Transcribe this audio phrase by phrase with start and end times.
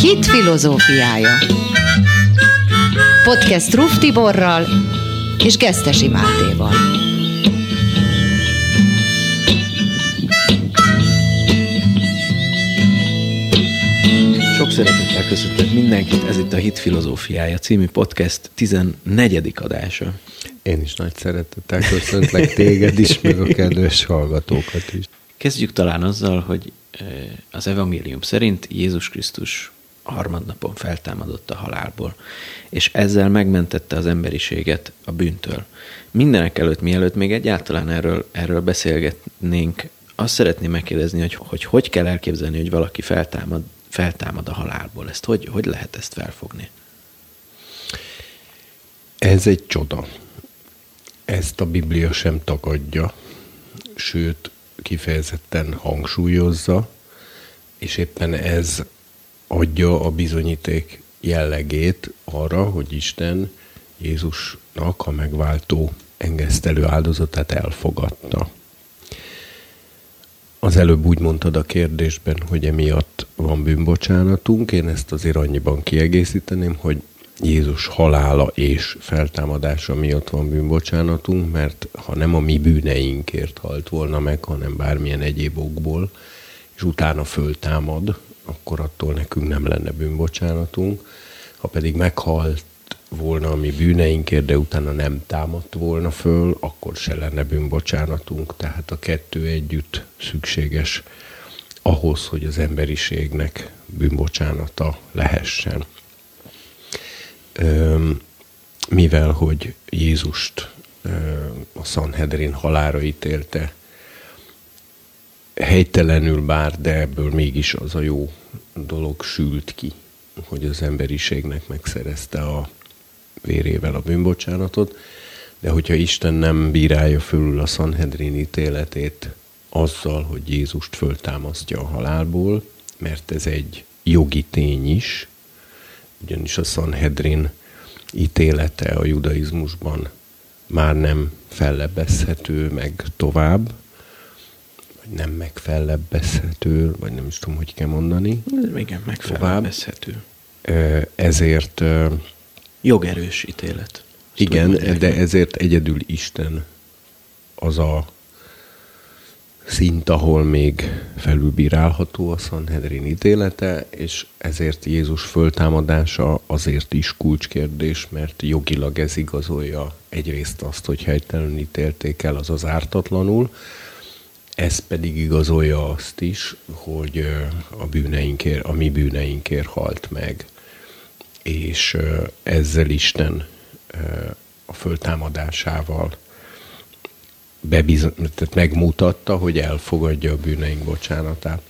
[0.00, 1.30] Hit filozófiája.
[3.24, 4.66] Podcast Ruf Tiborral
[5.44, 6.72] és Gesztesi Mátéval.
[14.56, 19.52] Sok szeretettel köszöntök mindenkit, ez itt a Hit Filozófiája című podcast 14.
[19.54, 20.12] adása.
[20.62, 25.04] Én is nagy szeretettel köszöntlek téged is, meg a kedves hallgatókat is.
[25.36, 27.06] Kezdjük talán azzal, hogy eh,
[27.50, 29.70] az evangélium szerint Jézus Krisztus
[30.12, 32.14] harmadnapon feltámadott a halálból,
[32.68, 35.64] és ezzel megmentette az emberiséget a bűntől.
[36.10, 42.06] Mindenek előtt, mielőtt még egyáltalán erről, erről beszélgetnénk, azt szeretném megkérdezni, hogy, hogy hogy kell
[42.06, 45.08] elképzelni, hogy valaki feltámad, feltámad a halálból.
[45.08, 46.68] Ezt hogy, hogy lehet ezt felfogni?
[49.18, 50.06] Ez egy csoda.
[51.24, 53.12] Ezt a Biblia sem tagadja,
[53.94, 54.50] sőt,
[54.82, 56.88] kifejezetten hangsúlyozza,
[57.78, 58.82] és éppen ez
[59.46, 63.50] adja a bizonyíték jellegét arra, hogy Isten
[63.98, 68.48] Jézusnak a megváltó engesztelő áldozatát elfogadta.
[70.58, 74.72] Az előbb úgy mondtad a kérdésben, hogy emiatt van bűnbocsánatunk.
[74.72, 77.02] Én ezt azért annyiban kiegészíteném, hogy
[77.40, 84.18] Jézus halála és feltámadása miatt van bűnbocsánatunk, mert ha nem a mi bűneinkért halt volna
[84.18, 86.10] meg, hanem bármilyen egyéb okból,
[86.74, 91.08] és utána föltámad, akkor attól nekünk nem lenne bűnbocsánatunk.
[91.56, 92.64] Ha pedig meghalt
[93.08, 98.56] volna a mi bűneinkért, de utána nem támadt volna föl, akkor se lenne bűnbocsánatunk.
[98.56, 101.02] Tehát a kettő együtt szükséges
[101.82, 105.84] ahhoz, hogy az emberiségnek bűnbocsánata lehessen.
[108.88, 110.70] Mivel, hogy Jézust
[111.72, 113.74] a Sanhedrin halára ítélte,
[115.54, 118.32] helytelenül bár, de ebből mégis az a jó
[118.86, 119.92] dolog sült ki,
[120.44, 122.68] hogy az emberiségnek megszerezte a
[123.42, 124.96] vérével a bűnbocsánatot,
[125.60, 129.28] de hogyha Isten nem bírálja fölül a Sanhedrin ítéletét
[129.68, 132.62] azzal, hogy Jézust föltámasztja a halálból,
[132.98, 135.28] mert ez egy jogi tény is,
[136.22, 137.50] ugyanis a Sanhedrin
[138.12, 140.08] ítélete a judaizmusban
[140.66, 143.72] már nem fellebbezhető meg tovább,
[145.14, 148.42] nem megfellebbezhető, vagy nem is tudom, hogy kell mondani.
[148.76, 150.22] Igen, megfellebbezhető.
[151.14, 151.82] Ezért...
[152.80, 154.04] Jogerős ítélet.
[154.32, 156.64] Azt igen, tudom, de ezért egyedül Isten
[157.54, 158.06] az a
[159.66, 168.42] szint, ahol még felülbírálható a Sanhedrin ítélete, és ezért Jézus föltámadása azért is kulcskérdés, mert
[168.42, 173.50] jogilag ez igazolja egyrészt azt, hogy helytelenül ítélték el, az az ártatlanul,
[174.56, 177.26] ez pedig igazolja azt is, hogy
[177.68, 180.46] a bűneinkért, a mi bűneinkért halt meg,
[181.42, 181.96] és
[182.42, 183.46] ezzel Isten
[184.64, 186.16] a föltámadásával
[187.60, 191.62] bebizony, tehát megmutatta, hogy elfogadja a bűneink bocsánatát.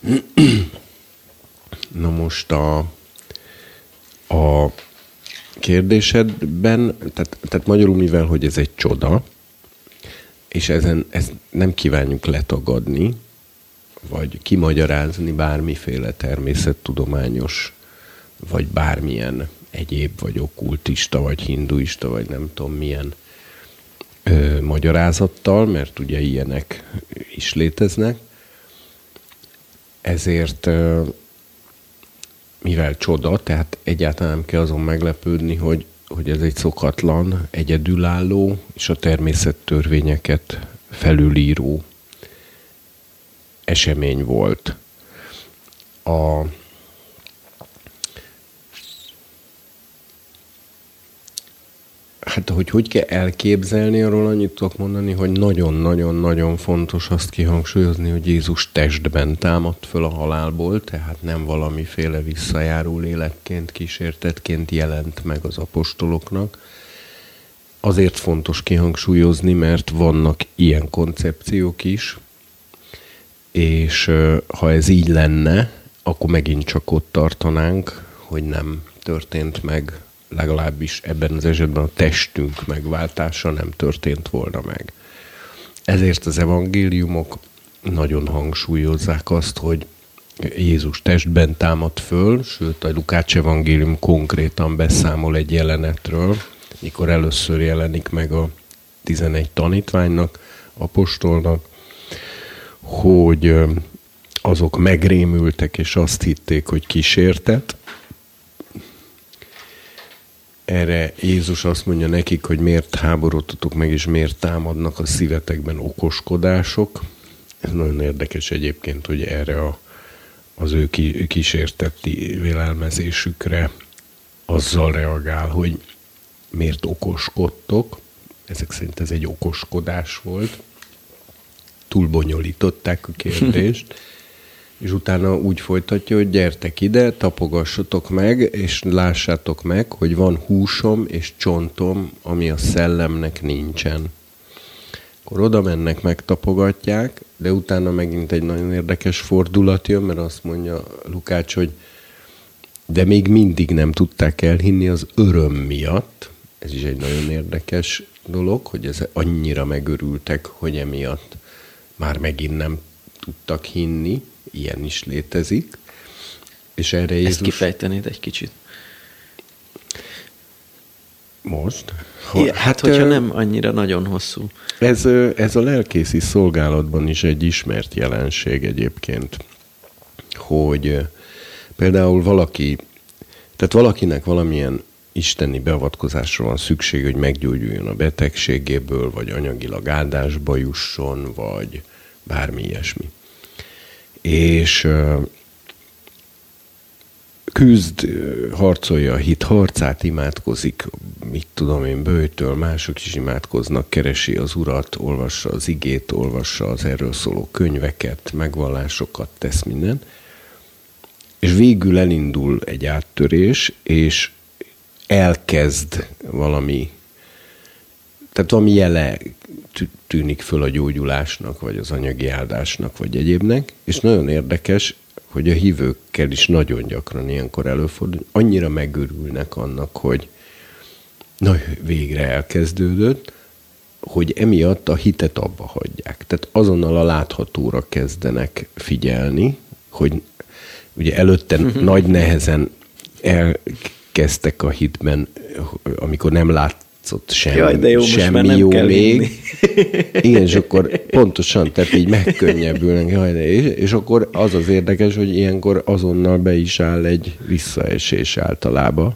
[1.88, 2.78] Na most a,
[4.28, 4.72] a
[5.58, 9.24] kérdésedben, tehát, tehát magyarul mivel, hogy ez egy csoda,
[10.54, 13.14] és ezen ezt nem kívánjuk letagadni,
[14.08, 17.72] vagy kimagyarázni bármiféle természettudományos,
[18.50, 23.14] vagy bármilyen egyéb, vagy okkultista, vagy hinduista, vagy nem tudom milyen
[24.22, 26.84] ö, magyarázattal, mert ugye ilyenek
[27.34, 28.18] is léteznek.
[30.00, 31.02] Ezért, ö,
[32.62, 38.88] mivel csoda, tehát egyáltalán nem kell azon meglepődni, hogy, hogy ez egy szokatlan, egyedülálló és
[38.88, 41.82] a természettörvényeket felülíró
[43.64, 44.76] esemény volt.
[46.04, 46.40] A
[52.24, 58.26] Hát, hogy hogy kell elképzelni, arról annyit tudok mondani, hogy nagyon-nagyon-nagyon fontos azt kihangsúlyozni, hogy
[58.26, 65.58] Jézus testben támadt föl a halálból, tehát nem valamiféle visszajáró lélekként, kísértetként jelent meg az
[65.58, 66.58] apostoloknak.
[67.80, 72.18] Azért fontos kihangsúlyozni, mert vannak ilyen koncepciók is,
[73.50, 74.10] és
[74.46, 75.70] ha ez így lenne,
[76.02, 79.92] akkor megint csak ott tartanánk, hogy nem történt meg
[80.28, 84.92] legalábbis ebben az esetben a testünk megváltása nem történt volna meg.
[85.84, 87.38] Ezért az evangéliumok
[87.80, 89.86] nagyon hangsúlyozzák azt, hogy
[90.56, 96.36] Jézus testben támad föl, sőt a Lukács evangélium konkrétan beszámol egy jelenetről,
[96.78, 98.48] mikor először jelenik meg a
[99.02, 100.38] 11 tanítványnak,
[100.76, 101.64] apostolnak,
[102.80, 103.54] hogy
[104.32, 107.76] azok megrémültek, és azt hitték, hogy kísértet.
[110.64, 117.02] Erre Jézus azt mondja nekik, hogy miért háborodtatok meg, és miért támadnak a szívetekben okoskodások.
[117.60, 119.78] Ez nagyon érdekes egyébként, hogy erre a,
[120.54, 120.90] az ő
[121.26, 123.70] kísérteti vélelmezésükre
[124.44, 125.80] azzal reagál, hogy
[126.50, 127.98] miért okoskodtok.
[128.44, 130.58] Ezek szerint ez egy okoskodás volt.
[131.88, 133.94] Túlbonyolították a kérdést.
[134.78, 141.04] és utána úgy folytatja, hogy gyertek ide, tapogassatok meg, és lássátok meg, hogy van húsom
[141.08, 144.04] és csontom, ami a szellemnek nincsen.
[145.24, 150.84] Akkor oda mennek, megtapogatják, de utána megint egy nagyon érdekes fordulat jön, mert azt mondja
[151.04, 151.70] Lukács, hogy
[152.86, 156.30] de még mindig nem tudták elhinni az öröm miatt.
[156.58, 161.36] Ez is egy nagyon érdekes dolog, hogy ez annyira megörültek, hogy emiatt
[161.96, 162.78] már megint nem
[163.20, 164.22] tudtak hinni,
[164.54, 165.78] ilyen is létezik.
[166.74, 167.30] És erre Jézus...
[167.30, 168.50] Ezt kifejtenéd egy kicsit?
[171.42, 171.92] Most?
[172.30, 174.46] Ha, hát, hát, hogyha nem annyira nagyon hosszú.
[174.78, 175.04] Ez,
[175.36, 179.36] ez a lelkészi szolgálatban is egy ismert jelenség egyébként,
[180.34, 180.98] hogy
[181.76, 182.76] például valaki,
[183.56, 191.32] tehát valakinek valamilyen isteni beavatkozásra van szükség, hogy meggyógyuljon a betegségéből, vagy anyagilag áldásba jusson,
[191.34, 191.82] vagy
[192.22, 193.10] bármi ilyesmi
[194.24, 194.88] és
[197.52, 198.08] küzd,
[198.52, 200.84] harcolja a hit harcát, imádkozik,
[201.30, 206.84] mit tudom én, bőjtől, mások is imádkoznak, keresi az urat, olvassa az igét, olvassa az
[206.84, 210.00] erről szóló könyveket, megvallásokat, tesz minden,
[211.38, 214.30] és végül elindul egy áttörés, és
[215.06, 216.90] elkezd valami,
[218.32, 219.18] tehát valami jele
[220.06, 225.52] tűnik föl a gyógyulásnak, vagy az anyagi áldásnak, vagy egyébnek, és nagyon érdekes, hogy a
[225.52, 230.28] hívőkkel is nagyon gyakran ilyenkor előfordul, annyira megörülnek annak, hogy
[231.38, 233.32] na, végre elkezdődött,
[234.00, 236.24] hogy emiatt a hitet abba hagyják.
[236.26, 239.58] Tehát azonnal a láthatóra kezdenek figyelni,
[239.88, 240.22] hogy
[240.92, 242.70] ugye előtte nagy nehezen
[243.22, 245.28] elkezdtek a hitben,
[245.96, 249.30] amikor nem lát, látszott semmi, Jaj, de jó, semmi jó még.
[250.20, 255.16] Igen, és akkor pontosan, tehát így megkönnyebbülnek, jaj, de és, és akkor az az érdekes,
[255.16, 259.14] hogy ilyenkor azonnal be is áll egy visszaesés általában,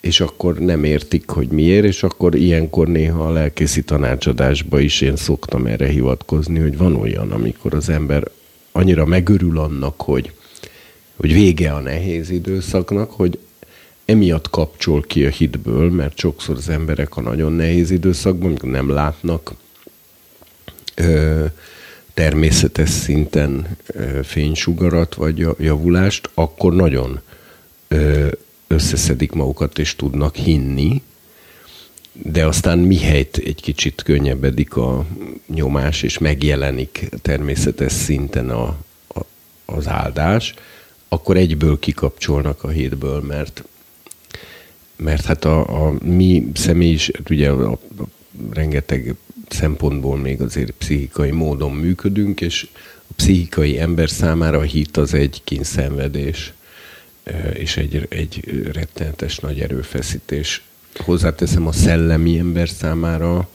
[0.00, 5.16] és akkor nem értik, hogy miért, és akkor ilyenkor néha a lelkészi tanácsadásba is én
[5.16, 8.22] szoktam erre hivatkozni, hogy van olyan, amikor az ember
[8.72, 10.32] annyira megörül annak, hogy,
[11.16, 13.38] hogy vége a nehéz időszaknak, hogy
[14.04, 18.88] emiatt kapcsol ki a hitből, mert sokszor az emberek a nagyon nehéz időszakban, amikor nem
[18.88, 19.52] látnak
[20.94, 21.44] ö,
[22.14, 27.20] természetes szinten ö, fénysugarat vagy javulást, akkor nagyon
[27.88, 28.28] ö,
[28.66, 31.02] összeszedik magukat és tudnak hinni,
[32.12, 35.06] de aztán mihelyt egy kicsit könnyebbedik a
[35.46, 38.76] nyomás, és megjelenik természetes szinten a,
[39.08, 39.20] a,
[39.64, 40.54] az áldás,
[41.08, 43.64] akkor egyből kikapcsolnak a hétből, mert
[44.96, 47.78] mert hát a, a mi személy is, hát ugye a, a,
[48.50, 49.14] rengeteg
[49.48, 52.68] szempontból még azért pszichikai módon működünk, és
[53.08, 56.52] a pszichikai ember számára a hit az egy kínszenvedés,
[57.52, 60.62] és egy, egy rettenetes nagy erőfeszítés.
[60.94, 63.48] Hozzáteszem a szellemi ember számára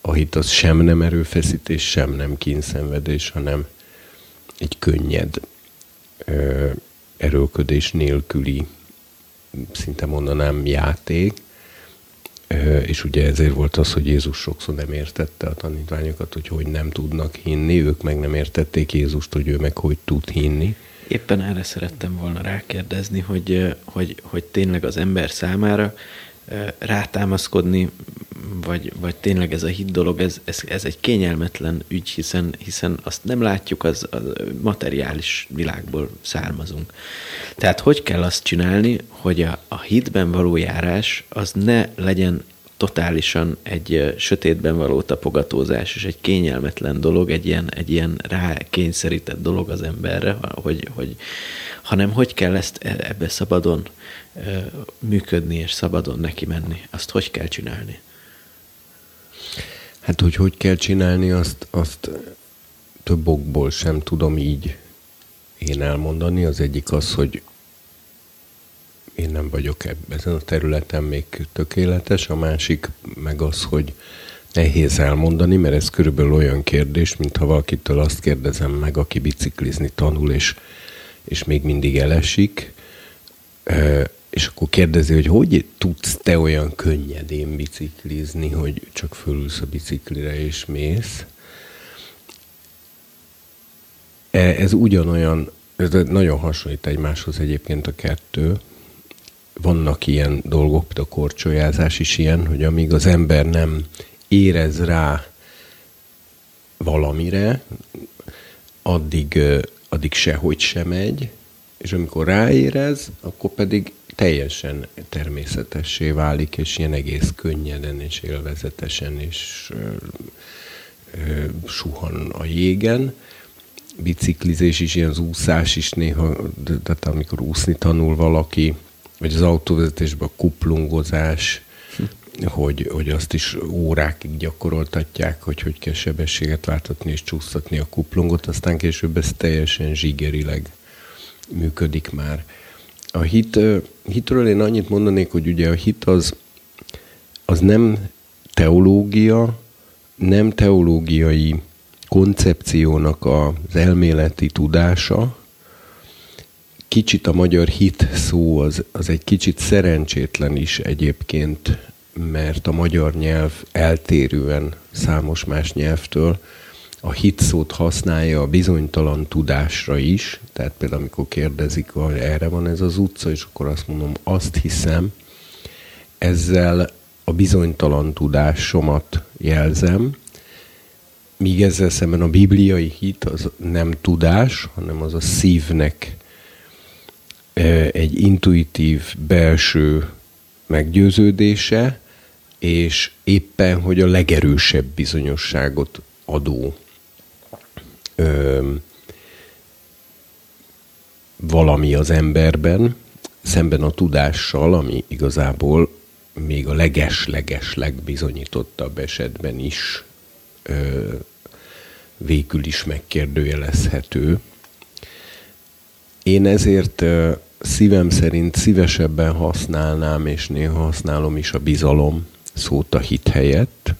[0.00, 3.66] a hit az sem nem erőfeszítés, sem nem kínszenvedés, hanem
[4.58, 5.40] egy könnyed
[7.16, 8.66] erőködés nélküli
[9.72, 11.32] szinte mondanám játék,
[12.86, 16.90] és ugye ezért volt az, hogy Jézus sokszor nem értette a tanítványokat, hogy hogy nem
[16.90, 20.76] tudnak hinni, ők meg nem értették Jézust, hogy ő meg hogy tud hinni.
[21.08, 25.94] Éppen erre szerettem volna rákérdezni, hogy, hogy, hogy tényleg az ember számára
[26.78, 27.90] rátámaszkodni,
[28.64, 32.98] vagy, vagy tényleg ez a hit dolog, ez, ez, ez egy kényelmetlen ügy, hiszen, hiszen
[33.02, 34.22] azt nem látjuk, az, az
[34.60, 36.92] materiális világból származunk.
[37.56, 42.42] Tehát hogy kell azt csinálni, hogy a, a hitben való járás az ne legyen
[42.76, 49.70] totálisan egy sötétben való tapogatózás, és egy kényelmetlen dolog, egy ilyen, egy ilyen rákényszerített dolog
[49.70, 51.16] az emberre, hogy, hogy,
[51.82, 53.88] hanem hogy kell ezt e, ebbe szabadon
[54.98, 56.82] működni, és szabadon neki menni.
[56.90, 58.00] Azt hogy kell csinálni?
[60.00, 62.10] Hát, hogy hogy kell csinálni, azt, azt
[63.02, 64.76] több okból sem tudom így
[65.58, 66.44] én elmondani.
[66.44, 67.42] Az egyik az, hogy
[69.14, 73.92] én nem vagyok ezen a területen még tökéletes, a másik meg az, hogy
[74.52, 80.32] Nehéz elmondani, mert ez körülbelül olyan kérdés, mintha valakitől azt kérdezem meg, aki biciklizni tanul,
[80.32, 80.54] és,
[81.24, 82.72] és még mindig elesik,
[84.30, 90.44] és akkor kérdezi, hogy hogy tudsz te olyan könnyedén biciklizni, hogy csak fölülsz a biciklire
[90.44, 91.24] és mész.
[94.30, 98.60] E, ez ugyanolyan, ez nagyon hasonlít egymáshoz egyébként a kettő.
[99.52, 103.84] Vannak ilyen dolgok, például a korcsolyázás is ilyen, hogy amíg az ember nem
[104.28, 105.26] érez rá
[106.76, 107.62] valamire,
[108.82, 109.40] addig,
[109.92, 111.30] addig sehogy sem megy,
[111.78, 119.20] és amikor ráérez, akkor pedig teljesen természetessé válik, és ilyen egész könnyeden és élvezetesen
[119.68, 119.74] ö,
[121.10, 123.14] ö, suhan a jégen.
[123.96, 126.36] Biciklizés is, ilyen az úszás is néha,
[126.82, 128.74] tehát amikor úszni tanul valaki,
[129.18, 131.62] vagy az autóvezetésben a kuplungozás,
[132.44, 138.46] hogy, hogy azt is órákig gyakoroltatják, hogy hogy kell sebességet váltatni és csúsztatni a kuplungot,
[138.46, 140.70] aztán később ez teljesen zsigerileg
[141.48, 142.44] működik már.
[143.10, 143.58] A hit,
[144.02, 146.34] hitről én annyit mondanék, hogy ugye a hit az,
[147.44, 148.08] az nem
[148.54, 149.60] teológia,
[150.14, 151.62] nem teológiai
[152.08, 155.36] koncepciónak az elméleti tudása,
[156.88, 161.78] kicsit a magyar hit szó az, az egy kicsit szerencsétlen is egyébként,
[162.14, 166.38] mert a magyar nyelv eltérően számos más nyelvtől
[167.00, 172.66] a hit szót használja a bizonytalan tudásra is, tehát például amikor kérdezik, hogy erre van
[172.66, 175.12] ez az utca, és akkor azt mondom, azt hiszem,
[176.18, 176.90] ezzel
[177.24, 180.16] a bizonytalan tudásomat jelzem,
[181.36, 186.16] míg ezzel szemben a bibliai hit az nem tudás, hanem az a szívnek
[187.92, 190.08] egy intuitív belső
[190.66, 192.00] meggyőződése,
[192.62, 196.76] és éppen, hogy a legerősebb bizonyosságot adó
[198.14, 198.70] ö,
[201.36, 202.96] valami az emberben,
[203.42, 205.90] szemben a tudással, ami igazából
[206.32, 210.04] még a leges-leges legbizonyítottabb esetben is
[210.62, 211.12] ö,
[212.16, 214.38] végül is megkérdőjelezhető.
[216.22, 222.98] Én ezért ö, szívem szerint szívesebben használnám, és néha használom is a bizalom szót a
[222.98, 223.94] hit helyett,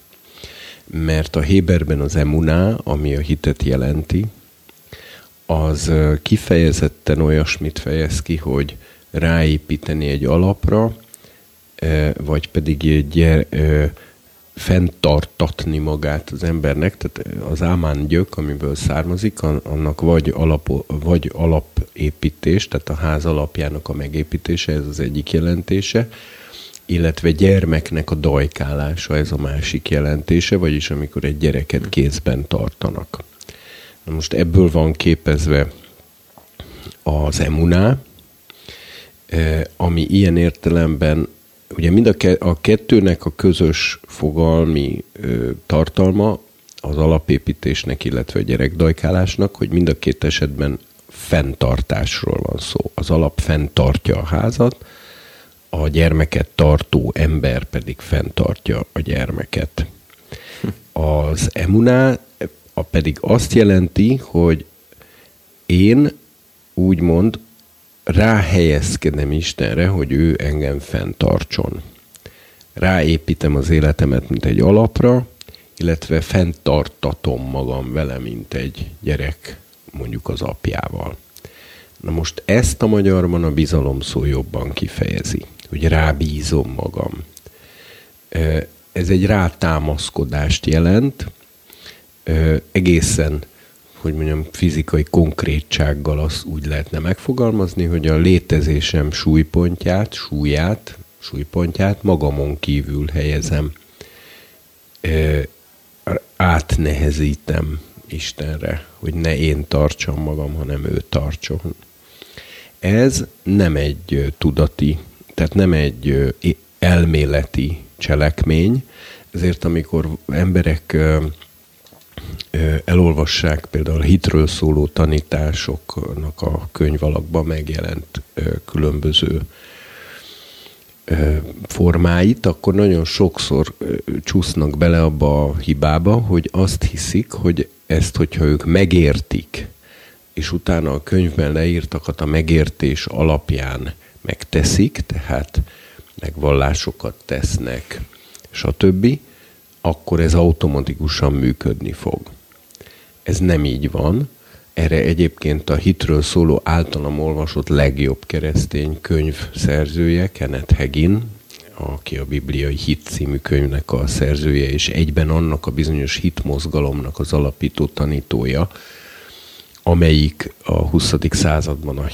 [0.85, 4.25] mert a Héberben az emuná, ami a hitet jelenti,
[5.45, 5.91] az
[6.21, 8.75] kifejezetten olyasmit fejez ki, hogy
[9.11, 10.95] ráépíteni egy alapra,
[12.17, 13.47] vagy pedig egy
[14.55, 22.67] fenntartatni magát az embernek, tehát az ámán gyök, amiből származik, annak vagy, alap, vagy alapépítés,
[22.67, 26.09] tehát a ház alapjának a megépítése, ez az egyik jelentése,
[26.85, 33.23] illetve gyermeknek a dajkálása, ez a másik jelentése, vagyis amikor egy gyereket kézben tartanak.
[34.03, 35.71] Na most ebből van képezve
[37.03, 37.97] az emuná,
[39.25, 41.27] eh, ami ilyen értelemben,
[41.75, 46.39] ugye mind a, ke- a kettőnek a közös fogalmi ö, tartalma
[46.75, 52.91] az alapépítésnek, illetve a gyerekdajkálásnak, hogy mind a két esetben fenntartásról van szó.
[52.93, 54.85] Az alap fenntartja a házat,
[55.75, 59.85] a gyermeket tartó ember pedig fenntartja a gyermeket.
[60.91, 62.17] Az emuná
[62.73, 64.65] a pedig azt jelenti, hogy
[65.65, 66.11] én
[66.73, 67.39] úgymond
[68.03, 71.81] ráhelyezkedem Istenre, hogy ő engem fenntartson.
[72.73, 75.27] Ráépítem az életemet, mint egy alapra,
[75.77, 79.57] illetve fenntartatom magam vele, mint egy gyerek
[79.91, 81.15] mondjuk az apjával.
[82.01, 87.23] Na most ezt a magyarban a bizalom szó jobban kifejezi hogy rábízom magam.
[88.91, 91.31] Ez egy rátámaszkodást jelent,
[92.71, 93.43] egészen,
[93.93, 102.59] hogy mondjam, fizikai konkrétsággal azt úgy lehetne megfogalmazni, hogy a létezésem súlypontját, súlyát, súlypontját magamon
[102.59, 103.71] kívül helyezem,
[106.35, 111.75] átnehezítem Istenre, hogy ne én tartsam magam, hanem ő tartson.
[112.79, 114.97] Ez nem egy tudati
[115.33, 116.35] tehát nem egy
[116.79, 118.83] elméleti cselekmény,
[119.31, 120.97] ezért amikor emberek
[122.85, 128.21] elolvassák például hitről szóló tanításoknak a könyvalakban megjelent
[128.65, 129.41] különböző
[131.67, 133.73] formáit, akkor nagyon sokszor
[134.23, 139.67] csúsznak bele abba a hibába, hogy azt hiszik, hogy ezt, hogyha ők megértik,
[140.33, 145.61] és utána a könyvben leírtakat a megértés alapján megteszik, tehát
[146.19, 148.01] megvallásokat tesznek,
[148.51, 149.19] stb.,
[149.81, 152.21] akkor ez automatikusan működni fog.
[153.23, 154.29] Ez nem így van.
[154.73, 161.23] Erre egyébként a hitről szóló általam olvasott legjobb keresztény könyv szerzője, Kenneth Hagin,
[161.73, 167.33] aki a Bibliai Hit című könyvnek a szerzője, és egyben annak a bizonyos hitmozgalomnak az
[167.33, 168.69] alapító tanítója,
[169.83, 171.13] amelyik a 20.
[171.29, 172.05] században a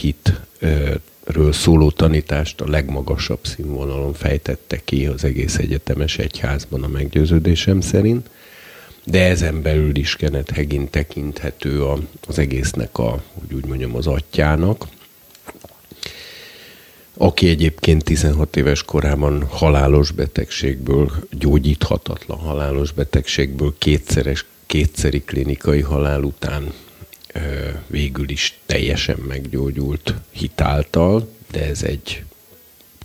[1.30, 8.30] hitről szóló tanítást a legmagasabb színvonalon fejtette ki az egész egyetemes egyházban a meggyőződésem szerint,
[9.04, 11.84] de ezen belül is Kenneth Hegin tekinthető
[12.28, 14.88] az egésznek a, hogy úgy mondjam, az atyának,
[17.18, 26.74] aki egyébként 16 éves korában halálos betegségből, gyógyíthatatlan halálos betegségből kétszeres, kétszeri klinikai halál után
[27.88, 32.24] végül is teljesen meggyógyult hitáltal, de ez egy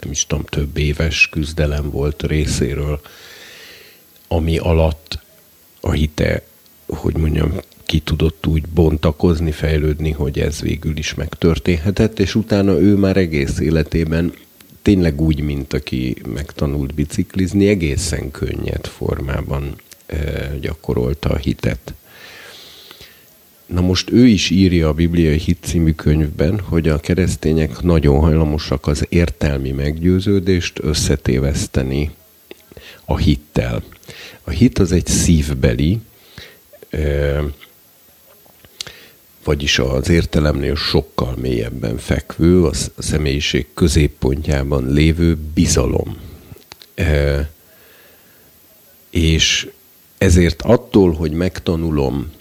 [0.00, 3.00] nem is tudom, több éves küzdelem volt részéről,
[4.28, 5.18] ami alatt
[5.80, 6.42] a hite,
[6.86, 7.52] hogy mondjam,
[7.84, 13.58] ki tudott úgy bontakozni, fejlődni, hogy ez végül is megtörténhetett, és utána ő már egész
[13.58, 14.32] életében
[14.82, 19.80] tényleg úgy, mint aki megtanult biciklizni, egészen könnyed formában
[20.60, 21.94] gyakorolta a hitet.
[23.66, 28.86] Na most ő is írja a Bibliai Hit című könyvben, hogy a keresztények nagyon hajlamosak
[28.86, 32.10] az értelmi meggyőződést összetéveszteni
[33.04, 33.82] a hittel.
[34.42, 35.98] A hit az egy szívbeli,
[39.44, 46.16] vagyis az értelemnél sokkal mélyebben fekvő, a személyiség középpontjában lévő bizalom.
[49.10, 49.70] És
[50.18, 52.32] ezért attól, hogy megtanulom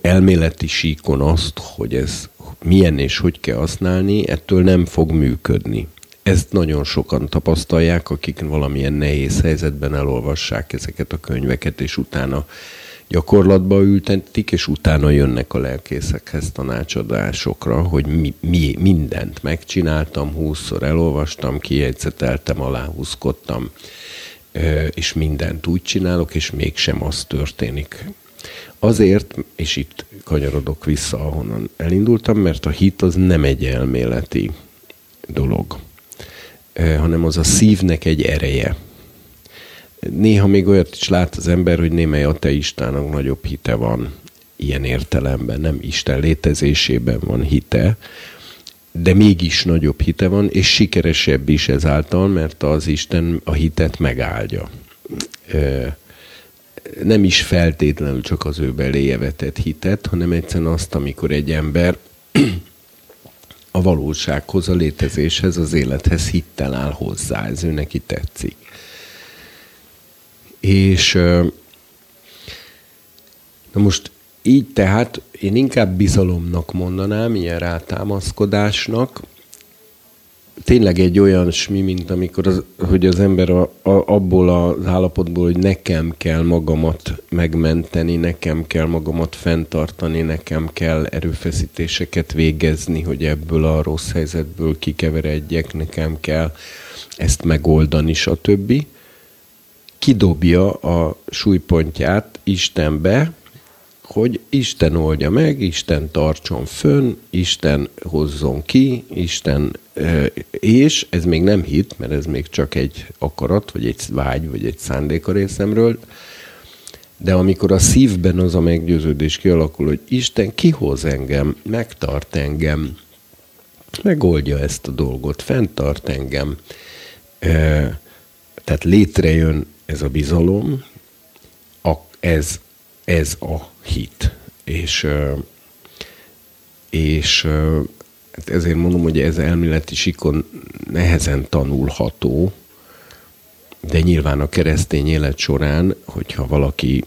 [0.00, 2.28] elméleti síkon azt, hogy ez
[2.64, 5.86] milyen és hogy kell használni, ettől nem fog működni.
[6.22, 12.46] Ezt nagyon sokan tapasztalják, akik valamilyen nehéz helyzetben elolvassák ezeket a könyveket, és utána
[13.08, 21.58] gyakorlatba ültetik, és utána jönnek a lelkészekhez tanácsadásokra, hogy mi, mi, mindent megcsináltam, húszszor elolvastam,
[21.58, 23.70] kijegyzeteltem, aláhúzkodtam,
[24.94, 28.04] és mindent úgy csinálok, és mégsem az történik.
[28.78, 34.50] Azért, és itt kanyarodok vissza, ahonnan elindultam, mert a hit az nem egy elméleti
[35.28, 35.78] dolog,
[36.74, 38.76] hanem az a szívnek egy ereje
[40.10, 44.12] néha még olyat is lát az ember, hogy némely ateistának nagyobb hite van
[44.56, 47.96] ilyen értelemben, nem Isten létezésében van hite,
[48.92, 54.70] de mégis nagyobb hite van, és sikeresebb is ezáltal, mert az Isten a hitet megáldja.
[57.02, 61.96] Nem is feltétlenül csak az ő beléje vetett hitet, hanem egyszerűen azt, amikor egy ember
[63.70, 68.56] a valósághoz, a létezéshez, az élethez hittel áll hozzá, ez ő neki tetszik.
[70.60, 71.12] És
[73.72, 74.10] na most
[74.42, 79.20] így tehát én inkább bizalomnak mondanám, ilyen rátámaszkodásnak,
[80.64, 85.44] tényleg egy olyan smi, mint amikor az, hogy az ember a, a, abból az állapotból,
[85.44, 93.64] hogy nekem kell magamat megmenteni, nekem kell magamat fenntartani, nekem kell erőfeszítéseket végezni, hogy ebből
[93.64, 96.52] a rossz helyzetből kikeveredjek, nekem kell
[97.16, 98.86] ezt megoldani, stb.
[99.98, 103.32] Kidobja a súlypontját Istenbe,
[104.06, 109.76] hogy Isten oldja meg, Isten tartson fönn, Isten hozzon ki, Isten,
[110.50, 114.66] és ez még nem hit, mert ez még csak egy akarat, vagy egy vágy, vagy
[114.66, 115.98] egy szándék a részemről,
[117.16, 122.96] de amikor a szívben az a meggyőződés kialakul, hogy Isten kihoz engem, megtart engem,
[124.02, 126.56] megoldja ezt a dolgot, fenntart engem,
[128.64, 130.84] tehát létrejön ez a bizalom,
[132.26, 132.60] ez,
[133.04, 134.34] ez a hit.
[134.64, 135.06] És,
[136.90, 137.42] és
[138.32, 140.44] hát ezért mondom, hogy ez elméleti sikon
[140.90, 142.52] nehezen tanulható,
[143.80, 147.04] de nyilván a keresztény élet során, hogyha valaki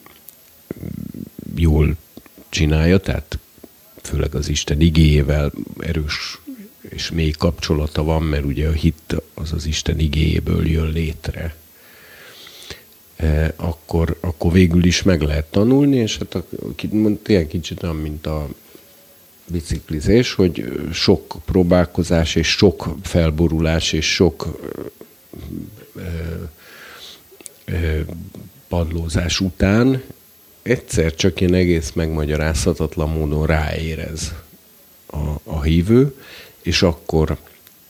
[1.55, 1.95] jól
[2.49, 3.39] csinálja, tehát
[4.01, 6.39] főleg az Isten igéjével erős
[6.81, 11.55] és mély kapcsolata van, mert ugye a hit az az Isten igéjéből jön létre,
[13.55, 16.45] akkor, akkor végül is meg lehet tanulni, és hát a,
[17.23, 18.47] tényleg kicsit olyan, mint a
[19.47, 24.59] biciklizés, hogy sok próbálkozás, és sok felborulás, és sok
[25.95, 26.01] ö,
[27.65, 27.99] ö,
[28.67, 30.03] padlózás után
[30.61, 34.33] egyszer csak ilyen egész megmagyarázhatatlan módon ráérez
[35.05, 36.15] a, a hívő,
[36.61, 37.37] és akkor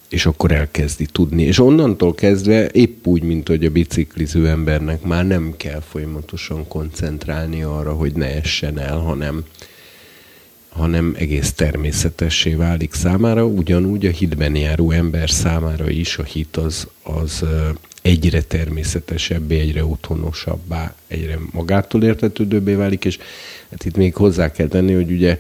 [0.10, 1.44] és akkor elkezdi tudni.
[1.44, 7.64] És onnantól kezdve épp úgy, mint hogy a bicikliző embernek már nem kell folyamatosan koncentrálni
[7.64, 9.44] arra, hogy ne essen el, hanem,
[10.70, 13.46] hanem egész természetessé válik számára.
[13.46, 17.46] Ugyanúgy a hitben járó ember számára is a hit az, az
[18.02, 23.18] egyre természetesebbé, egyre otthonosabbá, egyre magától értetődőbbé válik, és
[23.72, 25.38] hát itt még hozzá kell tenni, hogy ugye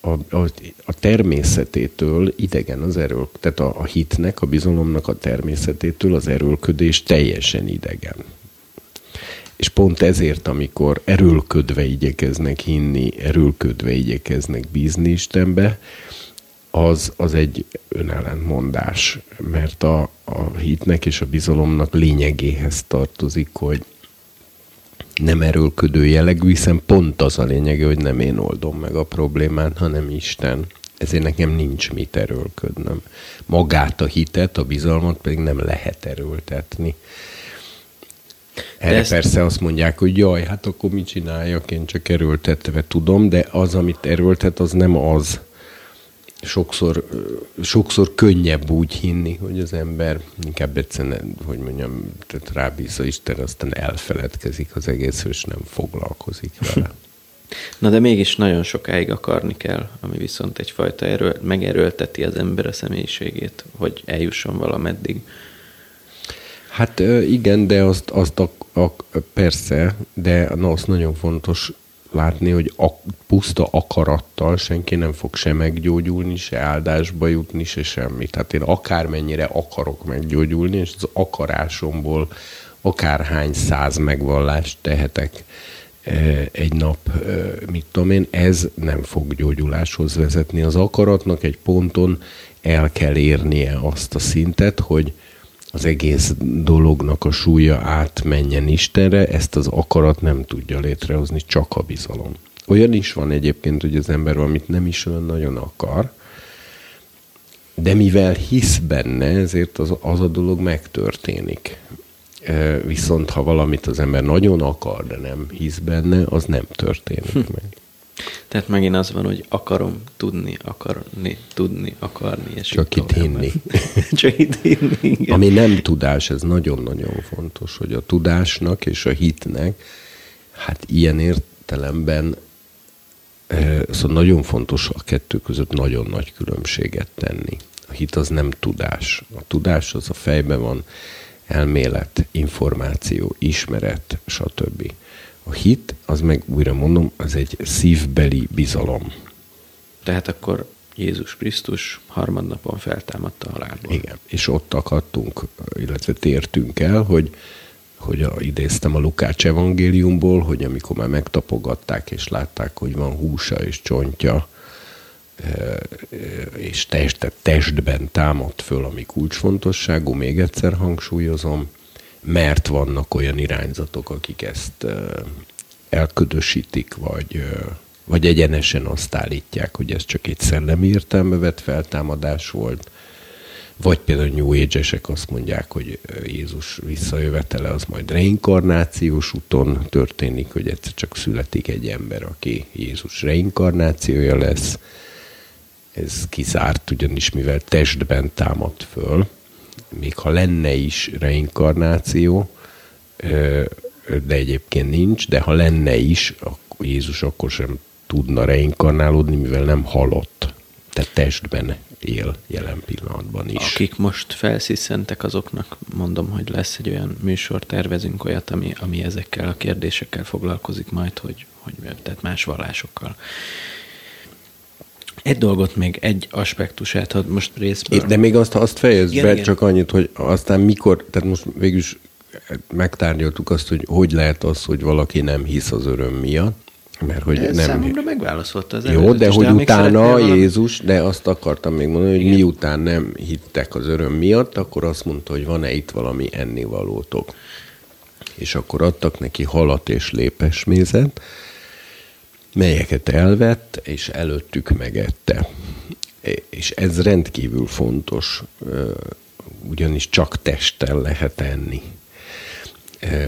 [0.00, 0.48] a, a,
[0.84, 7.02] a természetétől idegen az eről, tehát a, a hitnek, a bizalomnak a természetétől az erőlködés
[7.02, 8.16] teljesen idegen.
[9.56, 15.78] És pont ezért, amikor erőlködve igyekeznek hinni, erőlködve igyekeznek bízni Istenbe,
[16.70, 23.84] az, az egy önellentmondás, mert a, a hitnek és a bizalomnak lényegéhez tartozik, hogy
[25.20, 29.78] nem erőlködő jellegű, hiszen pont az a lényege, hogy nem én oldom meg a problémát,
[29.78, 30.66] hanem Isten.
[30.98, 33.02] Ezért nekem nincs mit erőlködnöm.
[33.46, 36.94] Magát a hitet, a bizalmat pedig nem lehet erőltetni.
[38.78, 39.10] Erre ezt...
[39.10, 43.74] persze azt mondják, hogy jaj, hát akkor mit csináljak, én csak erőltetve tudom, de az,
[43.74, 45.40] amit erőltet, az nem az,
[46.42, 47.08] sokszor,
[47.62, 53.74] sokszor könnyebb úgy hinni, hogy az ember inkább egyszerűen, hogy mondjam, tehát rábízza Isten, aztán
[53.74, 56.90] elfeledkezik az egész, és nem foglalkozik vele.
[57.78, 62.72] Na de mégis nagyon sokáig akarni kell, ami viszont egyfajta erő, megerőlteti az ember a
[62.72, 65.20] személyiségét, hogy eljusson valameddig.
[66.68, 66.98] Hát
[67.28, 68.86] igen, de azt, azt a, a,
[69.32, 71.72] persze, de na, az nagyon fontos
[72.10, 72.88] látni, hogy a
[73.26, 78.26] puszta akarattal senki nem fog se meggyógyulni, se áldásba jutni, se semmi.
[78.26, 82.28] Tehát én akármennyire akarok meggyógyulni, és az akarásomból
[82.80, 85.44] akárhány száz megvallást tehetek
[86.02, 87.20] e, egy nap, e,
[87.70, 90.62] mit tudom én, ez nem fog gyógyuláshoz vezetni.
[90.62, 92.22] Az akaratnak egy ponton
[92.62, 95.12] el kell érnie azt a szintet, hogy
[95.72, 101.82] az egész dolognak a súlya átmenjen Istenre, ezt az akarat nem tudja létrehozni, csak a
[101.82, 102.32] bizalom.
[102.66, 106.12] Olyan is van egyébként, hogy az ember valamit nem is olyan nagyon akar,
[107.74, 111.78] de mivel hisz benne, ezért az, az a dolog megtörténik.
[112.84, 117.79] Viszont ha valamit az ember nagyon akar, de nem hisz benne, az nem történik meg.
[118.48, 122.52] Tehát megint az van, hogy akarom tudni, akarni, tudni, akarni.
[122.54, 123.52] És Csak itt hinni.
[124.12, 125.34] Csak itt hinni, igen.
[125.34, 129.82] Ami nem tudás, ez nagyon-nagyon fontos, hogy a tudásnak és a hitnek,
[130.50, 132.36] hát ilyen értelemben
[133.90, 137.56] Szóval nagyon fontos a kettő között nagyon nagy különbséget tenni.
[137.88, 139.22] A hit az nem tudás.
[139.36, 140.84] A tudás az a fejben van,
[141.46, 144.92] elmélet, információ, ismeret, stb.
[145.42, 149.12] A hit, az meg újra mondom, az egy szívbeli bizalom.
[150.02, 153.92] Tehát akkor Jézus Krisztus harmadnapon feltámadta a halálból.
[153.92, 155.40] Igen, és ott akadtunk,
[155.74, 157.34] illetve tértünk el, hogy,
[157.96, 163.56] hogy a, idéztem a Lukács evangéliumból, hogy amikor már megtapogatták és látták, hogy van húsa
[163.56, 164.48] és csontja,
[165.36, 165.78] e,
[166.56, 171.68] és testet, testben támadt föl, ami kulcsfontosságú, még egyszer hangsúlyozom,
[172.20, 174.86] mert vannak olyan irányzatok, akik ezt
[175.88, 177.42] elködösítik, vagy,
[178.04, 182.90] vagy egyenesen azt állítják, hogy ez csak egy szellemi értelme vett feltámadás volt,
[183.82, 190.68] vagy például New age azt mondják, hogy Jézus visszajövetele az majd reinkarnációs úton történik, hogy
[190.68, 194.78] egyszer csak születik egy ember, aki Jézus reinkarnációja lesz.
[195.92, 199.26] Ez kizárt, ugyanis mivel testben támad föl,
[199.98, 202.50] még ha lenne is reinkarnáció,
[204.06, 209.84] de egyébként nincs, de ha lenne is, akkor Jézus akkor sem tudna reinkarnálódni, mivel nem
[209.84, 210.52] halott.
[210.92, 213.72] Tehát testben él jelen pillanatban is.
[213.74, 219.48] Akik most felsziszentek, azoknak mondom, hogy lesz egy olyan műsor, tervezünk olyat, ami, ami ezekkel
[219.48, 223.16] a kérdésekkel foglalkozik majd, hogy, hogy tehát más vallásokkal.
[225.22, 228.00] Egy dolgot még, egy aspektusát, ha most részből...
[228.00, 229.44] De még azt, azt fejezd igen, be, igen.
[229.44, 231.98] csak annyit, hogy aztán mikor, tehát most végülis
[232.72, 236.70] megtárgyaltuk azt, hogy hogy lehet az, hogy valaki nem hisz az öröm miatt,
[237.06, 237.54] mert hogy nem...
[237.54, 242.20] Számomra megválaszolta az Jó, de hogy de utána Jézus, de azt akartam még mondani, hogy
[242.20, 242.34] Igen.
[242.34, 247.34] miután nem hittek az öröm miatt, akkor azt mondta, hogy van-e itt valami ennivalótok.
[248.34, 251.20] És akkor adtak neki halat és lépesmézet,
[252.54, 255.48] melyeket elvett, és előttük megette.
[256.48, 258.42] És ez rendkívül fontos,
[259.62, 261.82] ugyanis csak testtel lehet enni.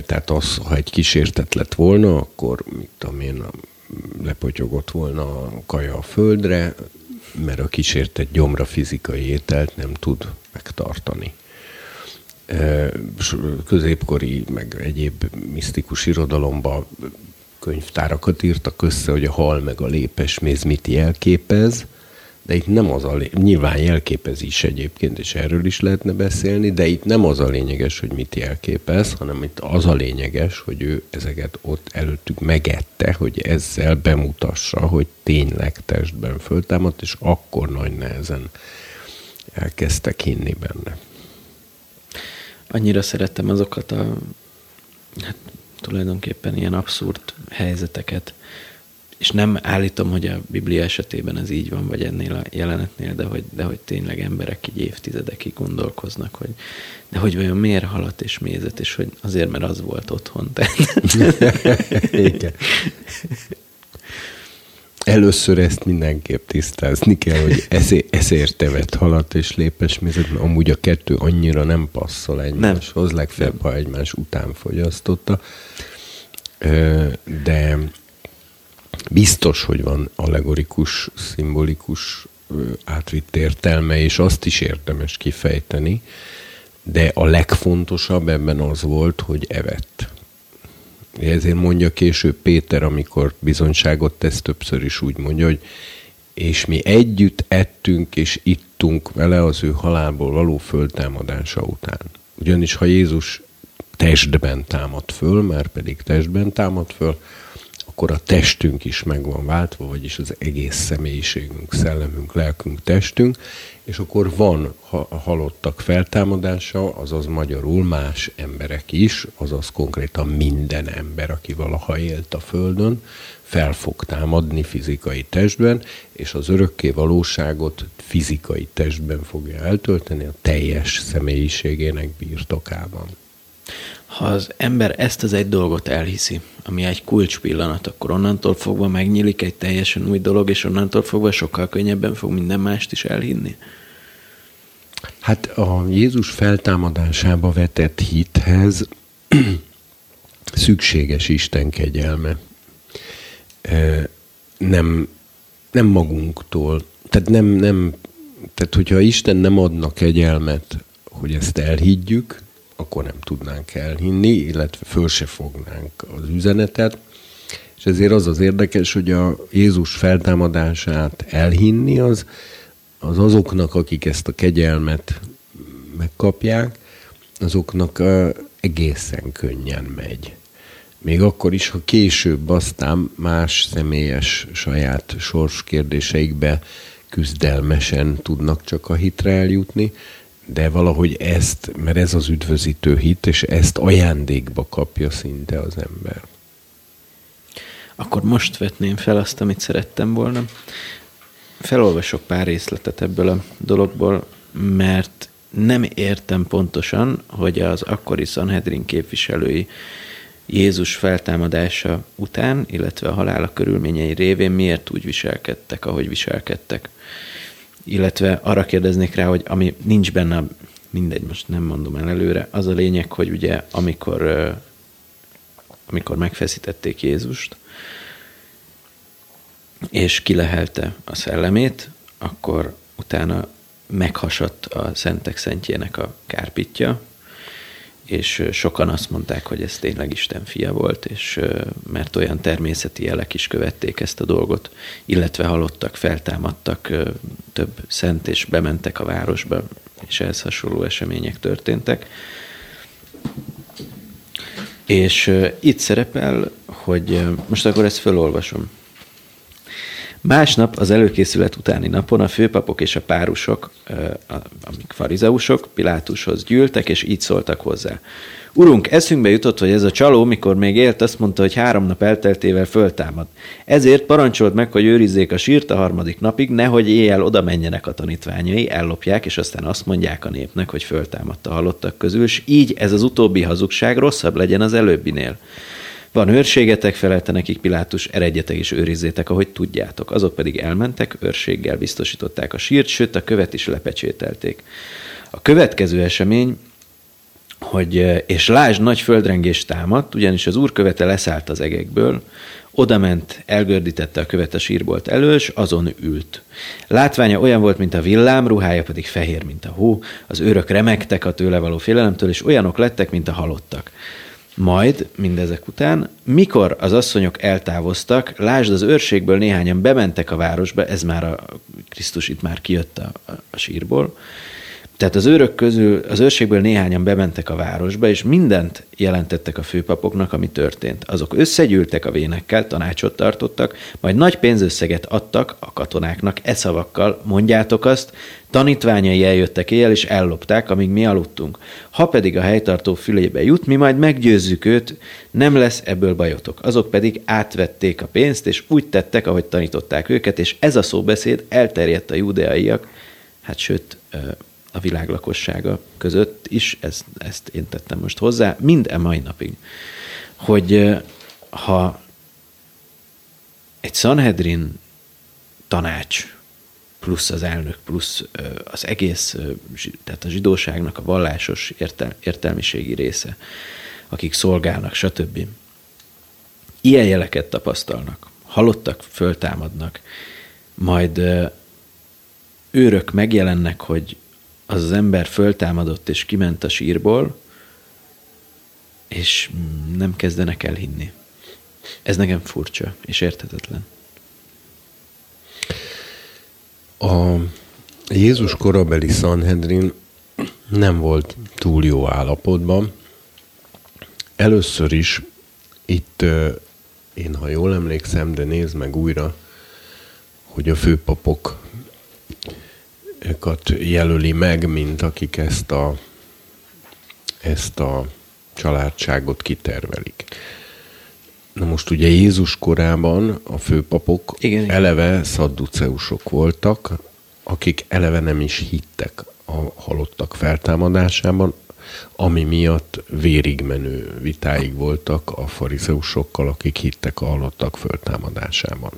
[0.07, 3.45] Tehát az, ha egy kísértet lett volna, akkor mit tudom én,
[4.23, 6.75] lepotyogott volna a kaja a földre,
[7.45, 11.35] mert a kísértet gyomra fizikai ételt nem tud megtartani.
[13.67, 16.87] Középkori, meg egyéb misztikus irodalomban
[17.63, 21.87] könyvtárakat írtak össze, hogy a hal meg a lépesméz mit jelképez,
[22.43, 23.31] de itt nem az a lé...
[23.35, 27.99] nyilván jelképez is egyébként, és erről is lehetne beszélni, de itt nem az a lényeges,
[27.99, 33.41] hogy mit jelképez, hanem itt az a lényeges, hogy ő ezeket ott előttük megette, hogy
[33.41, 38.51] ezzel bemutassa, hogy tényleg testben föltámadt, és akkor nagy nehezen
[39.53, 40.99] elkezdtek hinni benne.
[42.69, 44.17] Annyira szerettem azokat a
[45.23, 45.37] hát,
[45.83, 48.35] tulajdonképpen ilyen abszurd helyzeteket,
[49.23, 53.25] és nem állítom, hogy a Biblia esetében ez így van, vagy ennél a jelenetnél, de
[53.25, 56.55] hogy, de hogy tényleg emberek így évtizedekig gondolkoznak, hogy
[57.09, 60.51] de hogy vajon miért halat és mézet, és hogy azért, mert az volt otthon.
[62.13, 62.53] Igen.
[65.05, 70.71] Először ezt mindenképp tisztázni kell, hogy ezért, ezért tevet halat és lépes mézet, mert amúgy
[70.71, 73.17] a kettő annyira nem passzol egymáshoz, nem.
[73.17, 75.41] legfeljebb, ha egymás után fogyasztotta.
[77.43, 77.79] De
[79.11, 82.27] biztos, hogy van allegorikus, szimbolikus
[82.85, 86.03] átvitt értelme, és azt is érdemes kifejteni,
[86.83, 90.09] de a legfontosabb ebben az volt, hogy evett.
[91.21, 95.61] Ezért mondja később Péter, amikor bizonyságot tesz, többször is úgy mondja, hogy
[96.35, 102.01] és mi együtt ettünk és ittunk vele az ő halálból való föltámadása után.
[102.35, 103.43] Ugyanis ha Jézus
[103.97, 107.19] testben támad föl, már pedig testben támad föl,
[107.95, 113.37] akkor a testünk is meg van váltva, vagyis az egész személyiségünk, szellemünk, lelkünk, testünk,
[113.85, 114.75] és akkor van
[115.09, 122.35] a halottak feltámadása, azaz magyarul más emberek is, azaz konkrétan minden ember, aki valaha élt
[122.35, 123.03] a Földön,
[123.43, 130.99] fel fog támadni fizikai testben, és az örökké valóságot fizikai testben fogja eltölteni a teljes
[130.99, 133.07] személyiségének birtokában.
[134.07, 138.89] Ha az ember ezt az egy dolgot elhiszi, ami egy kulcs pillanat, akkor onnantól fogva
[138.89, 143.57] megnyílik egy teljesen új dolog, és onnantól fogva sokkal könnyebben fog minden mást is elhinni.
[145.21, 148.89] Hát a Jézus feltámadásába vetett hithez
[150.55, 152.37] szükséges Isten kegyelme.
[154.59, 155.09] Nem,
[155.71, 156.83] nem magunktól.
[157.09, 157.95] Tehát nem, nem,
[158.55, 160.77] tehát hogyha Isten nem adna kegyelmet,
[161.11, 162.43] hogy ezt elhiggyük,
[162.83, 166.99] akkor nem tudnánk elhinni, illetve föl se fognánk az üzenetet.
[167.77, 172.27] És ezért az az érdekes, hogy a Jézus feltámadását elhinni az,
[172.99, 175.21] az azoknak, akik ezt a kegyelmet
[175.99, 176.79] megkapják,
[177.39, 178.03] azoknak
[178.61, 180.35] egészen könnyen megy.
[180.99, 186.63] Még akkor is, ha később aztán más személyes saját sorskérdéseikbe
[187.09, 189.93] küzdelmesen tudnak csak a hitre eljutni,
[190.45, 196.23] de valahogy ezt, mert ez az üdvözítő hit, és ezt ajándékba kapja szinte az ember.
[197.95, 200.45] Akkor most vetném fel azt, amit szerettem volna.
[201.61, 209.69] Felolvasok pár részletet ebből a dologból, mert nem értem pontosan, hogy az akkori Sanhedrin képviselői
[210.47, 216.89] Jézus feltámadása után, illetve a halála körülményei révén miért úgy viselkedtek, ahogy viselkedtek
[217.85, 220.43] illetve arra kérdeznék rá, hogy ami nincs benne,
[220.91, 224.53] mindegy, most nem mondom el előre, az a lényeg, hogy ugye amikor,
[225.87, 227.57] amikor megfeszítették Jézust,
[229.91, 233.49] és kilehelte a szellemét, akkor utána
[233.87, 237.01] meghasadt a szentek szentjének a kárpitja,
[238.13, 241.41] és sokan azt mondták, hogy ez tényleg Isten fia volt, és
[241.93, 244.71] mert olyan természeti jelek is követték ezt a dolgot,
[245.05, 246.91] illetve halottak, feltámadtak
[247.53, 249.63] több szent, és bementek a városba,
[250.09, 252.07] és ehhez hasonló események történtek.
[254.87, 258.71] És itt szerepel, hogy most akkor ezt felolvasom.
[260.25, 263.71] Másnap az előkészület utáni napon a főpapok és a párusok,
[264.65, 268.01] amik farizeusok, Pilátushoz gyűltek, és így szóltak hozzá.
[268.55, 272.03] Urunk, eszünkbe jutott, hogy ez a csaló, mikor még élt, azt mondta, hogy három nap
[272.03, 273.27] elteltével föltámad.
[273.65, 277.95] Ezért parancsolt meg, hogy őrizzék a sírt a harmadik napig, nehogy éjjel oda menjenek a
[277.95, 282.75] tanítványai, ellopják, és aztán azt mondják a népnek, hogy föltámadt a halottak közül, és így
[282.77, 285.37] ez az utóbbi hazugság rosszabb legyen az előbbinél.
[286.13, 290.11] Van őrségetek, felelte nekik Pilátus, eredjetek és őrizzétek, ahogy tudjátok.
[290.11, 294.63] Azok pedig elmentek, őrséggel biztosították a sírt, sőt a követ is lepecsételték.
[295.31, 296.59] A következő esemény,
[297.61, 302.23] hogy és lásd, nagy földrengés támadt, ugyanis az úrkövete leszállt az egekből,
[302.75, 306.43] Oda ment, elgördítette a követ a sírbolt elől, s azon ült.
[306.87, 311.25] Látványa olyan volt, mint a villám, ruhája pedig fehér, mint a hó, az őrök remektek
[311.25, 313.91] a tőle való félelemtől, és olyanok lettek, mint a halottak.
[314.55, 321.03] Majd, mindezek után, mikor az asszonyok eltávoztak, lásd, az őrségből néhányan bementek a városba, ez
[321.03, 321.39] már a
[321.89, 323.13] Krisztus itt már kijött a,
[323.51, 324.17] a sírból,
[325.03, 330.33] tehát az őrök közül, az őrségből néhányan bementek a városba, és mindent jelentettek a főpapoknak,
[330.33, 331.05] ami történt.
[331.05, 337.85] Azok összegyűltek a vénekkel, tanácsot tartottak, majd nagy pénzösszeget adtak a katonáknak e szavakkal, mondjátok
[337.85, 338.13] azt,
[338.51, 341.59] tanítványai eljöttek éjjel, és ellopták, amíg mi aludtunk.
[341.91, 344.97] Ha pedig a helytartó fülébe jut, mi majd meggyőzzük őt,
[345.31, 346.59] nem lesz ebből bajotok.
[346.63, 351.45] Azok pedig átvették a pénzt, és úgy tettek, ahogy tanították őket, és ez a szóbeszéd
[351.49, 352.89] elterjedt a judeaiak,
[353.41, 353.97] hát sőt,
[354.73, 359.57] a világ lakossága között is, ezt, ezt én tettem most hozzá, mind e mai napig,
[360.37, 360.97] hogy
[361.51, 362.01] ha
[363.81, 364.79] egy Sanhedrin
[365.69, 366.37] tanács
[366.99, 368.25] plusz az elnök, plusz
[368.65, 369.37] az egész,
[370.05, 373.37] tehát a zsidóságnak a vallásos értel, értelmiségi része,
[374.09, 375.47] akik szolgálnak, stb.
[376.81, 380.01] Ilyen jeleket tapasztalnak, halottak, föltámadnak,
[380.75, 381.21] majd
[382.71, 384.17] őrök megjelennek, hogy
[384.67, 387.41] az az ember föltámadott és kiment a sírból,
[389.09, 389.51] és
[389.97, 391.13] nem kezdenek el hinni.
[392.03, 393.87] Ez nekem furcsa és érthetetlen.
[396.99, 397.37] A
[398.09, 399.93] Jézus korabeli Sanhedrin
[400.69, 402.93] nem volt túl jó állapotban.
[404.37, 405.23] Először is
[405.85, 406.25] itt,
[407.15, 409.37] én ha jól emlékszem, de nézd meg újra,
[410.45, 411.61] hogy a főpapok
[413.79, 415.99] jelöli meg, mint akik ezt a,
[417.41, 418.07] ezt a
[418.55, 420.25] családságot kitervelik.
[421.53, 426.93] Na most ugye Jézus korában a főpapok igen, eleve szadduceusok voltak,
[427.43, 431.55] akik eleve nem is hittek a halottak feltámadásában,
[432.17, 438.93] ami miatt vérig menő vitáig voltak a farizeusokkal, akik hittek a halottak feltámadásában.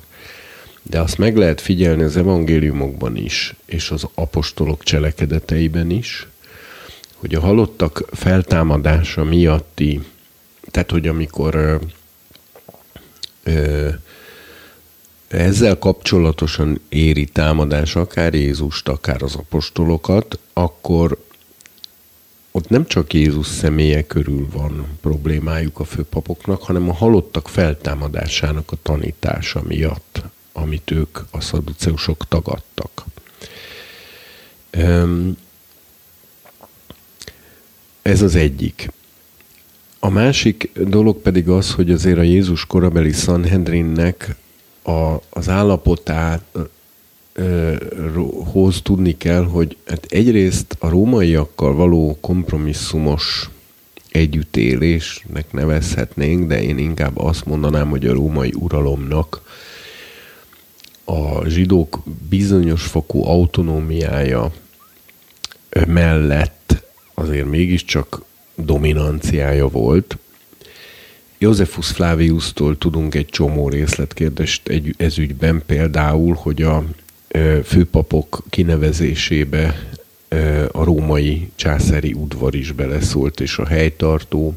[0.89, 6.27] De azt meg lehet figyelni az evangéliumokban is, és az apostolok cselekedeteiben is,
[7.15, 10.01] hogy a halottak feltámadása miatti,
[10.71, 11.75] tehát hogy amikor ö,
[13.43, 13.89] ö,
[15.27, 21.17] ezzel kapcsolatosan éri támadás akár Jézust, akár az apostolokat, akkor
[22.51, 28.77] ott nem csak Jézus személye körül van problémájuk a főpapoknak, hanem a halottak feltámadásának a
[28.81, 30.21] tanítása miatt
[30.57, 33.05] amit ők, a szaduceusok tagadtak.
[38.01, 38.91] Ez az egyik.
[39.99, 44.35] A másik dolog pedig az, hogy azért a Jézus korabeli Sanhedrinnek
[44.83, 46.43] a, az állapotát
[48.51, 53.49] hoz tudni kell, hogy hát egyrészt a rómaiakkal való kompromisszumos
[54.11, 59.41] együttélésnek nevezhetnénk, de én inkább azt mondanám, hogy a római uralomnak
[61.05, 64.51] a zsidók bizonyos fokú autonómiája
[65.87, 68.23] mellett azért mégiscsak
[68.55, 70.17] dominanciája volt.
[71.37, 76.83] Józefus Flavius-tól tudunk egy csomó részletkérdést egy, ez ügyben, például, hogy a
[77.63, 79.89] főpapok kinevezésébe
[80.71, 84.55] a római császári udvar is beleszólt, és a helytartó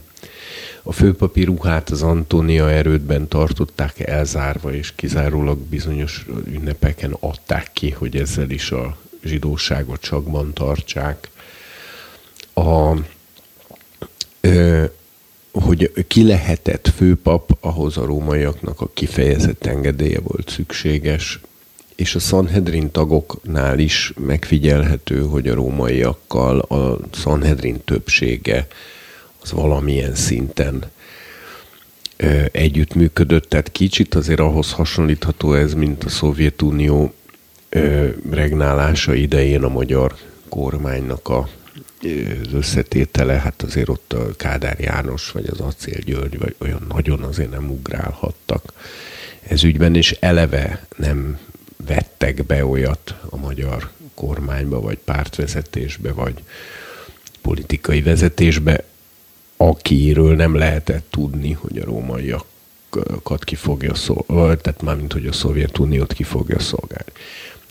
[0.89, 8.17] a főpapi ruhát az Antonia erődben tartották elzárva, és kizárólag bizonyos ünnepeken adták ki, hogy
[8.17, 11.31] ezzel is a zsidóságot csakban tartsák.
[12.55, 12.95] A,
[14.41, 14.85] ö,
[15.53, 21.41] hogy ki lehetett főpap, ahhoz a rómaiaknak a kifejezett engedélye volt szükséges,
[21.97, 28.67] és a Sanhedrin tagoknál is megfigyelhető, hogy a rómaiakkal a Sanhedrin többsége
[29.49, 30.85] az valamilyen szinten
[32.53, 37.15] együttműködött, tehát kicsit azért ahhoz hasonlítható ez, mint a Szovjetunió
[38.31, 40.15] regnálása idején a magyar
[40.49, 41.49] kormánynak a
[42.45, 47.23] az összetétele, hát azért ott a Kádár János, vagy az Acél György, vagy olyan nagyon
[47.23, 48.73] azért nem ugrálhattak
[49.49, 51.39] ez ügyben, és eleve nem
[51.87, 56.35] vettek be olyat a magyar kormányba, vagy pártvezetésbe, vagy
[57.43, 58.85] politikai vezetésbe,
[59.61, 66.13] akiről nem lehetett tudni, hogy a rómaiakat ki fogja szolgálni, tehát mármint, hogy a Szovjetuniót
[66.13, 67.13] ki fogja szolgálni.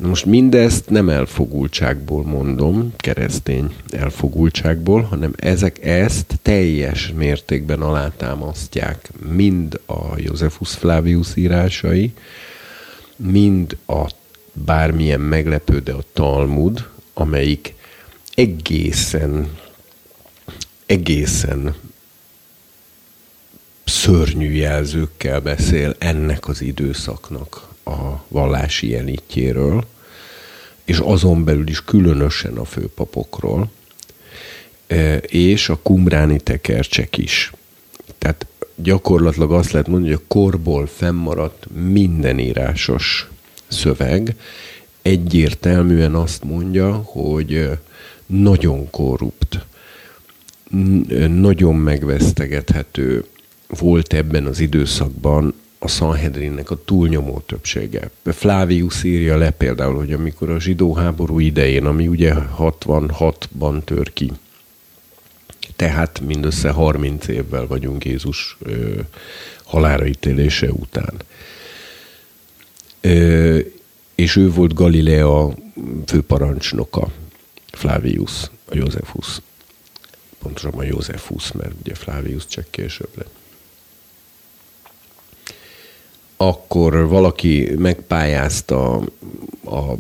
[0.04, 10.18] Most mindezt nem elfogultságból mondom, keresztény elfogultságból, hanem ezek ezt teljes mértékben alátámasztják mind a
[10.18, 12.14] Josephus Flavius írásai,
[13.16, 14.10] mind a
[14.54, 17.76] bármilyen meglepő, de a Talmud, amelyik
[18.36, 19.50] egészen,
[20.88, 21.76] egészen
[23.84, 29.86] szörnyű jelzőkkel beszél ennek az időszaknak a vallási elitjéről,
[30.84, 33.72] és azon belül is különösen a főpapokról,
[34.88, 37.52] e, és a kumráni tekercsek is.
[38.18, 43.30] Tehát gyakorlatilag azt lehet mondani, hogy a korból fennmaradt minden írásos
[43.68, 44.36] szöveg
[45.02, 47.70] egyértelműen azt mondja, hogy
[48.26, 49.66] nagyon korrupt,
[51.28, 53.26] nagyon megvesztegethető
[53.68, 58.10] volt ebben az időszakban a Sanhedrinnek a túlnyomó többsége.
[58.24, 64.32] Flavius írja le például, hogy amikor a zsidó háború idején, ami ugye 66-ban tör ki,
[65.76, 69.00] tehát mindössze 30 évvel vagyunk Jézus ö,
[69.64, 71.14] halára ítélése után.
[73.02, 73.60] Ö,
[74.16, 75.54] és ő volt Galilea
[76.06, 77.12] főparancsnoka,
[77.72, 79.42] Flavius, a Józefus.
[80.48, 83.36] Pontosabban Józefus, mert ugye Flavius csak később lett.
[86.38, 88.96] Akkor valaki megpályázta
[89.66, 89.94] a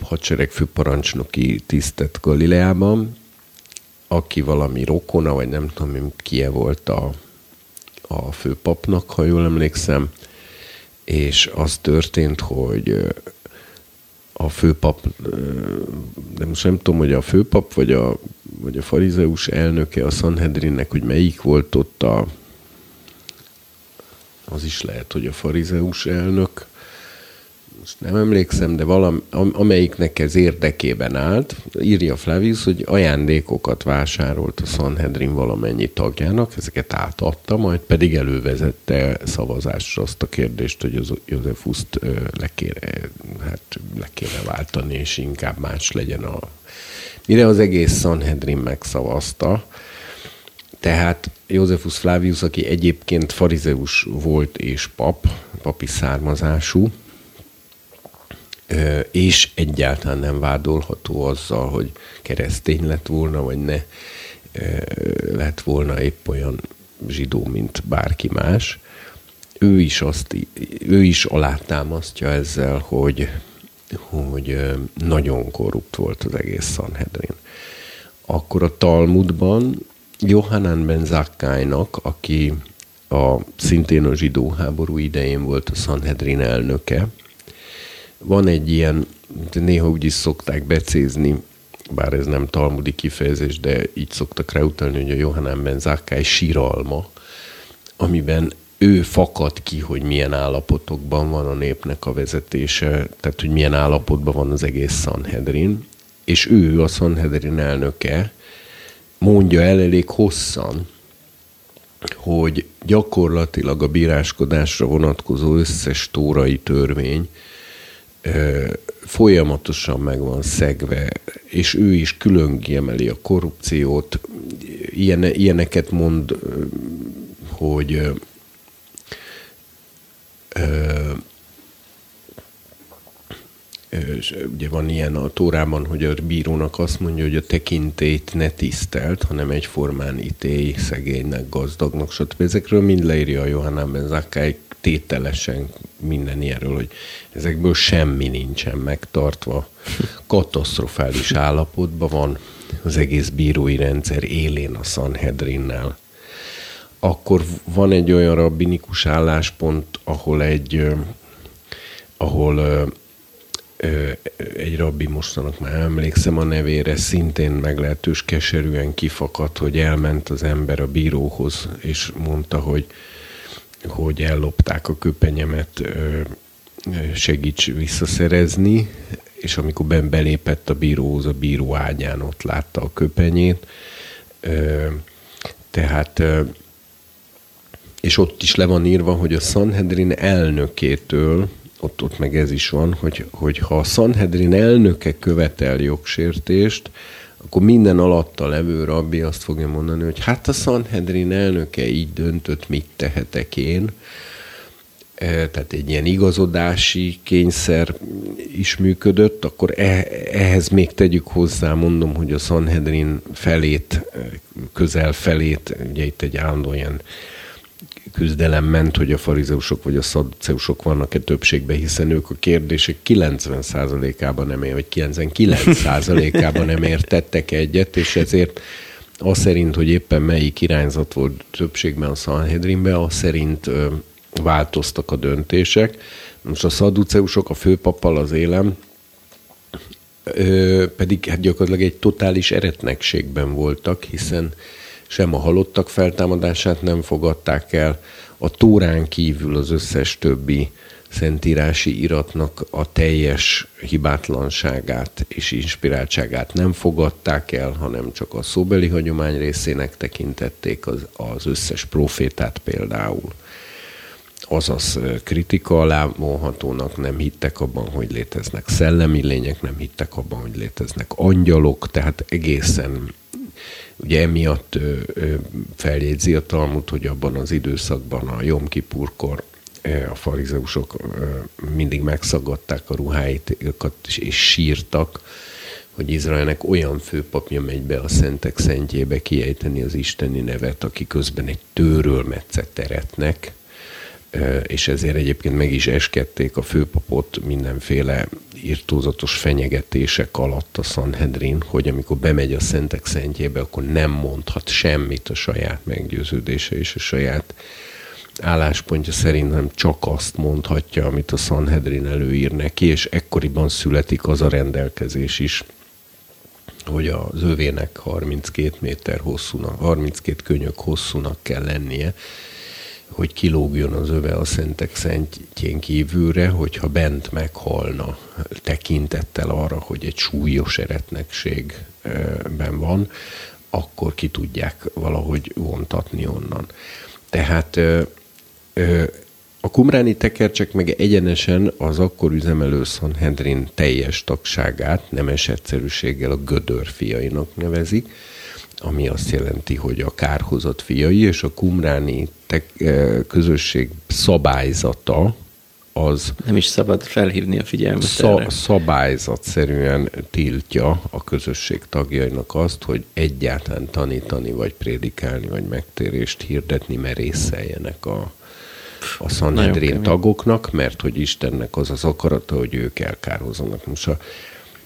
[0.00, 3.16] hadsereg főparancsnoki tisztet Galileában,
[4.08, 7.12] aki valami rokona, vagy nem tudom, kie volt a,
[8.00, 10.10] a főpapnak, ha jól emlékszem,
[11.04, 13.14] és az történt, hogy
[14.36, 15.06] a főpap,
[16.34, 18.16] de most nem tudom, hogy a főpap, vagy a,
[18.60, 22.26] vagy a farizeus elnöke a Sanhedrinnek, hogy melyik volt ott a
[24.48, 26.66] az is lehet, hogy a farizeus elnök,
[27.86, 29.22] most nem emlékszem, de valam,
[29.52, 37.56] amelyiknek ez érdekében állt, írja Flavius, hogy ajándékokat vásárolt a Sanhedrin valamennyi tagjának, ezeket átadta,
[37.56, 42.00] majd pedig elővezette szavazásra azt a kérdést, hogy az Józefuszt
[42.38, 42.80] le kéne,
[43.44, 46.38] hát le kéne váltani, és inkább más legyen a...
[47.26, 49.66] Mire az egész Sanhedrin megszavazta,
[50.80, 55.26] tehát Józefus Flavius, aki egyébként farizeus volt és pap,
[55.62, 56.90] papi származású,
[59.10, 61.92] és egyáltalán nem vádolható azzal, hogy
[62.22, 63.82] keresztény lett volna, vagy ne
[65.32, 66.60] lett volna épp olyan
[67.08, 68.78] zsidó, mint bárki más.
[69.58, 70.36] Ő is, azt,
[70.78, 73.28] ő is alátámasztja ezzel, hogy,
[73.98, 74.58] hogy
[74.94, 77.34] nagyon korrupt volt az egész Sanhedrin.
[78.26, 79.86] Akkor a Talmudban
[80.18, 82.52] Johanan ben Zakkájnak, aki
[83.08, 87.06] a, szintén a zsidó háború idején volt a Sanhedrin elnöke.
[88.18, 89.06] Van egy ilyen,
[89.52, 91.42] néha úgy is szokták becézni,
[91.90, 97.08] bár ez nem talmudi kifejezés, de így szoktak rá utalni, hogy a Johanan ben síralma,
[97.96, 103.74] amiben ő fakad ki, hogy milyen állapotokban van a népnek a vezetése, tehát hogy milyen
[103.74, 105.86] állapotban van az egész Sanhedrin,
[106.24, 108.32] és ő a Sanhedrin elnöke,
[109.18, 110.86] mondja el elég hosszan,
[112.14, 117.28] hogy gyakorlatilag a bíráskodásra vonatkozó összes tórai törvény
[119.00, 121.10] folyamatosan meg van szegve,
[121.44, 124.20] és ő is külön kiemeli a korrupciót.
[124.90, 126.36] Ilyen, ilyeneket mond,
[127.48, 128.00] hogy
[134.54, 139.22] ugye van ilyen a Tórában, hogy a bírónak azt mondja, hogy a tekintét ne tisztelt,
[139.22, 142.40] hanem egyformán ítélj szegénynek, gazdagnak, stb.
[142.40, 144.08] Ezekről mind leírja a Johanna Ben
[144.86, 145.68] tételesen
[146.00, 146.88] minden ilyenről, hogy
[147.32, 149.68] ezekből semmi nincsen megtartva.
[150.26, 152.38] Katasztrofális állapotban van
[152.82, 155.96] az egész bírói rendszer élén a Sanhedrinnel.
[156.98, 160.86] Akkor van egy olyan rabbinikus álláspont, ahol egy
[162.16, 162.88] ahol
[164.56, 170.80] egy rabbi mostanak már emlékszem a nevére, szintén meglehetős keserűen kifakadt, hogy elment az ember
[170.80, 172.86] a bíróhoz, és mondta, hogy,
[173.88, 175.82] hogy ellopták a köpenyemet,
[177.14, 178.90] segíts visszaszerezni,
[179.34, 183.66] és amikor ben belépett a bíróhoz, a bíró ágyán ott látta a köpenyét,
[185.70, 186.22] tehát
[188.00, 191.48] és ott is le van írva, hogy a Sanhedrin elnökétől
[191.80, 196.90] ott, ott meg ez is van, hogy, hogy ha a Sanhedrin elnöke követel jogsértést,
[197.44, 202.68] akkor minden alatta levő rabbi azt fogja mondani, hogy hát a Sanhedrin elnöke így döntött,
[202.68, 203.90] mit tehetek én.
[205.18, 207.94] tehát egy ilyen igazodási kényszer
[208.56, 214.00] is működött, akkor e, ehhez még tegyük hozzá, mondom, hogy a Sanhedrin felét,
[214.72, 217.00] közel felét, ugye itt egy állandó ilyen
[218.12, 224.46] küzdelem ment, hogy a farizeusok vagy a szadceusok vannak-e többségben, hiszen ők a kérdések 90%-ában
[224.46, 228.60] nem ér, vagy 99%-ában nem értettek egyet, és ezért
[229.18, 233.86] az szerint, hogy éppen melyik irányzat volt többségben a Sanhedrinben, az szerint ö,
[234.42, 236.02] változtak a döntések.
[236.42, 238.76] Most a szaduceusok a főpappal az élem,
[240.24, 244.52] ö, pedig hát gyakorlatilag egy totális eretnekségben voltak, hiszen
[245.06, 248.00] sem a halottak feltámadását nem fogadták el,
[248.38, 250.70] a Tórán kívül az összes többi
[251.08, 259.38] szentírási iratnak a teljes hibátlanságát és inspiráltságát nem fogadták el, hanem csak a szóbeli hagyomány
[259.38, 263.32] részének tekintették az, az összes profétát például.
[264.48, 270.56] Azaz kritika alá vonhatónak nem hittek abban, hogy léteznek szellemi lények, nem hittek abban, hogy
[270.56, 273.14] léteznek angyalok, tehát egészen
[273.96, 275.34] Ugye emiatt ö,
[275.76, 279.42] feljegyzi a Talmud, hogy abban az időszakban a Jom Kipurkor
[280.10, 280.96] a farizeusok
[281.74, 285.20] mindig megszagadták a ruháikat és, sírtak,
[285.90, 291.46] hogy Izraelnek olyan főpapja megy be a szentek szentjébe kiejteni az isteni nevet, aki közben
[291.46, 293.52] egy tőről metszett eretnek,
[294.66, 298.28] és ezért egyébként meg is eskedték a főpapot mindenféle
[298.62, 305.28] írtózatos fenyegetések alatt a Sanhedrin, hogy amikor bemegy a szentek szentjébe, akkor nem mondhat semmit
[305.28, 307.54] a saját meggyőződése és a saját
[308.40, 314.42] álláspontja szerint nem csak azt mondhatja, amit a Sanhedrin előír neki, és ekkoriban születik az
[314.42, 315.64] a rendelkezés is,
[316.84, 322.14] hogy az övének 32 méter hosszúnak, 32 könyök hosszúnak kell lennie,
[323.08, 328.18] hogy kilógjon az öve a szentek szentjén kívülre, hogyha bent meghalna
[328.62, 333.10] tekintettel arra, hogy egy súlyos eretnekségben van,
[333.70, 336.66] akkor ki tudják valahogy vontatni onnan.
[337.30, 337.76] Tehát
[339.60, 346.86] a kumráni tekercsek meg egyenesen az akkor üzemelő Sanhedrin teljes tagságát nemes egyszerűséggel a Gödör
[346.86, 348.08] fiainak nevezik,
[348.78, 355.34] ami azt jelenti, hogy a kárhozott fiai és a kumráni te- közösség szabályzata
[355.92, 356.34] az...
[356.46, 358.50] Nem is szabad felhívni a figyelmet szab- erre.
[358.50, 368.06] Szabályzatszerűen tiltja a közösség tagjainak azt, hogy egyáltalán tanítani, vagy prédikálni, vagy megtérést hirdetni merészeljenek
[368.06, 368.32] a,
[369.18, 373.86] a Sanhedrin tagoknak, mert hogy Istennek az az akarata, hogy ők elkárhozzanak.
[373.86, 374.18] Most, a,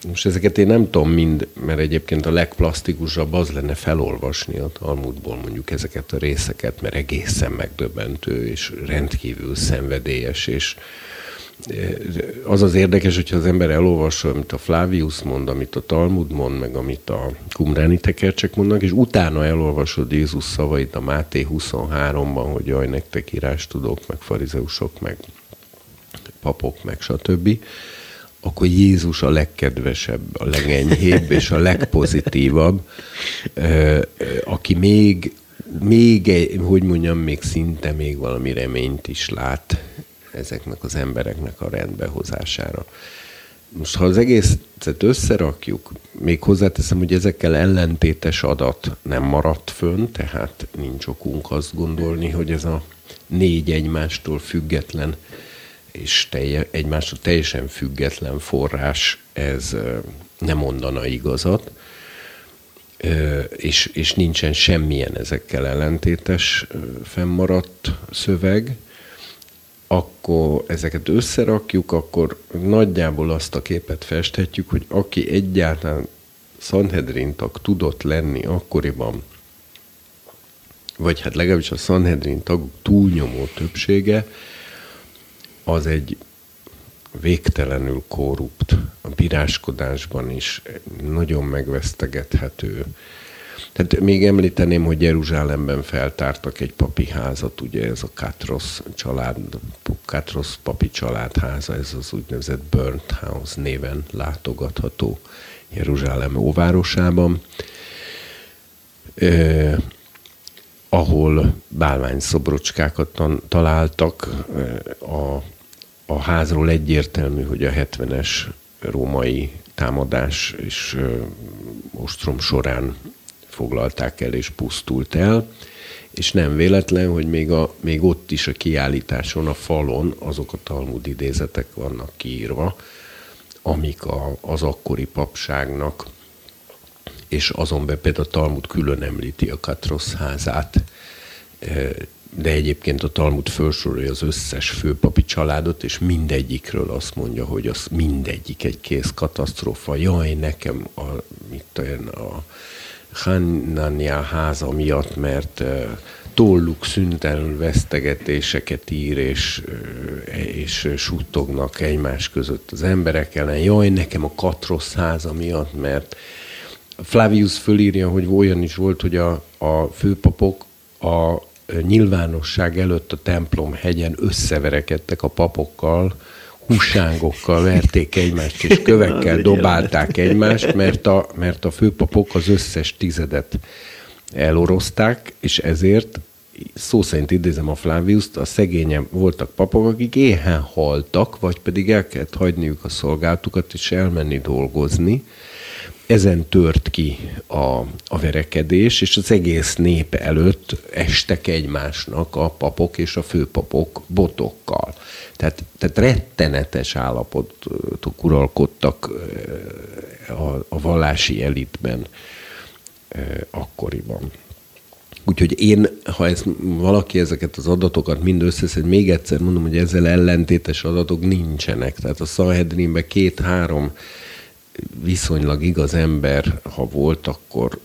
[0.07, 5.37] most ezeket én nem tudom mind, mert egyébként a legplastikusabb az lenne felolvasni a Talmudból
[5.37, 10.77] mondjuk ezeket a részeket, mert egészen megdöbbentő és rendkívül szenvedélyes, és
[12.45, 16.59] az az érdekes, hogyha az ember elolvassa, amit a Flavius mond, amit a Talmud mond,
[16.59, 22.67] meg amit a kumráni tekercsek mondnak, és utána elolvasod Jézus szavait a Máté 23-ban, hogy
[22.67, 25.17] jaj, nektek írás tudok, meg farizeusok, meg
[26.41, 27.59] papok, meg stb.,
[28.41, 32.89] akkor Jézus a legkedvesebb, a legenyhébb és a legpozitívabb,
[34.45, 35.35] aki még,
[35.81, 39.83] még, hogy mondjam, még szinte még valami reményt is lát
[40.33, 42.87] ezeknek az embereknek a rendbehozására.
[43.69, 50.67] Most ha az egészet összerakjuk, még hozzáteszem, hogy ezekkel ellentétes adat nem maradt fönn, tehát
[50.77, 52.83] nincs okunk azt gondolni, hogy ez a
[53.27, 55.17] négy egymástól független
[55.93, 59.77] és telje, egymástól teljesen független forrás, ez
[60.39, 61.71] nem mondana igazat,
[63.57, 66.67] és, és nincsen semmilyen ezekkel ellentétes
[67.05, 68.77] fennmaradt szöveg,
[69.87, 76.07] akkor ezeket összerakjuk, akkor nagyjából azt a képet festhetjük, hogy aki egyáltalán
[76.59, 79.23] Sanhedrin tag tudott lenni akkoriban,
[80.97, 84.27] vagy hát legalábbis a Sanhedrin tagok túlnyomó többsége,
[85.65, 86.17] az egy
[87.21, 90.63] végtelenül korrupt, a bíráskodásban is
[91.03, 92.85] nagyon megvesztegethető.
[93.73, 99.37] Tehát még említeném, hogy Jeruzsálemben feltártak egy papi házat, ugye ez a Katros család,
[100.05, 105.19] Katros papi családháza, ez az úgynevezett Burnt House néven látogatható
[105.69, 107.41] Jeruzsálem óvárosában,
[109.15, 109.77] eh,
[110.93, 114.29] ahol bálványszobrocskákat találtak
[115.01, 115.43] a
[116.11, 118.29] a házról egyértelmű, hogy a 70-es
[118.79, 120.99] római támadás és
[121.93, 122.97] ostrom során
[123.49, 125.53] foglalták el és pusztult el,
[126.11, 130.59] és nem véletlen, hogy még, a, még ott is a kiállításon, a falon azok a
[130.63, 132.77] Talmud idézetek vannak kiírva,
[133.63, 136.07] amik a, az akkori papságnak,
[137.31, 140.83] és azon be például a Talmud külön említi a Katrosz házát,
[142.37, 147.87] de egyébként a Talmud felsorolja az összes főpapi családot, és mindegyikről azt mondja, hogy az
[147.91, 149.97] mindegyik egy kész katasztrófa.
[149.97, 151.03] Jaj, nekem a,
[151.51, 152.45] mit olyan, a
[153.13, 155.63] Hanania háza miatt, mert
[156.35, 159.63] tolluk szüntelenül vesztegetéseket ír, és,
[160.55, 163.59] és suttognak egymás között az emberek ellen.
[163.59, 166.17] Jaj, nekem a Katrosz háza miatt, mert
[167.03, 170.65] Flavius fölírja, hogy olyan is volt, hogy a, a főpapok
[171.01, 171.43] a
[171.83, 176.15] nyilvánosság előtt a templom hegyen összeverekedtek a papokkal,
[176.67, 183.59] húsángokkal verték egymást, és kövekkel dobálták egymást, mert a, mert a főpapok az összes tizedet
[184.33, 186.21] elorozták, és ezért
[186.75, 192.07] szó szerint idézem a Flavius-t, a szegényen voltak papok, akik éhen haltak, vagy pedig el
[192.07, 195.25] kellett hagyniuk a szolgáltukat, és elmenni dolgozni,
[196.11, 202.99] ezen tört ki a, a verekedés, és az egész nép előtt estek egymásnak a papok
[202.99, 204.95] és a főpapok botokkal.
[205.37, 209.11] Tehát, tehát rettenetes állapotok uralkodtak
[210.29, 212.07] a, a vallási elitben
[213.51, 214.31] akkoriban.
[215.25, 220.09] Úgyhogy én, ha ez, valaki ezeket az adatokat mind összeszed, még egyszer mondom, hogy ezzel
[220.09, 221.99] ellentétes adatok nincsenek.
[221.99, 223.93] Tehát a Szahedrinben két-három
[225.03, 227.79] viszonylag igaz ember, ha volt, akkor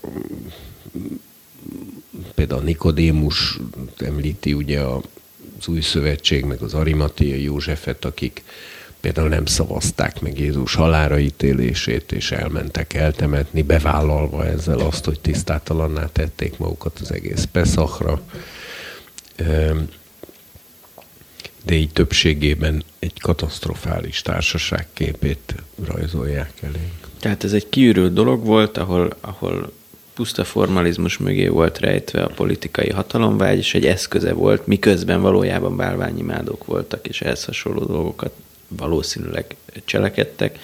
[2.34, 3.58] például Nikodémus
[3.98, 8.42] említi ugye az új szövetség, meg az Arimatia Józsefet, akik
[9.00, 16.06] például nem szavazták meg Jézus halára ítélését, és elmentek eltemetni, bevállalva ezzel azt, hogy tisztátalanná
[16.06, 18.22] tették magukat az egész Peszachra
[21.66, 25.54] de így többségében egy katasztrofális társaság képét
[25.84, 27.08] rajzolják elénk.
[27.20, 29.72] Tehát ez egy kiürült dolog volt, ahol, ahol
[30.14, 36.64] puszta formalizmus mögé volt rejtve a politikai hatalomvágy, és egy eszköze volt, miközben valójában bálványimádók
[36.64, 38.32] voltak, és ehhez hasonló dolgokat
[38.68, 40.58] valószínűleg cselekedtek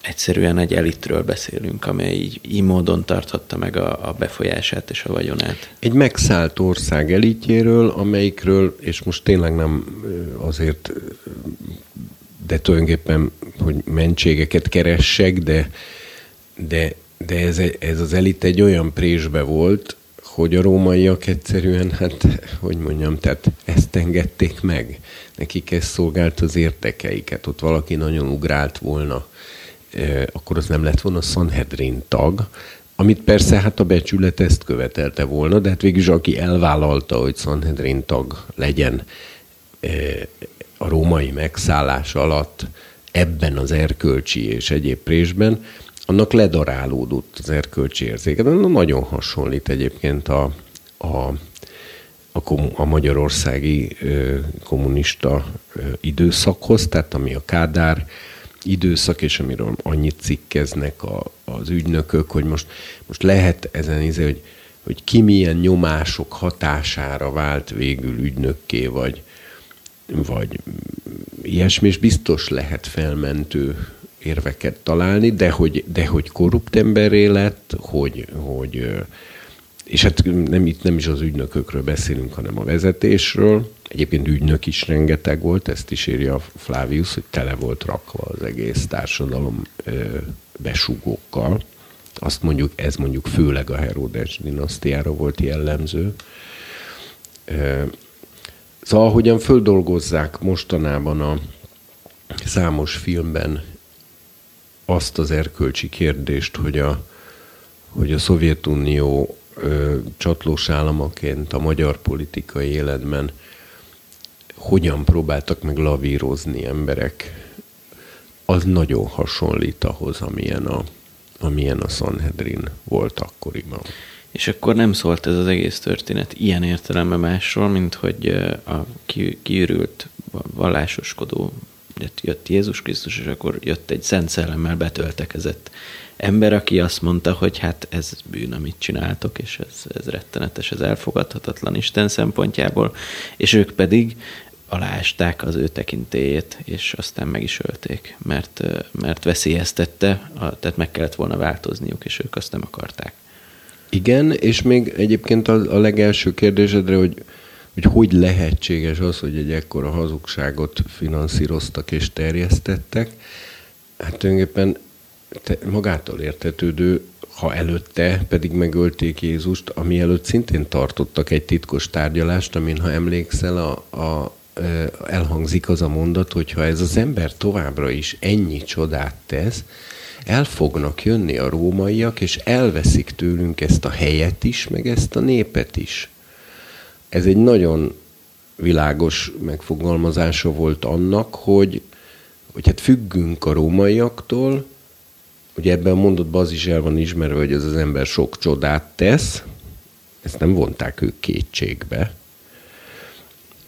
[0.00, 5.12] egyszerűen egy elitről beszélünk, amely így, így módon tarthatta meg a, a befolyását és a
[5.12, 5.74] vagyonát.
[5.78, 10.02] Egy megszállt ország elitjéről, amelyikről, és most tényleg nem
[10.36, 10.92] azért,
[12.46, 15.70] de tulajdonképpen, hogy mentségeket keressek, de,
[16.56, 16.94] de,
[17.26, 22.26] de ez, ez az elit egy olyan présbe volt, hogy a rómaiak egyszerűen, hát,
[22.60, 25.00] hogy mondjam, tehát ezt engedték meg.
[25.36, 27.46] Nekik ez szolgált az értekeiket.
[27.46, 29.26] Ott valaki nagyon ugrált volna
[30.32, 32.46] akkor az nem lett volna Sanhedrin tag,
[32.96, 38.04] amit persze hát a becsület ezt követelte volna, de hát végülis aki elvállalta, hogy Sanhedrin
[38.04, 39.02] tag legyen
[40.78, 42.66] a római megszállás alatt
[43.12, 45.64] ebben az erkölcsi és egyéb présben,
[46.04, 48.42] annak ledarálódott az erkölcsi érzéke.
[48.42, 50.52] De nagyon hasonlít egyébként a,
[50.96, 51.06] a,
[52.32, 52.40] a,
[52.74, 58.06] a magyarországi ö, kommunista ö, időszakhoz, tehát ami a Kádár
[58.62, 62.66] időszak, és amiről annyit cikkeznek a, az ügynökök, hogy most,
[63.06, 64.42] most lehet ezen izé, hogy,
[64.82, 69.22] hogy ki milyen nyomások hatására vált végül ügynökké, vagy,
[70.06, 70.60] vagy
[71.42, 73.88] ilyesmi, és biztos lehet felmentő
[74.18, 79.04] érveket találni, de hogy, de hogy korrupt emberré lett, hogy, hogy
[79.84, 83.72] és hát nem, itt nem is az ügynökökről beszélünk, hanem a vezetésről.
[83.90, 88.86] Egyébként ügynök is rengeteg volt, ezt is írja Flavius, hogy tele volt rakva az egész
[88.86, 89.62] társadalom
[90.58, 91.62] besugókkal.
[92.14, 96.14] Azt mondjuk, ez mondjuk főleg a Herodes dinasztiára volt jellemző.
[98.82, 101.38] Szóval, ahogyan földolgozzák mostanában a
[102.44, 103.64] számos filmben
[104.84, 107.06] azt az erkölcsi kérdést, hogy a,
[107.88, 113.30] hogy a Szovjetunió ö, csatlós államaként a magyar politikai életben
[114.60, 117.34] hogyan próbáltak meg lavírozni emberek,
[118.44, 120.84] az nagyon hasonlít ahhoz, amilyen a,
[121.38, 123.80] amilyen a Sanhedrin volt akkoriban.
[124.30, 128.28] És akkor nem szólt ez az egész történet ilyen értelemben másról, mint hogy
[128.66, 128.86] a
[129.42, 130.08] kiürült
[130.54, 131.52] vallásoskodó
[132.22, 135.70] jött Jézus Krisztus, és akkor jött egy szent szellemmel betöltekezett
[136.16, 140.80] ember, aki azt mondta, hogy hát ez bűn, amit csináltok, és ez, ez rettenetes, ez
[140.80, 142.94] elfogadhatatlan Isten szempontjából,
[143.36, 144.16] és ők pedig
[144.70, 148.62] alásták az ő tekintélyét, és aztán meg is ölték, mert,
[148.92, 153.12] mert veszélyeztette, tehát meg kellett volna változniuk, és ők azt nem akarták.
[153.88, 157.22] Igen, és még egyébként a, a legelső kérdésedre, hogy,
[157.74, 163.10] hogy hogy lehetséges az, hogy egy ekkora hazugságot finanszíroztak és terjesztettek,
[163.98, 164.76] hát tulajdonképpen
[165.42, 167.04] te, magától értetődő,
[167.34, 173.56] ha előtte pedig megölték Jézust, ami előtt szintén tartottak egy titkos tárgyalást, amin, ha emlékszel,
[173.56, 174.34] a, a,
[175.06, 179.64] elhangzik az a mondat, hogy ha ez az ember továbbra is ennyi csodát tesz,
[180.24, 185.20] el fognak jönni a rómaiak, és elveszik tőlünk ezt a helyet is, meg ezt a
[185.20, 186.10] népet is.
[187.08, 187.94] Ez egy nagyon
[188.56, 191.82] világos megfogalmazása volt annak, hogy,
[192.52, 194.66] hogy hát függünk a rómaiaktól,
[195.60, 198.82] Ugye ebben a mondatban az is el van ismerve, hogy ez az ember sok csodát
[198.94, 199.42] tesz,
[200.22, 202.12] ezt nem vonták ők kétségbe.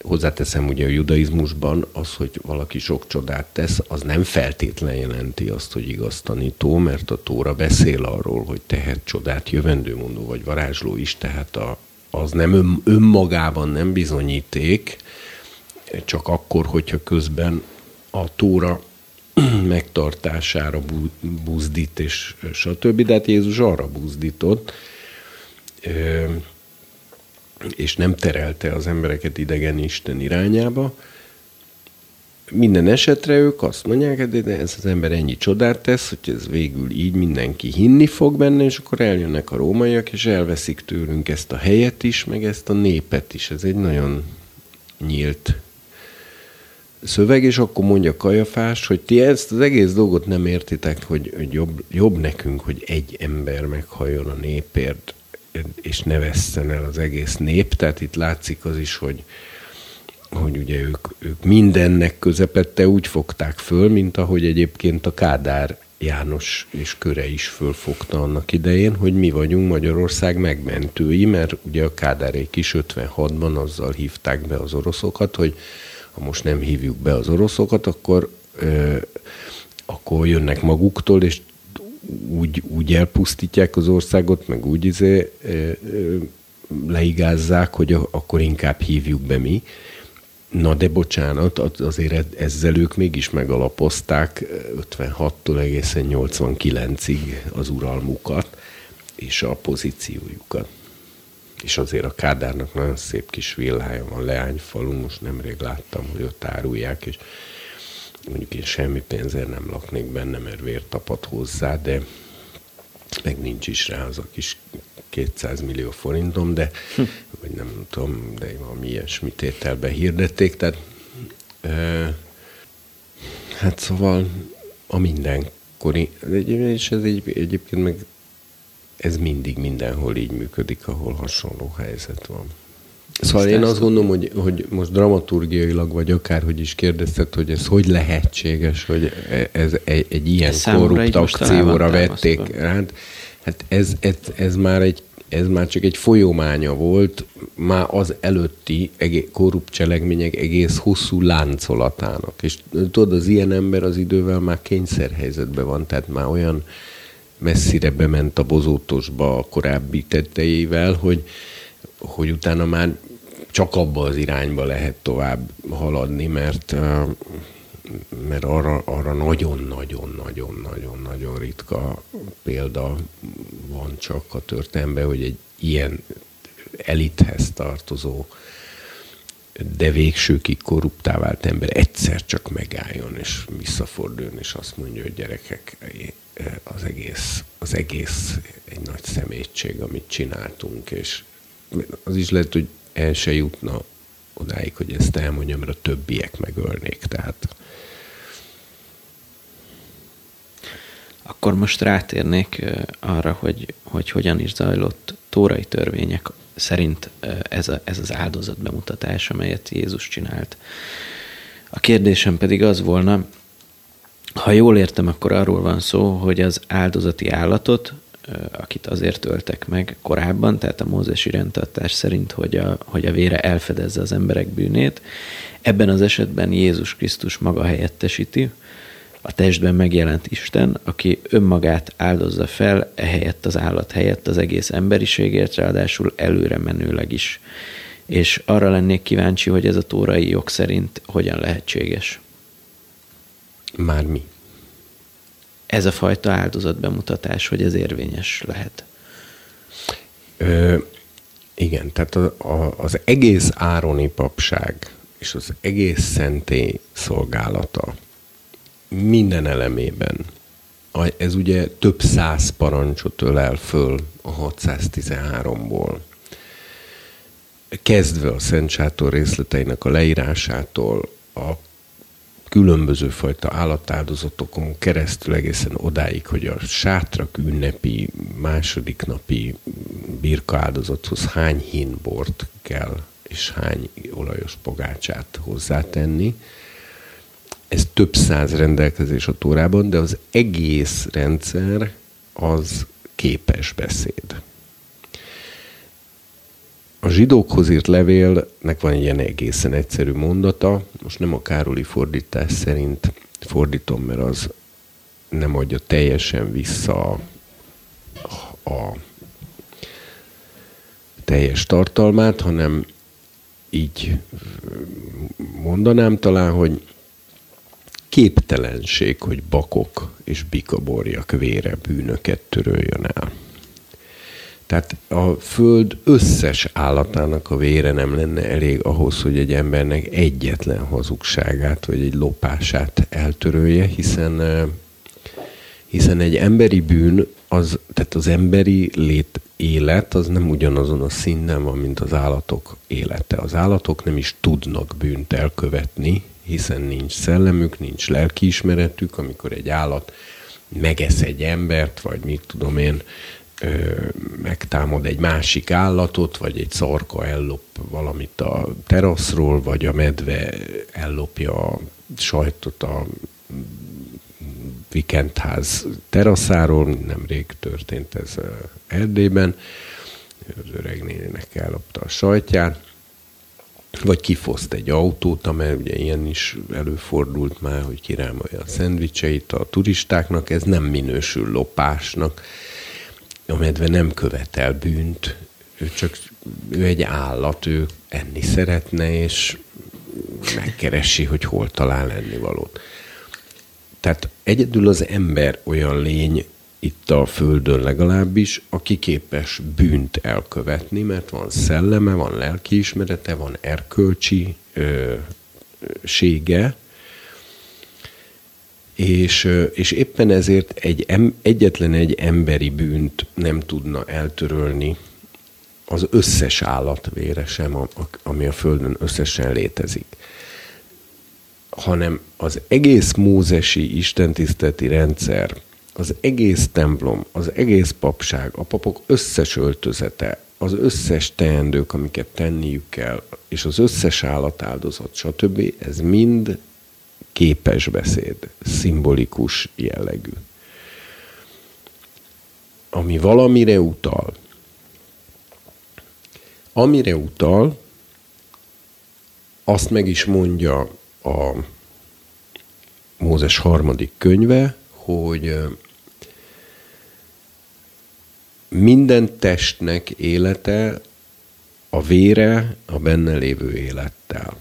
[0.02, 5.72] Hozzáteszem, ugye a judaizmusban az, hogy valaki sok csodát tesz, az nem feltétlen jelenti azt,
[5.72, 11.16] hogy igaz tanító, mert a Tóra beszél arról, hogy tehet csodát jövendőmondó vagy varázsló is,
[11.16, 11.78] tehát a,
[12.10, 14.96] az nem ön, önmagában nem bizonyíték,
[16.04, 17.62] csak akkor, hogyha közben
[18.10, 18.80] a Tóra
[19.68, 20.80] megtartására
[21.44, 23.02] buzdít, és stb.
[23.02, 24.72] De hát Jézus arra buzdított,
[27.76, 30.94] és nem terelte az embereket idegen Isten irányába.
[32.50, 36.48] Minden esetre ők azt mondják, hát de ez az ember ennyi csodát tesz, hogy ez
[36.48, 41.52] végül így mindenki hinni fog benne, és akkor eljönnek a rómaiak, és elveszik tőlünk ezt
[41.52, 43.50] a helyet is, meg ezt a népet is.
[43.50, 44.24] Ez egy nagyon
[45.06, 45.54] nyílt
[47.02, 51.84] szöveg, és akkor mondja Kajafás, hogy ti ezt az egész dolgot nem értitek, hogy, jobb,
[51.90, 55.14] jobb nekünk, hogy egy ember meghajjon a népért,
[55.82, 57.74] és ne vesszen el az egész nép.
[57.74, 59.22] Tehát itt látszik az is, hogy,
[60.30, 66.66] hogy ugye ők, ők mindennek közepette úgy fogták föl, mint ahogy egyébként a Kádár János
[66.70, 72.56] és köre is fölfogta annak idején, hogy mi vagyunk Magyarország megmentői, mert ugye a Kádárék
[72.56, 75.56] is 56-ban azzal hívták be az oroszokat, hogy
[76.12, 78.96] ha most nem hívjuk be az oroszokat, akkor, ö,
[79.84, 81.40] akkor jönnek maguktól, és
[82.28, 86.16] úgy, úgy elpusztítják az országot, meg úgy izé, ö, ö,
[86.86, 89.62] leigázzák, hogy akkor inkább hívjuk be mi.
[90.50, 94.44] Na de bocsánat, azért ezzel ők mégis megalapozták
[94.90, 98.56] 56-tól egészen 89-ig az uralmukat
[99.14, 100.68] és a pozíciójukat
[101.62, 106.44] és azért a Kádárnak nagyon szép kis villája van Leányfalun, most nemrég láttam, hogy ott
[106.44, 107.18] árulják, és
[108.28, 112.02] mondjuk én semmi pénzért nem laknék benne, mert vért tapad hozzá, de
[113.24, 114.56] meg nincs is rá az a kis
[115.08, 117.02] 200 millió forintom, de hm.
[117.40, 120.78] vagy nem tudom, de valami ilyesmi tételbe hirdették, tehát
[121.60, 122.16] e,
[123.58, 124.28] hát szóval
[124.86, 126.10] a mindenkori,
[126.46, 128.04] és ez egy, egyébként meg
[128.96, 132.46] ez mindig mindenhol így működik, ahol hasonló helyzet van.
[133.20, 137.86] Szóval én azt gondolom, hogy, hogy most dramaturgiailag, vagy akárhogy is kérdezted, hogy ez hogy
[137.86, 139.12] lehetséges, hogy
[139.52, 142.56] ez egy, egy ilyen ez korrupt akcióra vették.
[142.56, 142.92] Hát,
[143.44, 148.90] hát ez, ez, ez, már egy, ez már csak egy folyománya volt, már az előtti
[148.96, 152.34] egész, korrupt cselekmények egész hosszú láncolatának.
[152.40, 156.64] És tudod, az ilyen ember az idővel már kényszerhelyzetben van, tehát már olyan
[157.38, 161.22] messzire bement a bozótosba a korábbi tetteivel, hogy,
[162.02, 162.96] hogy utána már
[163.50, 166.74] csak abba az irányba lehet tovább haladni, mert
[168.28, 172.02] mert arra, arra nagyon-nagyon-nagyon-nagyon-nagyon ritka
[172.42, 172.96] példa
[173.66, 176.04] van csak a történelemben, hogy egy ilyen
[176.76, 178.26] elithez tartozó,
[179.76, 185.76] de végsőkig korruptá vált ember egyszer csak megálljon, és visszaforduljon, és azt mondja, hogy gyerekek,
[186.62, 191.22] az egész, az egész egy nagy szemétség, amit csináltunk, és
[192.02, 193.82] az is lehet, hogy el se jutna
[194.32, 197.54] odáig, hogy ezt elmondjam, mert a többiek megölnék, tehát
[201.22, 202.64] Akkor most rátérnék
[203.00, 207.10] arra, hogy, hogy hogyan is zajlott tórai törvények szerint
[207.42, 210.56] ez, a, ez az áldozat bemutatás, amelyet Jézus csinált.
[211.70, 213.24] A kérdésem pedig az volna,
[214.34, 217.92] ha jól értem, akkor arról van szó, hogy az áldozati állatot,
[218.52, 223.38] akit azért öltek meg korábban, tehát a mózesi rendtartás szerint, hogy a, hogy a vére
[223.38, 225.02] elfedezze az emberek bűnét,
[225.60, 228.50] ebben az esetben Jézus Krisztus maga helyettesíti,
[229.24, 235.54] a testben megjelent Isten, aki önmagát áldozza fel ehelyett az állat helyett az egész emberiségért,
[235.54, 237.40] ráadásul előre menőleg is.
[238.06, 242.20] És arra lennék kíváncsi, hogy ez a tórai jog szerint hogyan lehetséges.
[243.76, 244.24] Már mi?
[245.72, 248.84] Ez a fajta áldozatbemutatás, hogy ez érvényes lehet.
[250.36, 250.78] Ö,
[251.54, 257.94] igen, tehát a, a, az egész Ároni papság és az egész szentély szolgálata
[258.88, 260.16] minden elemében,
[261.16, 265.96] ez ugye több száz parancsot ölel föl a 613-ból.
[267.82, 271.50] Kezdve a Szent Sátor részleteinek a leírásától, a
[272.52, 279.56] különböző fajta állatáldozatokon keresztül egészen odáig, hogy a sátrak ünnepi második napi
[280.20, 286.34] birka áldozathoz hány hínbort kell és hány olajos pogácsát hozzátenni.
[287.68, 291.92] Ez több száz rendelkezés a tórában, de az egész rendszer
[292.32, 294.40] az képes beszéd.
[297.04, 302.52] A zsidókhoz írt levélnek van egy ilyen egészen egyszerű mondata, most nem a Károli fordítás
[302.52, 304.48] szerint fordítom, mert az
[305.28, 307.18] nem adja teljesen vissza a,
[308.70, 308.96] a
[311.24, 312.86] teljes tartalmát, hanem
[313.70, 314.18] így
[315.62, 316.82] mondanám talán, hogy
[318.08, 323.32] képtelenség, hogy bakok és bikaborjak vére bűnöket töröljön el.
[324.72, 330.78] Tehát a föld összes állatának a vére nem lenne elég ahhoz, hogy egy embernek egyetlen
[330.78, 334.42] hazugságát vagy egy lopását eltörölje, hiszen,
[335.86, 341.62] hiszen egy emberi bűn, az, tehát az emberi lét élet, az nem ugyanazon a szinten
[341.64, 343.36] van, mint az állatok élete.
[343.36, 350.12] Az állatok nem is tudnak bűnt elkövetni, hiszen nincs szellemük, nincs lelkiismeretük, amikor egy állat
[350.80, 353.02] megesz egy embert, vagy mit tudom én,
[354.42, 360.54] megtámad egy másik állatot, vagy egy szarka ellop valamit a teraszról, vagy a medve
[360.92, 361.78] ellopja a
[362.16, 363.06] sajtot a
[364.90, 368.34] vikendház teraszáról, nemrég történt ez
[368.86, 369.56] Erdélyben,
[370.56, 372.90] az öreg nénének ellopta a sajtját,
[374.02, 379.66] vagy kifoszt egy autót, amely ugye ilyen is előfordult már, hogy kirámolja a szendvicseit a
[379.70, 382.42] turistáknak, ez nem minősül lopásnak,
[383.46, 385.36] a medve nem követel bűnt,
[385.78, 386.18] ő csak
[386.68, 389.56] ő egy állat, ő enni szeretne, és
[390.54, 392.80] megkeresi, hogy hol talál ennivalót.
[394.00, 396.44] Tehát egyedül az ember olyan lény
[396.78, 404.56] itt a Földön legalábbis, aki képes bűnt elkövetni, mert van szelleme, van lelkiismerete, van erkölcsi
[404.72, 405.14] ö,
[406.04, 406.74] sége,
[409.02, 411.06] és, és éppen ezért egy,
[411.42, 414.96] egyetlen egy emberi bűnt nem tudna eltörölni
[415.84, 417.88] az összes állatvére sem,
[418.22, 420.04] ami a Földön összesen létezik
[421.76, 425.56] hanem az egész mózesi istentiszteleti rendszer,
[425.94, 432.82] az egész templom, az egész papság, a papok összes öltözete, az összes teendők, amiket tenniük
[432.88, 435.74] kell, és az összes állatáldozat, stb.
[435.78, 436.58] Ez mind
[437.32, 440.32] képes beszéd, szimbolikus jellegű.
[442.90, 444.34] Ami valamire utal.
[446.72, 447.80] Amire utal,
[449.64, 450.80] azt meg is mondja
[451.22, 451.52] a
[453.18, 455.54] Mózes harmadik könyve, hogy
[458.68, 461.00] minden testnek élete
[461.90, 464.56] a vére a benne lévő élettel.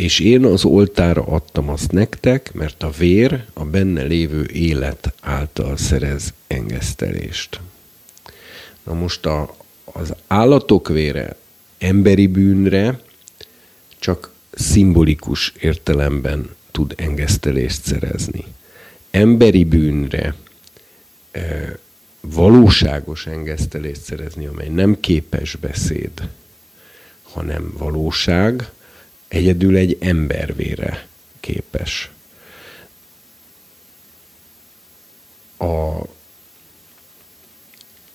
[0.00, 5.76] És én az oltára adtam azt nektek, mert a vér a benne lévő élet által
[5.76, 7.60] szerez engesztelést.
[8.82, 11.36] Na most a, az állatok vére
[11.78, 13.00] emberi bűnre
[13.98, 18.44] csak szimbolikus értelemben tud engesztelést szerezni.
[19.10, 20.34] Emberi bűnre
[21.30, 21.78] e,
[22.20, 26.28] valóságos engesztelést szerezni, amely nem képes beszéd,
[27.22, 28.70] hanem valóság,
[29.30, 31.06] egyedül egy embervére
[31.40, 32.10] képes.
[35.58, 36.02] A,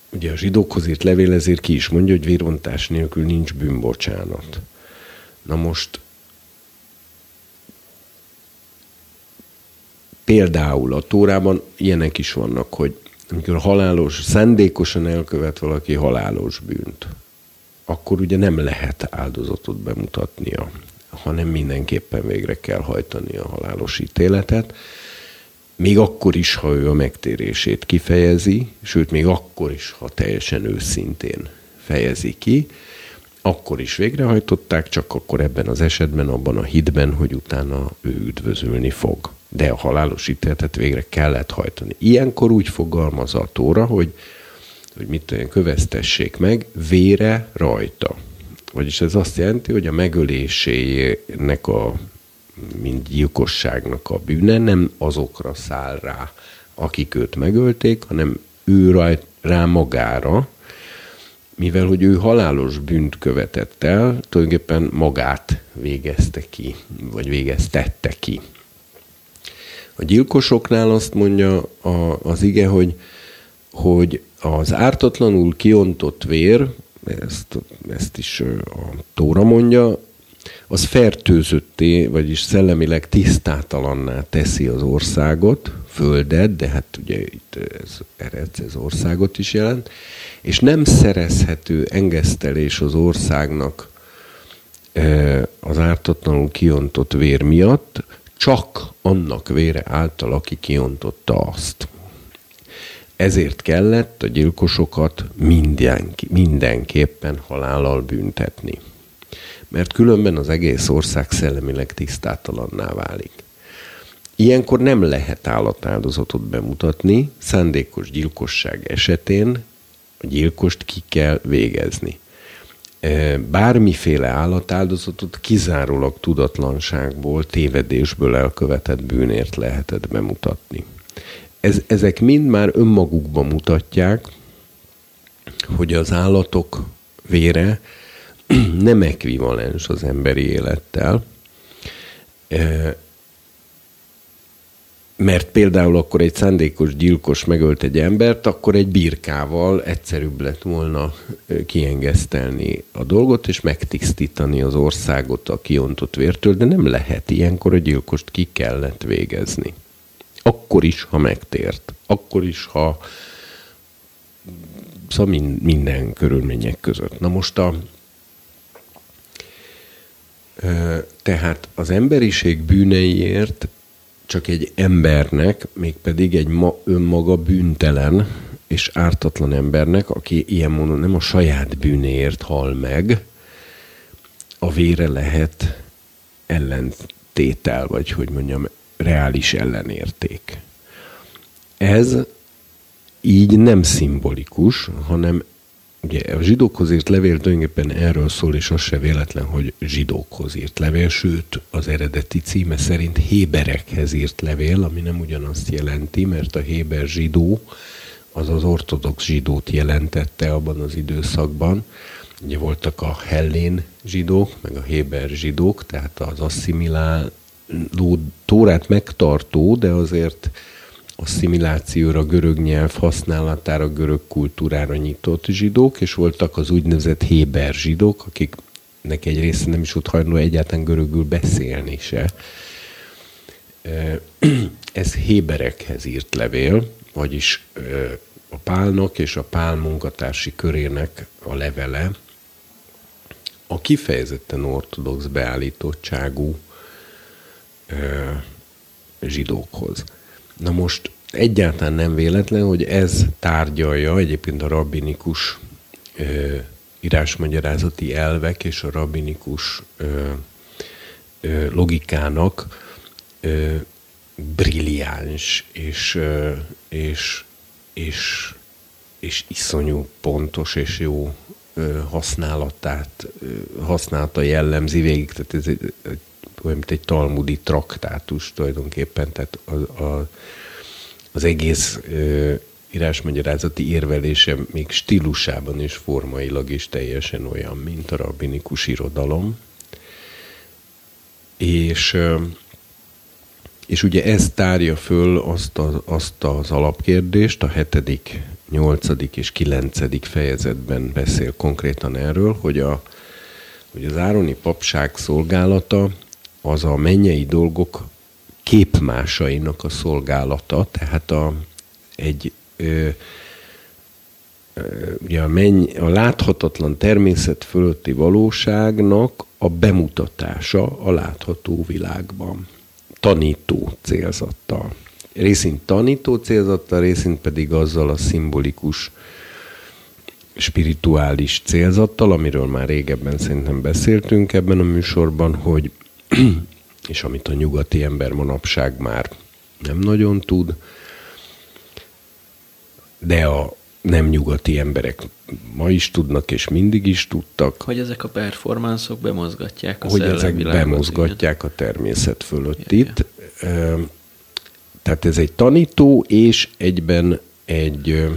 [0.08, 4.60] ugye a zsidókhoz írt levél ezért ki is mondja, hogy vérontás nélkül nincs bűnbocsánat.
[5.42, 6.00] Na most
[10.24, 13.00] például a Tórában ilyenek is vannak, hogy
[13.30, 17.06] amikor halálos, szándékosan elkövet valaki halálos bűnt,
[17.84, 20.70] akkor ugye nem lehet áldozatot bemutatnia,
[21.16, 24.74] hanem mindenképpen végre kell hajtani a halálos ítéletet,
[25.76, 31.48] még akkor is, ha ő a megtérését kifejezi, sőt, még akkor is, ha teljesen őszintén
[31.84, 32.66] fejezi ki,
[33.42, 38.90] akkor is végrehajtották, csak akkor ebben az esetben, abban a hitben, hogy utána ő üdvözülni
[38.90, 39.30] fog.
[39.48, 41.94] De a halálos ítéletet végre kellett hajtani.
[41.98, 44.12] Ilyenkor úgy fogalmaz a tóra, hogy
[44.96, 48.16] hogy mit tudom, köveztessék meg, vére rajta.
[48.76, 51.94] Vagyis ez azt jelenti, hogy a megölésének a
[52.80, 56.32] mint gyilkosságnak a bűne nem azokra száll rá,
[56.74, 60.48] akik őt megölték, hanem ő rajt, rá magára,
[61.54, 68.40] mivel hogy ő halálos bűnt követett el, tulajdonképpen magát végezte ki, vagy végeztette ki.
[69.94, 72.98] A gyilkosoknál azt mondja a, az ige, hogy,
[73.72, 76.68] hogy az ártatlanul kiontott vér,
[77.06, 79.98] ezt, ezt is a Tóra mondja,
[80.66, 88.58] az fertőzötté, vagyis szellemileg tisztátalanná teszi az országot, földet, de hát ugye itt ez, eredsz,
[88.58, 89.90] ez országot is jelent,
[90.40, 93.88] és nem szerezhető engesztelés az országnak
[95.60, 98.04] az ártatlanul kiontott vér miatt,
[98.36, 101.88] csak annak vére által, aki kiontotta azt.
[103.16, 108.78] Ezért kellett a gyilkosokat mindenki, mindenképpen halállal büntetni.
[109.68, 113.32] Mert különben az egész ország szellemileg tisztátalanná válik.
[114.36, 119.64] Ilyenkor nem lehet állatáldozatot bemutatni, szándékos gyilkosság esetén
[120.18, 122.18] a gyilkost ki kell végezni.
[123.00, 130.84] E, bármiféle állatáldozatot kizárólag tudatlanságból, tévedésből elkövetett bűnért lehetett bemutatni.
[131.66, 134.26] Ez, ezek mind már önmagukban mutatják,
[135.76, 136.82] hogy az állatok
[137.28, 137.80] vére
[138.78, 141.24] nem ekvivalens az emberi élettel,
[142.48, 142.96] e,
[145.16, 151.14] mert például akkor egy szándékos gyilkos megölt egy embert, akkor egy birkával egyszerűbb lett volna
[151.66, 157.78] kiengesztelni a dolgot, és megtisztítani az országot a kiontott vértől, de nem lehet ilyenkor a
[157.78, 159.74] gyilkost ki kellett végezni.
[160.46, 161.92] Akkor is, ha megtért.
[162.06, 162.98] Akkor is, ha
[165.08, 167.20] szóval minden körülmények között.
[167.20, 167.74] Na most a
[171.22, 173.68] tehát az emberiség bűneiért
[174.26, 178.28] csak egy embernek, mégpedig egy ma, önmaga bűntelen
[178.66, 183.24] és ártatlan embernek, aki ilyen módon nem a saját bűnéért hal meg,
[184.58, 185.82] a vére lehet
[186.46, 190.58] ellentétel, vagy hogy mondjam, reális ellenérték.
[191.76, 192.16] Ez
[193.20, 195.42] így nem szimbolikus, hanem
[196.00, 200.78] Ugye a zsidókhoz írt levél tulajdonképpen erről szól, és az se véletlen, hogy zsidókhoz írt
[200.78, 206.60] levél, sőt az eredeti címe szerint héberekhez írt levél, ami nem ugyanazt jelenti, mert a
[206.60, 207.60] héber zsidó
[208.32, 211.84] az az ortodox zsidót jelentette abban az időszakban.
[212.42, 217.28] Ugye voltak a hellén zsidók, meg a héber zsidók, tehát az asszimiláló
[218.44, 220.50] tórát megtartó, de azért
[221.16, 229.24] asszimilációra, görög nyelv használatára, görög kultúrára nyitott zsidók, és voltak az úgynevezett héber zsidók, akiknek
[229.24, 232.30] egy része nem is volt hajlandó egyáltalán görögül beszélni se.
[234.92, 237.66] Ez héberekhez írt levél, vagyis
[238.48, 242.10] a Pálnak és a Pál munkatársi körének a levele
[243.66, 246.56] a kifejezetten ortodox beállítottságú
[249.20, 250.04] zsidókhoz.
[250.56, 255.58] Na most egyáltalán nem véletlen, hogy ez tárgyalja egyébként a rabbinikus
[256.16, 256.56] ö,
[257.00, 260.32] írásmagyarázati elvek és a rabbinikus ö,
[261.40, 262.84] ö, logikának
[263.40, 263.74] ö,
[264.34, 266.52] brilliáns és, ö,
[266.88, 267.44] és,
[267.92, 268.54] és,
[269.18, 271.34] és iszonyú pontos és jó
[271.74, 275.32] ö, használatát, ö, használata jellemzi végig.
[275.32, 275.92] Tehát ez egy,
[276.66, 280.28] olyan, mint egy talmudi traktátus tulajdonképpen, tehát a, a,
[281.32, 282.54] az egész ö,
[282.90, 289.58] írásmagyarázati érvelése még stílusában és formailag is teljesen olyan, mint a rabbinikus irodalom.
[291.56, 292.16] És,
[293.86, 298.40] és ugye ez tárja föl azt, a, azt az alapkérdést, a hetedik,
[298.70, 303.02] nyolcadik és kilencedik fejezetben beszél konkrétan erről, hogy, a,
[303.90, 306.10] hogy az Ároni papság szolgálata
[306.66, 308.04] az a mennyei dolgok
[308.62, 311.54] képmásainak a szolgálata, tehát a,
[312.16, 313.08] egy ö,
[315.18, 322.66] ugye a, menny, a láthatatlan természet fölötti valóságnak a bemutatása a látható világban.
[323.20, 324.94] Tanító célzattal.
[325.32, 329.10] Részint tanító célzattal, részint pedig azzal a szimbolikus
[330.56, 335.90] spirituális célzattal, amiről már régebben szerintem beszéltünk ebben a műsorban, hogy
[337.08, 339.30] és amit a nyugati ember manapság már
[339.78, 340.74] nem nagyon tud,
[343.18, 345.22] de a nem nyugati emberek
[345.74, 347.82] ma is tudnak, és mindig is tudtak.
[347.82, 351.70] Hogy ezek a performanszok bemozgatják a Hogy ezek bemozgatják igen.
[351.70, 353.26] a természet fölöttit.
[353.60, 353.98] Ja,
[355.02, 358.28] Tehát ez egy tanító, és egyben egy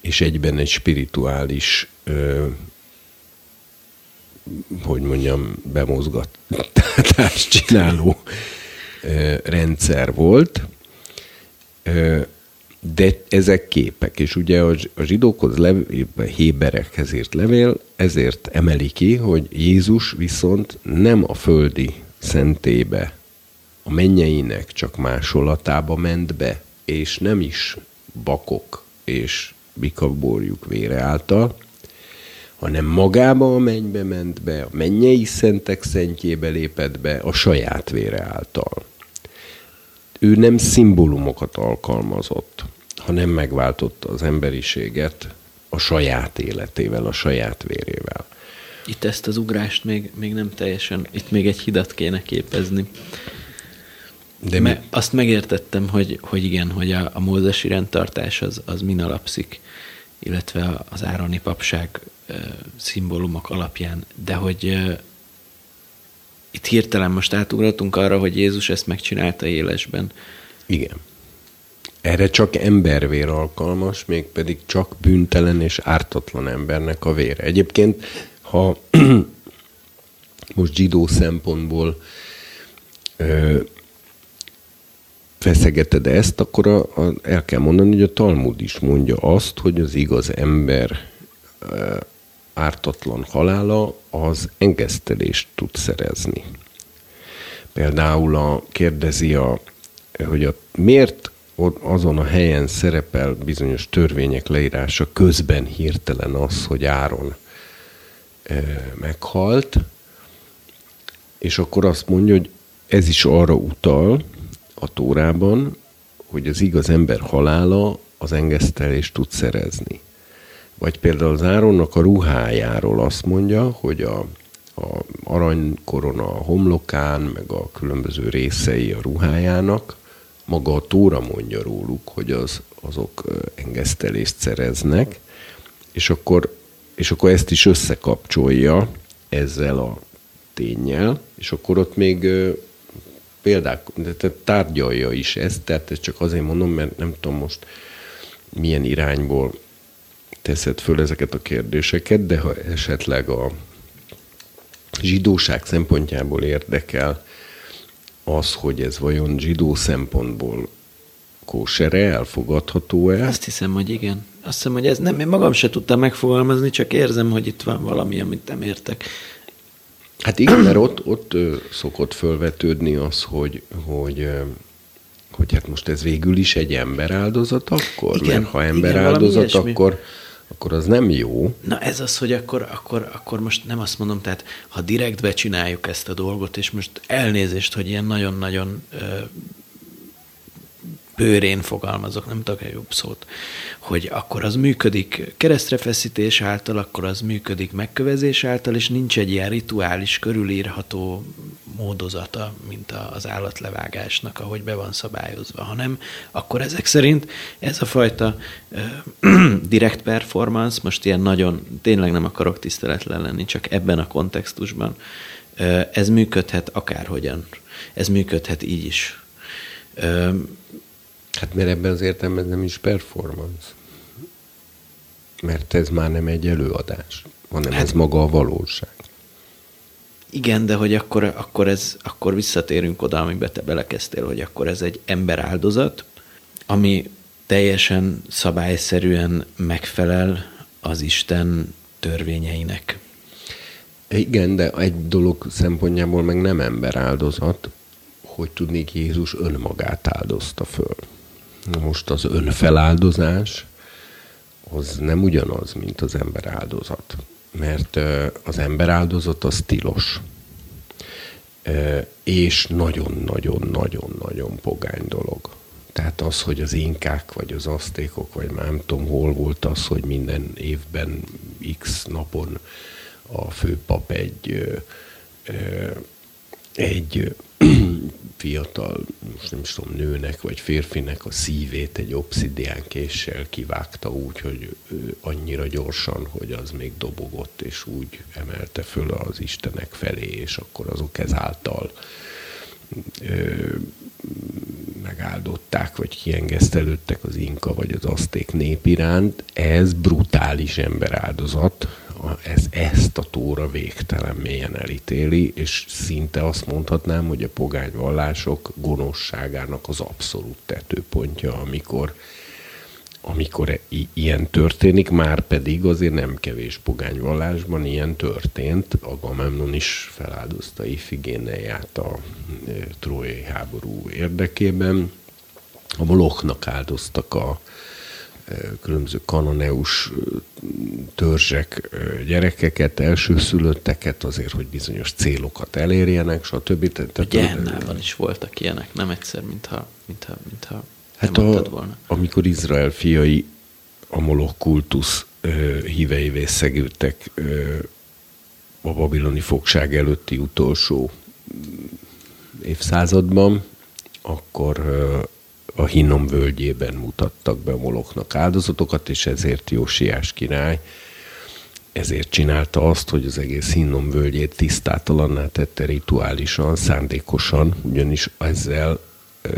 [0.00, 1.90] és egyben egy spirituális
[4.82, 8.16] hogy mondjam, bemozgatást csináló
[9.44, 10.62] rendszer volt,
[12.80, 15.58] de ezek képek, és ugye a zsidókhoz,
[16.16, 23.16] a héberekhez írt levél ezért emeli ki, hogy Jézus viszont nem a földi szentébe,
[23.82, 27.76] a mennyeinek csak másolatába ment be, és nem is
[28.24, 31.56] bakok és bikaborjuk vére által,
[32.62, 38.22] hanem magába a mennybe ment be, a mennyei szentek szentjébe lépett be a saját vére
[38.22, 38.84] által.
[40.18, 42.64] Ő nem szimbólumokat alkalmazott,
[42.96, 45.28] hanem megváltotta az emberiséget
[45.68, 48.26] a saját életével, a saját vérével.
[48.86, 52.88] Itt ezt az ugrást még, még nem teljesen, itt még egy hidat kéne képezni.
[54.38, 54.78] De Me, mi?
[54.90, 59.60] Azt megértettem, hogy, hogy igen, hogy a, a mózesi rendtartás az, az min alapszik,
[60.18, 62.00] illetve az ároni papság
[62.76, 64.78] szimbólumok alapján, de hogy
[66.50, 70.12] itt hirtelen most átugratunk arra, hogy Jézus ezt megcsinálta élesben.
[70.66, 70.96] Igen.
[72.00, 77.42] Erre csak embervér alkalmas, mégpedig csak bűntelen és ártatlan embernek a vére.
[77.42, 78.04] Egyébként,
[78.40, 78.78] ha
[80.54, 82.02] most zsidó szempontból
[83.16, 83.60] ö,
[85.38, 89.80] feszegeted ezt, akkor a, a, el kell mondani, hogy a Talmud is mondja azt, hogy
[89.80, 91.10] az igaz ember
[92.54, 96.44] ártatlan halála az engesztelést tud szerezni.
[97.72, 99.60] Például a, kérdezi, a,
[100.26, 101.30] hogy a, miért
[101.80, 107.34] azon a helyen szerepel bizonyos törvények leírása közben hirtelen az, hogy Áron
[108.42, 108.62] e,
[108.94, 109.78] meghalt,
[111.38, 112.50] és akkor azt mondja, hogy
[112.86, 114.24] ez is arra utal
[114.74, 115.76] a Tórában,
[116.26, 120.00] hogy az igaz ember halála az engesztelést tud szerezni.
[120.82, 124.18] Vagy például az Áronnak a ruhájáról azt mondja, hogy a,
[124.74, 129.96] a aranykorona a homlokán, meg a különböző részei a ruhájának,
[130.44, 133.22] maga a Tóra mondja róluk, hogy az, azok
[133.54, 135.20] engesztelést szereznek,
[135.92, 136.56] és akkor,
[136.94, 138.88] és akkor ezt is összekapcsolja
[139.28, 139.98] ezzel a
[140.54, 142.28] tényel, és akkor ott még
[143.42, 143.86] példák,
[144.18, 147.66] tehát tárgyalja is ezt, tehát ezt csak azért mondom, mert nem tudom most
[148.48, 149.52] milyen irányból
[150.42, 153.50] teszed föl ezeket a kérdéseket, de ha esetleg a
[155.00, 157.24] zsidóság szempontjából érdekel
[158.24, 160.68] az, hogy ez vajon zsidó szempontból
[161.44, 163.26] kósere, elfogadható-e?
[163.26, 164.26] Azt hiszem, hogy igen.
[164.42, 167.82] Azt hiszem, hogy ez nem, én magam se tudtam megfogalmazni, csak érzem, hogy itt van
[167.82, 169.04] valami, amit nem értek.
[170.18, 171.34] Hát igen, mert ott, ott
[171.72, 174.28] szokott fölvetődni az, hogy, hogy
[175.30, 178.16] hogy hát most ez végül is egy emberáldozat akkor?
[178.16, 180.00] Igen, mert ha emberáldozat, igen, akkor,
[180.52, 181.54] akkor az nem jó.
[181.60, 185.88] Na ez az, hogy akkor, akkor, akkor most nem azt mondom, tehát ha direktbe csináljuk
[185.88, 188.82] ezt a dolgot, és most elnézést, hogy ilyen nagyon-nagyon
[191.16, 193.26] bőrén fogalmazok, nem tudok egy jobb szót,
[193.82, 199.48] hogy akkor az működik keresztrefeszítés által, akkor az működik megkövezés által, és nincs egy ilyen
[199.48, 201.24] rituális, körülírható
[201.76, 205.98] módozata, mint az állatlevágásnak, ahogy be van szabályozva, hanem
[206.30, 208.36] akkor ezek szerint ez a fajta
[209.20, 214.96] uh, direct performance, most ilyen nagyon, tényleg nem akarok tiszteletlen lenni, csak ebben a kontextusban,
[215.58, 217.46] uh, ez működhet akárhogyan.
[217.94, 219.22] Ez működhet így is.
[220.02, 220.34] Uh,
[221.40, 223.68] Hát mert ebben az értelemben nem is performance.
[225.42, 228.88] Mert ez már nem egy előadás, hanem hát, ez maga a valóság.
[230.30, 234.82] Igen, de hogy akkor, akkor, ez, akkor visszatérünk oda, amiben te belekezdtél, hogy akkor ez
[234.82, 236.04] egy ember áldozat,
[236.66, 237.10] ami
[237.46, 240.44] teljesen szabályszerűen megfelel
[240.80, 242.98] az Isten törvényeinek.
[244.08, 247.68] Igen, de egy dolog szempontjából meg nem ember áldozat,
[248.20, 250.96] hogy tudnék Jézus önmagát áldozta föl.
[251.80, 253.66] Most az önfeláldozás
[254.70, 257.16] az nem ugyanaz, mint az ember áldozat.
[257.50, 257.98] Mert
[258.44, 260.20] az ember áldozat az tilos.
[262.22, 265.48] És nagyon-nagyon-nagyon-nagyon pogány dolog.
[265.92, 269.86] Tehát az, hogy az inkák, vagy az asztékok, vagy már nem tudom, hol volt az,
[269.86, 271.22] hogy minden évben
[271.78, 272.58] x napon
[273.26, 274.72] a főpap egy
[276.74, 277.34] egy
[278.36, 284.40] fiatal, most nem is tudom, nőnek vagy férfinek a szívét egy obszidián késsel kivágta úgy,
[284.40, 284.76] hogy
[285.20, 290.86] annyira gyorsan, hogy az még dobogott, és úgy emelte föl az Istenek felé, és akkor
[290.88, 291.92] azok ezáltal
[293.20, 293.54] ö,
[295.02, 299.44] megáldották, vagy kiengesztelődtek az inka vagy az aszték nép iránt.
[299.52, 302.01] Ez brutális emberáldozat,
[302.42, 308.72] ez, ezt a tóra végtelen mélyen elítéli, és szinte azt mondhatnám, hogy a pogány vallások
[308.74, 312.14] gonoszságának az abszolút tetőpontja, amikor,
[313.20, 313.78] amikor e,
[314.12, 318.94] ilyen történik, már pedig azért nem kevés pogány vallásban ilyen történt.
[319.00, 322.18] Agamemnon is feláldozta Ifigéneját a
[322.68, 325.12] e, trójai háború érdekében.
[325.98, 327.60] A moloknak áldoztak a,
[328.80, 330.12] különböző kanoneus
[331.14, 331.88] törzsek
[332.26, 336.92] gyerekeket, elsőszülötteket azért, hogy bizonyos célokat elérjenek, stb.
[336.92, 340.84] Tehát, a Gyennában is voltak ilyenek, nem egyszer, mintha, mintha, mintha
[341.16, 341.96] hát nem a, volna.
[342.06, 343.44] Amikor Izrael fiai
[344.08, 345.26] a molok kultusz
[345.84, 347.30] híveivé szegültek
[348.80, 351.10] a babiloni fogság előtti utolsó
[352.62, 353.64] évszázadban,
[354.22, 354.80] akkor
[355.74, 360.80] a Hinnom völgyében mutattak be a moloknak áldozatokat, és ezért Jósiás király
[361.92, 369.00] ezért csinálta azt, hogy az egész Hinnom völgyét tisztátalanná tette rituálisan, szándékosan, ugyanis ezzel
[369.42, 369.50] ö,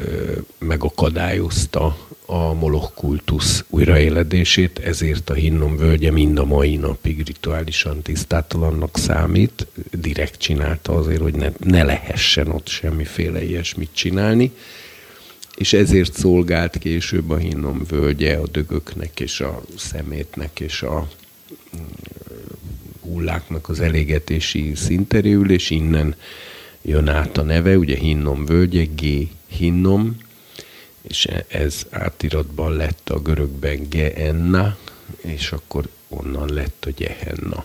[0.59, 1.97] megakadályozta
[2.27, 9.67] a moloch kultusz újraéledését, ezért a Hinnom völgye mind a mai napig rituálisan tisztátalannak számít,
[9.91, 14.53] direkt csinálta azért, hogy ne, ne lehessen ott semmiféle ilyesmit csinálni,
[15.57, 21.09] és ezért szolgált később a Hinnom völgye a dögöknek és a szemétnek és a
[21.77, 21.83] mm,
[23.01, 26.15] hulláknak az elégetési szinterül, és innen
[26.83, 29.29] jön át a neve, ugye Hinnom völgye, G.
[29.47, 30.17] Hinnom,
[31.03, 34.77] és ez átiratban lett a görögben Geenna,
[35.17, 37.65] és akkor onnan lett a Gehenna.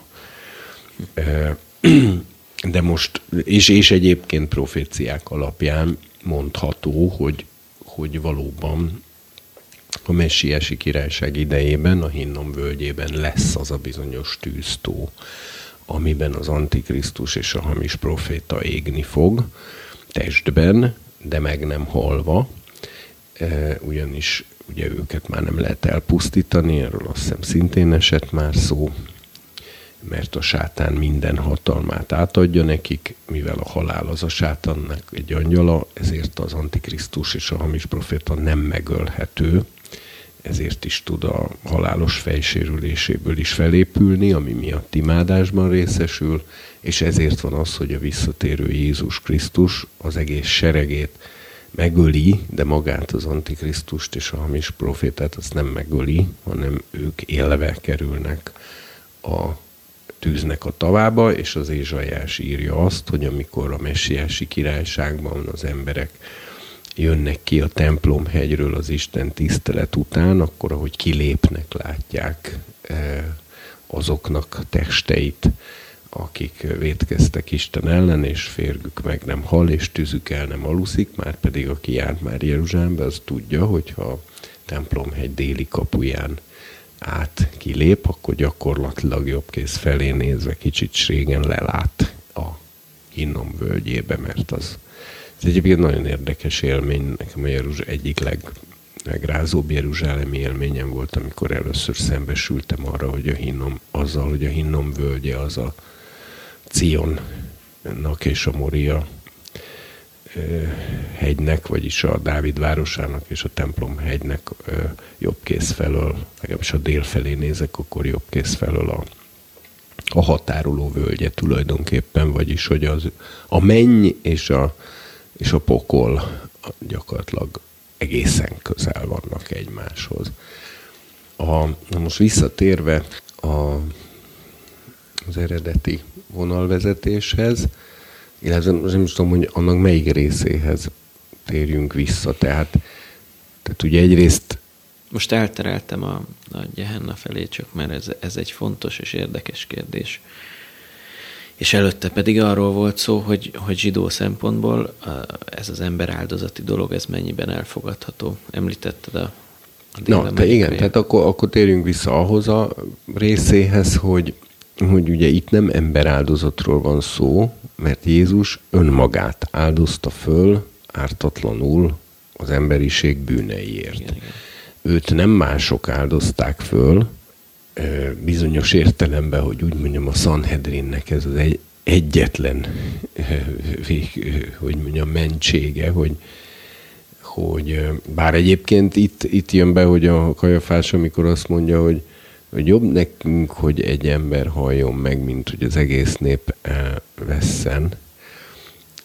[2.70, 7.44] De most, és, és egyébként proféciák alapján mondható, hogy
[8.00, 9.02] hogy valóban
[10.04, 15.10] a messiási királyság idejében a Hinnom völgyében lesz az a bizonyos tűztó,
[15.86, 19.44] amiben az Antikrisztus és a hamis proféta égni fog,
[20.08, 22.48] testben, de meg nem halva,
[23.32, 28.90] e, ugyanis ugye őket már nem lehet elpusztítani, erről azt hiszem szintén esett már szó,
[30.08, 35.86] mert a sátán minden hatalmát átadja nekik, mivel a halál az a sátánnak egy angyala,
[35.92, 39.64] ezért az antikrisztus és a hamis proféta nem megölhető,
[40.42, 46.42] ezért is tud a halálos fejsérüléséből is felépülni, ami miatt imádásban részesül,
[46.80, 51.18] és ezért van az, hogy a visszatérő Jézus Krisztus az egész seregét
[51.70, 57.76] megöli, de magát az antikrisztust és a hamis profétát azt nem megöli, hanem ők élve
[57.80, 58.52] kerülnek
[59.22, 59.48] a
[60.20, 66.10] tűznek a tavába, és az Ézsajás írja azt, hogy amikor a messiási királyságban az emberek
[66.96, 73.24] jönnek ki a templomhegyről az Isten tisztelet után, akkor ahogy kilépnek, látják eh,
[73.86, 75.48] azoknak testeit,
[76.08, 81.36] akik védkeztek Isten ellen, és férgük meg nem hal, és tűzük el nem aluszik, már
[81.40, 84.22] pedig aki járt már Jeruzsálembe, az tudja, hogyha a
[84.64, 86.38] templomhegy déli kapuján
[87.00, 92.46] át kilép, akkor gyakorlatilag jobb kéz felé nézve kicsit régen lelát a
[93.08, 94.78] Hinnom völgyébe, mert az,
[95.38, 98.38] ez egyébként nagyon érdekes élmény, nekem a Jeruzs egyik leg,
[99.04, 104.92] legrázóbb jeruzsálemi élményem volt, amikor először szembesültem arra, hogy a Hinnom, azzal, hogy a Hinnom
[104.92, 105.74] völgye az a
[106.68, 109.06] Cionnak és a Moria
[111.14, 114.50] hegynek, vagyis a Dávid városának és a templom hegynek
[115.18, 119.04] jobb kész felől, legalábbis a dél felé nézek, akkor jobb kész felől a,
[120.04, 123.08] a határoló völgye tulajdonképpen, vagyis hogy az,
[123.48, 124.76] a menny és a,
[125.36, 126.40] és a pokol
[126.78, 127.60] gyakorlatilag
[127.96, 130.30] egészen közel vannak egymáshoz.
[131.36, 131.66] A,
[131.98, 133.04] most visszatérve
[133.36, 133.74] a,
[135.26, 137.68] az eredeti vonalvezetéshez,
[138.40, 140.90] illetve nem is tudom, hogy annak melyik részéhez
[141.44, 142.34] térjünk vissza.
[142.34, 142.76] Tehát,
[143.62, 144.58] tehát ugye egyrészt...
[145.10, 146.22] Most eltereltem a,
[146.52, 150.20] a Gehenna felé, csak mert ez, ez egy fontos és érdekes kérdés.
[151.56, 154.94] És előtte pedig arról volt szó, hogy, hogy zsidó szempontból
[155.44, 158.36] ez az ember áldozati dolog, ez mennyiben elfogadható.
[158.50, 159.32] Említetted a,
[160.04, 162.74] Na, te igen, tehát akkor, akkor térjünk vissza ahhoz a
[163.14, 164.34] részéhez, hogy,
[164.88, 171.96] hogy ugye itt nem emberáldozatról van szó, mert Jézus önmagát áldozta föl ártatlanul
[172.32, 174.00] az emberiség bűneiért.
[174.00, 174.28] Igen, igen.
[174.82, 177.08] Őt nem mások áldozták föl,
[178.24, 182.66] bizonyos értelemben, hogy úgy mondjam, a Sanhedrinnek ez az egy, egyetlen,
[184.58, 186.16] hogy mondjam, mentsége, hogy,
[187.20, 192.02] hogy bár egyébként itt, itt jön be, hogy a kajafás, amikor azt mondja, hogy,
[192.50, 196.54] hogy jobb nekünk, hogy egy ember halljon meg, mint hogy az egész nép
[197.26, 197.88] vesszen,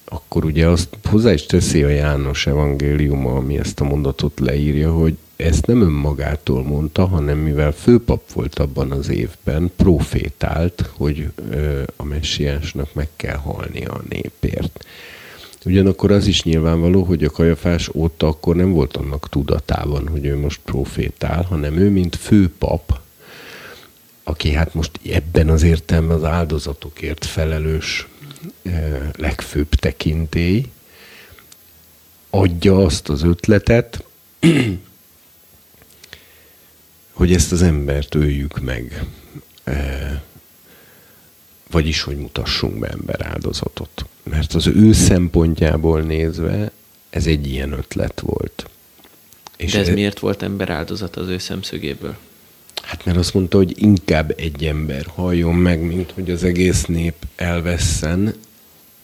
[0.06, 5.18] akkor ugye azt hozzá is teszi a János evangéliuma, ami ezt a mondatot leírja, hogy
[5.36, 11.32] ezt nem önmagától mondta, hanem mivel főpap volt abban az évben, profétált, hogy
[11.96, 14.86] a messiásnak meg kell halnia a népért.
[15.66, 20.38] Ugyanakkor az is nyilvánvaló, hogy a kajafás óta akkor nem volt annak tudatában, hogy ő
[20.38, 23.04] most profétál, hanem ő, mint főpap,
[24.28, 28.08] aki hát most ebben az értelemben az áldozatokért felelős
[29.16, 30.66] legfőbb tekintély,
[32.30, 34.04] adja azt az ötletet,
[37.12, 39.04] hogy ezt az embert öljük meg,
[41.72, 44.06] vagyis, hogy mutassunk be ember áldozatot.
[44.24, 46.72] Mert az ő szempontjából nézve
[47.10, 48.70] ez egy ilyen ötlet volt.
[49.58, 52.18] És De ez, ez miért volt ember áldozat az ő szemszögéből?
[52.86, 57.16] Hát mert azt mondta, hogy inkább egy ember halljon meg, mint hogy az egész nép
[57.36, 58.34] elvesszen,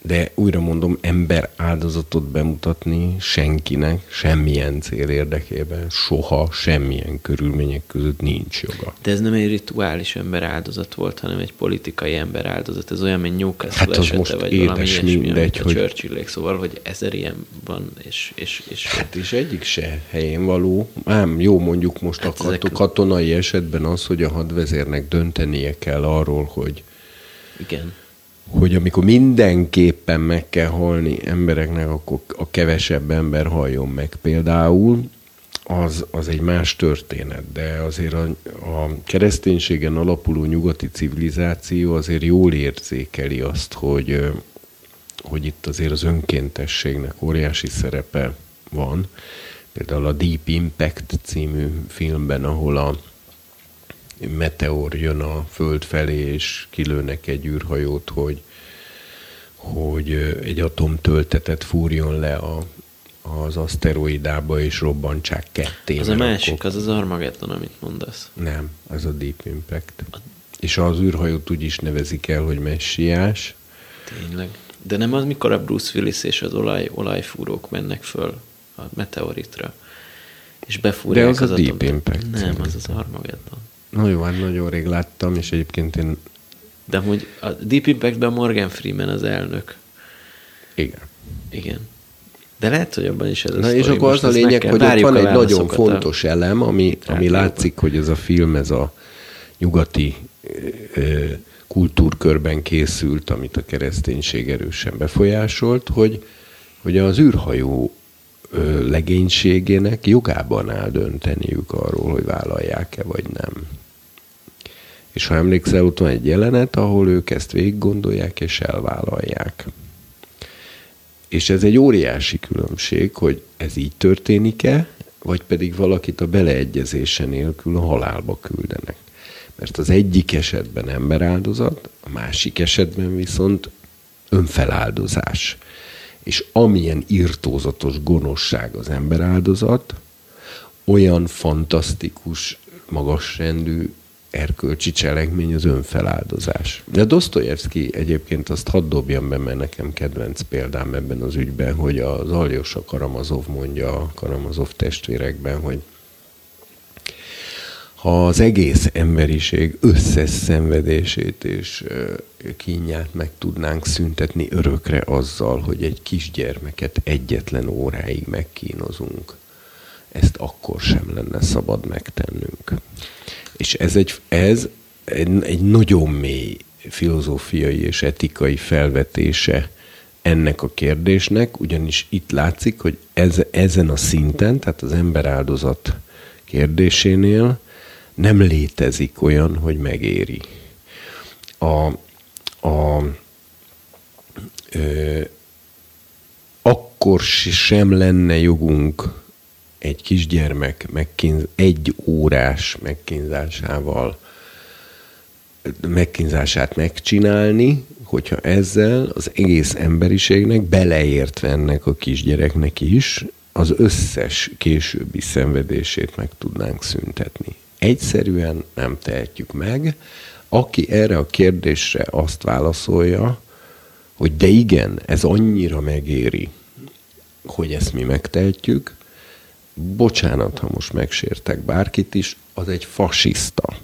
[0.03, 8.61] de újra mondom, ember áldozatot bemutatni senkinek semmilyen cél érdekében soha, semmilyen körülmények között nincs
[8.61, 8.93] joga.
[9.01, 12.91] De ez nem egy rituális ember áldozat volt, hanem egy politikai ember áldozat.
[12.91, 15.77] Ez olyan, mint Newcastle hát az esete, most vagy valami ilyesmi, mindegy, hogy...
[15.77, 18.31] a Churchillék, szóval, hogy ezer ilyen van, és...
[18.35, 18.87] és, és...
[18.87, 20.89] Hát és egyik se helyén való.
[21.03, 22.71] Ám jó, mondjuk most hát a ezek...
[22.73, 26.83] katonai esetben az, hogy a hadvezérnek döntenie kell arról, hogy
[27.57, 27.93] igen
[28.51, 35.09] hogy amikor mindenképpen meg kell halni embereknek, akkor a kevesebb ember halljon meg például,
[35.63, 38.27] az, az egy más történet, de azért a,
[38.65, 44.31] a kereszténységen alapuló nyugati civilizáció azért jól érzékeli azt, hogy,
[45.23, 48.35] hogy itt azért az önkéntességnek óriási szerepe
[48.69, 49.07] van.
[49.71, 52.97] Például a Deep Impact című filmben, ahol a
[54.27, 58.41] meteor jön a föld felé, és kilőnek egy űrhajót, hogy,
[59.55, 60.11] hogy
[60.43, 62.63] egy atomtöltetet fúrjon le a,
[63.21, 65.97] az aszteroidába, és robbantsák ketté.
[65.97, 66.65] Az a másik, akkor...
[66.65, 68.29] az az Armageddon, amit mondasz.
[68.33, 69.93] Nem, az a Deep Impact.
[70.11, 70.17] A...
[70.59, 73.55] És az űrhajót úgy is nevezik el, hogy messiás.
[74.19, 74.49] Tényleg.
[74.81, 78.41] De nem az, mikor a Bruce Willis és az olaj, olajfúrók mennek föl
[78.77, 79.73] a meteoritra,
[80.65, 82.31] és befúrják De az, az a Deep Impact.
[82.31, 83.59] Nem, az az Armageddon.
[83.91, 86.17] Na jó, hát nagyon rég láttam, és egyébként én...
[86.85, 89.75] De hogy a Deep Impact-ben Morgan Freeman az elnök.
[90.73, 90.99] Igen.
[91.49, 91.79] Igen.
[92.59, 94.99] De lehet, hogy abban is ez a Na és akkor az a lényeg, hogy ott
[94.99, 96.27] van egy nagyon fontos a...
[96.27, 98.93] elem, ami, ami látszik, hogy ez a film, ez a
[99.57, 100.15] nyugati
[100.93, 101.25] ö,
[101.67, 106.25] kultúrkörben készült, amit a kereszténység erősen befolyásolt, hogy,
[106.81, 107.93] hogy az űrhajó
[108.51, 113.67] ö, legénységének jogában áll dönteniük arról, hogy vállalják-e vagy nem.
[115.11, 119.65] És ha emlékszel, ott van egy jelenet, ahol ők ezt végig gondolják és elvállalják.
[121.27, 124.87] És ez egy óriási különbség, hogy ez így történik-e,
[125.23, 128.95] vagy pedig valakit a beleegyezése nélkül a halálba küldenek.
[129.55, 133.69] Mert az egyik esetben emberáldozat, a másik esetben viszont
[134.29, 135.57] önfeláldozás.
[136.23, 139.93] És amilyen írtózatos gonoszság az emberáldozat,
[140.83, 142.59] olyan fantasztikus,
[142.89, 143.93] magasrendű
[144.31, 146.83] erkölcsi cselekmény az önfeláldozás.
[146.91, 151.99] De Dostoyevsky egyébként azt hadd dobjam be, mert nekem kedvenc példám ebben az ügyben, hogy
[151.99, 155.81] az Aljosa Karamazov mondja a Karamazov testvérekben, hogy
[157.95, 161.83] ha az egész emberiség összes szenvedését és
[162.57, 169.35] kínját meg tudnánk szüntetni örökre azzal, hogy egy kisgyermeket egyetlen óráig megkínozunk,
[170.11, 172.73] ezt akkor sem lenne szabad megtennünk.
[173.61, 174.67] És ez egy, ez
[175.03, 179.71] egy, nagyon mély filozófiai és etikai felvetése
[180.21, 185.95] ennek a kérdésnek, ugyanis itt látszik, hogy ez, ezen a szinten, tehát az emberáldozat
[186.43, 187.59] kérdésénél
[188.13, 190.41] nem létezik olyan, hogy megéri.
[191.57, 191.85] A,
[192.67, 193.03] a,
[194.71, 195.21] ö,
[196.61, 199.20] akkor sem lenne jogunk
[199.81, 204.17] egy kisgyermek megkínz, egy órás megkínzásával
[205.87, 215.21] megkínzását megcsinálni, hogyha ezzel az egész emberiségnek, beleértve ennek a kisgyereknek is, az összes későbbi
[215.21, 217.55] szenvedését meg tudnánk szüntetni.
[217.77, 219.95] Egyszerűen nem tehetjük meg.
[220.49, 223.41] Aki erre a kérdésre azt válaszolja,
[224.13, 226.49] hogy de igen, ez annyira megéri,
[227.45, 228.95] hogy ezt mi megtehetjük,
[229.73, 233.77] bocsánat, ha most megsértek bárkit is, az egy fasiszta.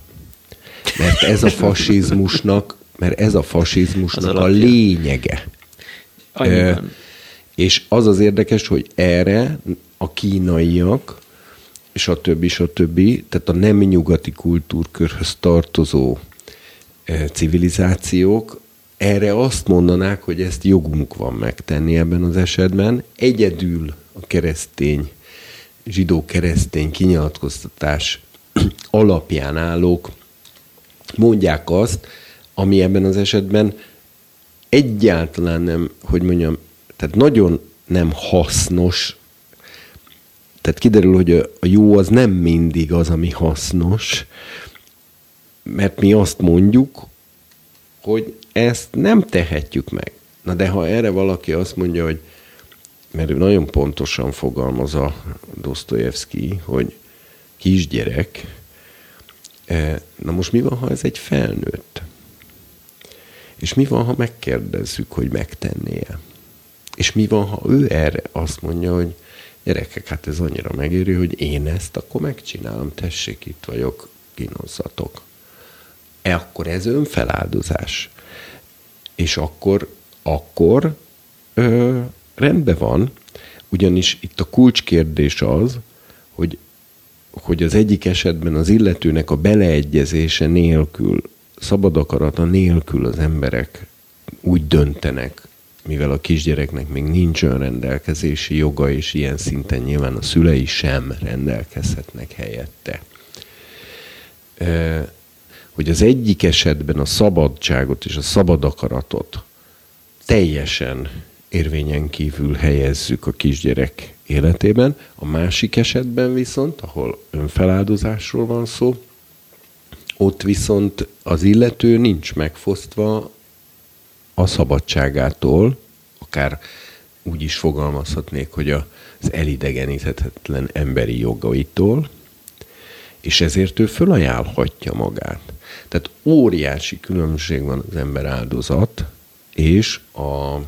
[0.98, 5.48] Mert ez a fasizmusnak, mert ez a fasizmusnak a lényege.
[6.34, 6.92] Annyiban.
[7.56, 9.60] És az az érdekes, hogy erre
[9.98, 11.18] a kínaiak,
[11.92, 16.18] és a többi, és a többi, tehát a nem nyugati kultúrkörhöz tartozó
[17.34, 18.62] civilizációk
[18.98, 23.04] erre azt mondanák, hogy ezt jogunk van megtenni ebben az esetben.
[23.16, 25.10] Egyedül a keresztény,
[25.90, 28.22] zsidó-keresztény kinyilatkoztatás
[28.90, 30.12] alapján állók
[31.16, 32.08] mondják azt,
[32.54, 33.74] ami ebben az esetben
[34.70, 36.58] egyáltalán nem, hogy mondjam,
[36.96, 39.18] tehát nagyon nem hasznos,
[40.62, 44.26] tehát kiderül, hogy a jó az nem mindig az, ami hasznos,
[45.64, 47.06] mert mi azt mondjuk,
[48.02, 50.12] hogy ezt nem tehetjük meg.
[50.42, 52.20] Na de ha erre valaki azt mondja, hogy
[53.12, 55.24] mert ő nagyon pontosan fogalmaz a
[55.62, 56.96] Dostoyevsky, hogy
[57.58, 58.56] kisgyerek,
[59.66, 62.02] eh, na most mi van, ha ez egy felnőtt?
[63.56, 66.20] És mi van, ha megkérdezzük, hogy megtennie?
[66.96, 69.16] És mi van, ha ő erre azt mondja, hogy
[69.64, 75.22] gyerekek, hát ez annyira megéri, hogy én ezt akkor megcsinálom, tessék, itt vagyok, kínozatok.
[76.22, 78.10] E akkor ez önfeláldozás.
[79.16, 80.98] És akkor, akkor
[81.54, 82.02] ö,
[82.38, 83.12] rendben van,
[83.70, 85.80] ugyanis itt a kulcskérdés az,
[86.32, 86.58] hogy,
[87.32, 91.22] hogy az egyik esetben az illetőnek a beleegyezése nélkül,
[91.60, 93.88] szabad akarata nélkül az emberek
[94.42, 95.48] úgy döntenek,
[95.88, 102.32] mivel a kisgyereknek még nincs önrendelkezési joga, és ilyen szinten nyilván a szülei sem rendelkezhetnek
[102.32, 103.02] helyette.
[105.72, 109.44] Hogy az egyik esetben a szabadságot és a szabad akaratot
[110.26, 111.10] teljesen
[111.58, 119.04] érvényen kívül helyezzük a kisgyerek életében, a másik esetben viszont, ahol önfeláldozásról van szó,
[120.18, 123.32] ott viszont az illető nincs megfosztva
[124.34, 125.78] a szabadságától,
[126.18, 126.60] akár
[127.24, 128.84] úgy is fogalmazhatnék, hogy az
[129.32, 132.10] elidegeníthetetlen emberi jogaitól,
[133.22, 135.54] és ezért ő fölajánlhatja magát.
[135.88, 139.04] Tehát óriási különbség van az ember áldozat
[139.54, 140.60] és a,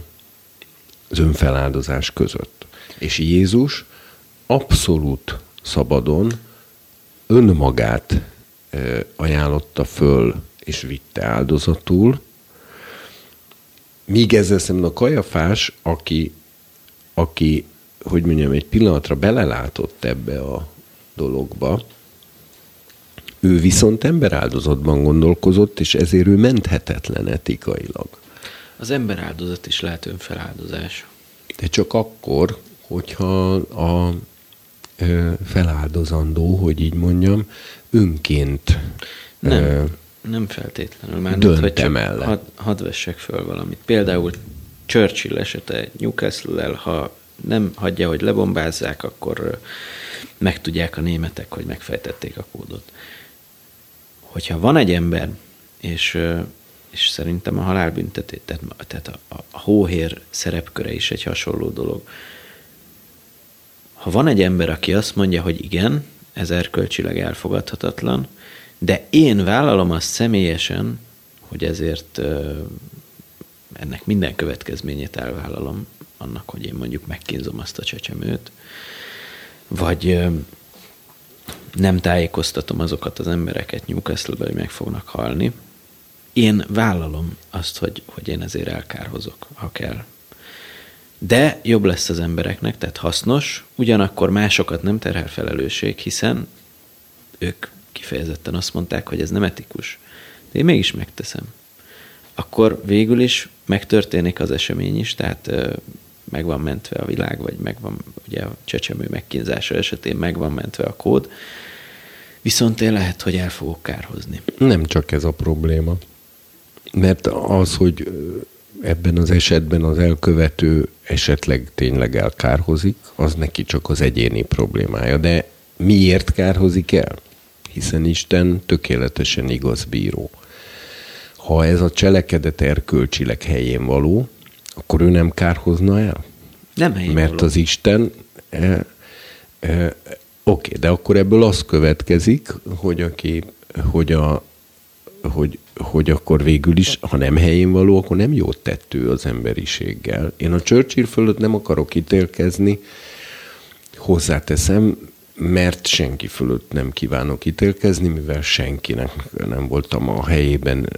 [1.09, 2.65] az önfeláldozás között.
[2.97, 3.85] És Jézus
[4.45, 6.31] abszolút szabadon
[7.27, 8.21] önmagát
[9.15, 12.19] ajánlotta föl és vitte áldozatul,
[14.09, 16.31] Míg ezzel szemben a kajafás, aki,
[17.13, 17.65] aki,
[18.03, 20.67] hogy mondjam, egy pillanatra belelátott ebbe a
[21.15, 21.81] dologba,
[23.39, 28.07] ő viszont emberáldozatban gondolkozott, és ezért ő menthetetlen etikailag.
[28.79, 31.05] Az emberáldozat is lehet önfeláldozás.
[31.57, 34.13] De csak akkor, hogyha a
[34.95, 37.49] ö, feláldozandó, hogy így mondjam,
[37.89, 38.79] önként
[39.39, 39.63] nem.
[39.63, 39.83] Ö,
[40.21, 41.19] nem feltétlenül.
[41.19, 43.77] Már Döntem hogy Had, hadd vessek föl valamit.
[43.85, 44.31] Például
[44.85, 47.15] Churchill esete Newcastle-el, ha
[47.47, 49.59] nem hagyja, hogy lebombázzák, akkor
[50.37, 52.91] megtudják a németek, hogy megfejtették a kódot.
[54.19, 55.29] Hogyha van egy ember,
[55.77, 56.17] és,
[56.89, 62.07] és szerintem a halálbüntetés, tehát, tehát a, a hóhér szerepköre is egy hasonló dolog.
[63.93, 68.27] Ha van egy ember, aki azt mondja, hogy igen, ez erkölcsileg elfogadhatatlan,
[68.77, 70.99] de én vállalom azt személyesen,
[71.39, 72.21] hogy ezért
[73.73, 75.87] ennek minden következményét elvállalom,
[76.17, 78.51] annak, hogy én mondjuk megkínzom azt a csecsemőt,
[79.67, 80.19] vagy
[81.73, 85.51] nem tájékoztatom azokat az embereket newcastle hogy meg fognak halni.
[86.33, 90.03] Én vállalom azt, hogy, hogy én ezért elkárhozok, ha kell.
[91.17, 96.47] De jobb lesz az embereknek, tehát hasznos, ugyanakkor másokat nem terhel felelősség, hiszen
[97.37, 99.99] ők kifejezetten azt mondták, hogy ez nem etikus.
[100.51, 101.43] De én mégis megteszem.
[102.33, 105.51] Akkor végül is megtörténik az esemény is, tehát
[106.31, 107.97] meg van mentve a világ, vagy meg van,
[108.27, 111.31] ugye a csecsemő megkínzása esetén meg van mentve a kód,
[112.41, 114.41] viszont én lehet, hogy el fogok kárhozni.
[114.57, 115.97] Nem csak ez a probléma.
[116.93, 118.11] Mert az, hogy
[118.81, 125.17] ebben az esetben az elkövető esetleg tényleg elkárhozik, az neki csak az egyéni problémája.
[125.17, 127.15] De miért kárhozik el?
[127.71, 130.29] hiszen Isten tökéletesen igaz bíró.
[131.35, 134.29] ha ez a cselekedet erkölcsileg helyén való,
[134.75, 136.23] akkor ő nem kárhozna el?
[136.75, 137.45] Nem helyén Mert való.
[137.45, 138.11] az Isten
[138.49, 138.85] e,
[139.59, 139.95] e,
[140.43, 143.43] Oké, de akkor ebből az következik, hogy aki,
[143.91, 144.43] hogy a,
[145.21, 149.25] hogy, hogy akkor végül is, ha nem helyén való, akkor nem jót tett ő az
[149.25, 150.33] emberiséggel.
[150.37, 152.79] Én a Churchill fölött nem akarok ítélkezni,
[153.95, 154.97] hozzáteszem,
[155.39, 159.11] mert senki fölött nem kívánok ítélkezni, mivel senkinek
[159.47, 160.89] nem voltam a helyében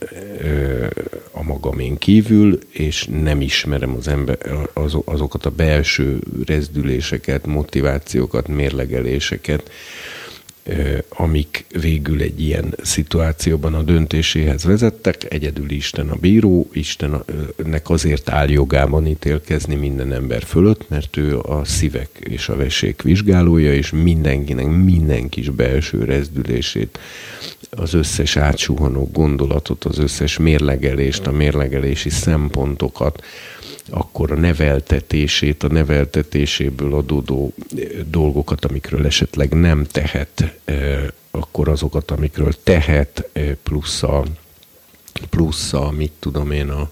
[0.42, 0.86] ö,
[1.32, 4.38] a magamén kívül, és nem ismerem az ember,
[4.74, 9.72] az, azokat a belső rezdüléseket, motivációkat, mérlegeléseket,
[11.10, 15.34] amik végül egy ilyen szituációban a döntéséhez vezettek.
[15.34, 21.66] Egyedül Isten a bíró, Istennek azért áll jogában ítélkezni minden ember fölött, mert ő a
[21.66, 27.00] szívek és a vesék vizsgálója, és mindenkinek minden kis belső rezdülését,
[27.70, 33.24] az összes átsuhanó gondolatot, az összes mérlegelést, a mérlegelési szempontokat,
[33.92, 42.12] akkor a neveltetését, a neveltetéséből adódó eh, dolgokat, amikről esetleg nem tehet, eh, akkor azokat,
[42.12, 44.24] amikről tehet, eh, plusz a,
[45.30, 46.90] plusz a mit tudom én, a,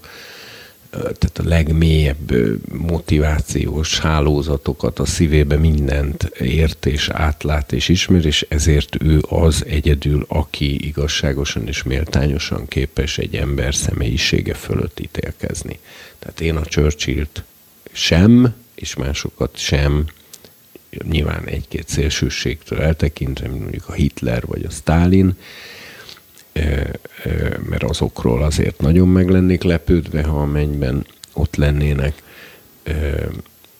[0.90, 2.32] tehát a legmélyebb
[2.72, 10.24] motivációs hálózatokat a szívébe mindent ért és átlát és ismer, és ezért ő az egyedül,
[10.28, 15.78] aki igazságosan és méltányosan képes egy ember személyisége fölött ítélkezni.
[16.18, 17.44] Tehát én a Churchillt
[17.92, 20.06] sem, és másokat sem,
[21.02, 25.36] nyilván egy-két szélsőségtől eltekintve, mondjuk a Hitler vagy a Stalin,
[27.68, 32.22] mert azokról azért nagyon meg lennék lepődve, ha a mennyben ott lennének,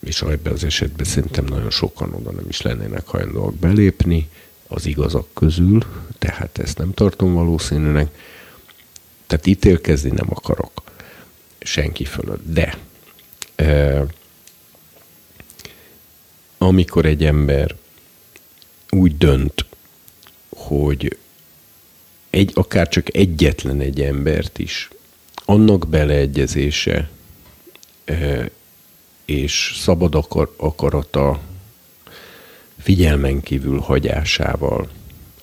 [0.01, 4.29] és ebben az esetben szerintem nagyon sokan oda nem is lennének hajlandóak belépni
[4.69, 5.85] az igazak közül,
[6.19, 8.19] tehát ezt nem tartom valószínűnek.
[9.27, 10.83] Tehát ítélkezni nem akarok
[11.61, 12.53] senki fölött.
[12.53, 12.79] De
[16.59, 17.77] amikor egy ember
[18.91, 19.67] úgy dönt,
[20.49, 21.17] hogy
[22.31, 24.89] egy, akár csak egyetlen egy embert is,
[25.45, 27.11] annak beleegyezése
[29.25, 31.41] és szabad akar, akarata
[32.79, 34.89] figyelmen kívül hagyásával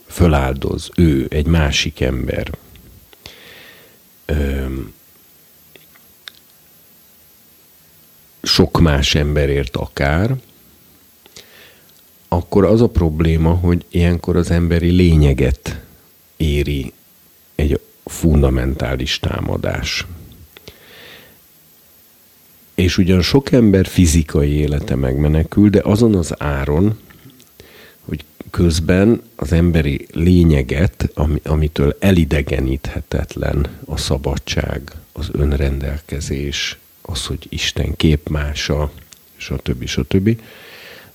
[0.07, 2.51] föláldoz ő, egy másik ember,
[8.41, 10.35] sok más emberért akár,
[12.27, 15.86] akkor az a probléma, hogy ilyenkor az emberi lényeget
[16.37, 16.93] éri
[17.55, 20.05] egy fundamentális támadás.
[22.75, 26.99] És ugyan sok ember fizikai élete megmenekül, de azon az áron,
[28.01, 31.09] hogy közben az emberi lényeget,
[31.43, 38.91] amitől elidegeníthetetlen a szabadság, az önrendelkezés, az, hogy Isten képmása,
[39.35, 39.85] stb.
[39.85, 40.41] stb.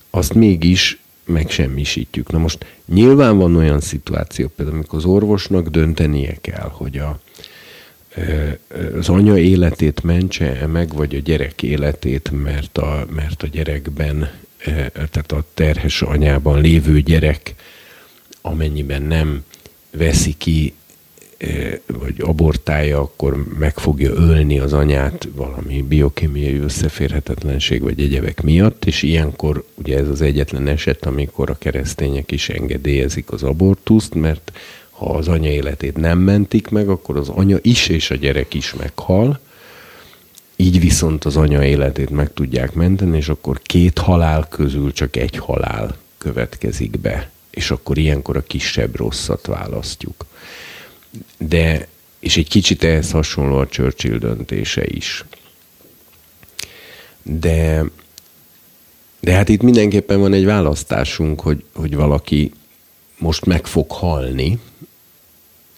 [0.09, 2.31] azt mégis megsemmisítjük.
[2.31, 7.19] Na most nyilván van olyan szituáció, például amikor az orvosnak döntenie kell, hogy a,
[8.97, 14.29] az anya életét mentse meg, vagy a gyerek életét, mert a, mert a gyerekben,
[14.93, 17.55] tehát a terhes anyában lévő gyerek,
[18.41, 19.43] amennyiben nem
[19.91, 20.73] veszi ki
[21.87, 29.01] vagy abortálja, akkor meg fogja ölni az anyát valami biokémiai összeférhetetlenség vagy egyebek miatt, és
[29.01, 34.51] ilyenkor ugye ez az egyetlen eset, amikor a keresztények is engedélyezik az abortuszt, mert
[34.89, 38.73] ha az anya életét nem mentik meg, akkor az anya is és a gyerek is
[38.73, 39.39] meghal,
[40.55, 45.37] így viszont az anya életét meg tudják menteni, és akkor két halál közül csak egy
[45.37, 50.25] halál következik be, és akkor ilyenkor a kisebb rosszat választjuk
[51.37, 51.87] de,
[52.19, 55.25] és egy kicsit ehhez hasonló a Churchill döntése is.
[57.23, 57.83] De,
[59.19, 62.51] de hát itt mindenképpen van egy választásunk, hogy, hogy valaki
[63.17, 64.59] most meg fog halni,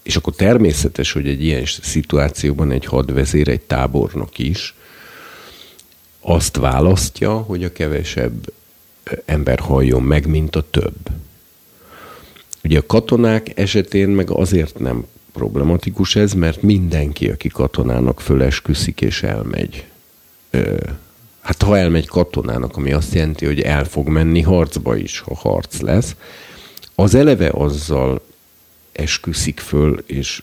[0.04, 4.76] és akkor természetes, hogy egy ilyen szituációban egy hadvezér, egy tábornok is
[6.20, 8.54] azt választja, hogy a kevesebb
[9.26, 10.96] ember halljon meg, mint a több.
[12.64, 15.06] Ugye a katonák esetén meg azért nem
[15.36, 19.86] problematikus ez, mert mindenki, aki katonának fölesküszik és elmegy,
[21.42, 25.80] hát ha elmegy katonának, ami azt jelenti, hogy el fog menni harcba is, ha harc
[25.80, 26.16] lesz,
[26.96, 28.22] az eleve azzal
[28.92, 30.42] esküszik föl, és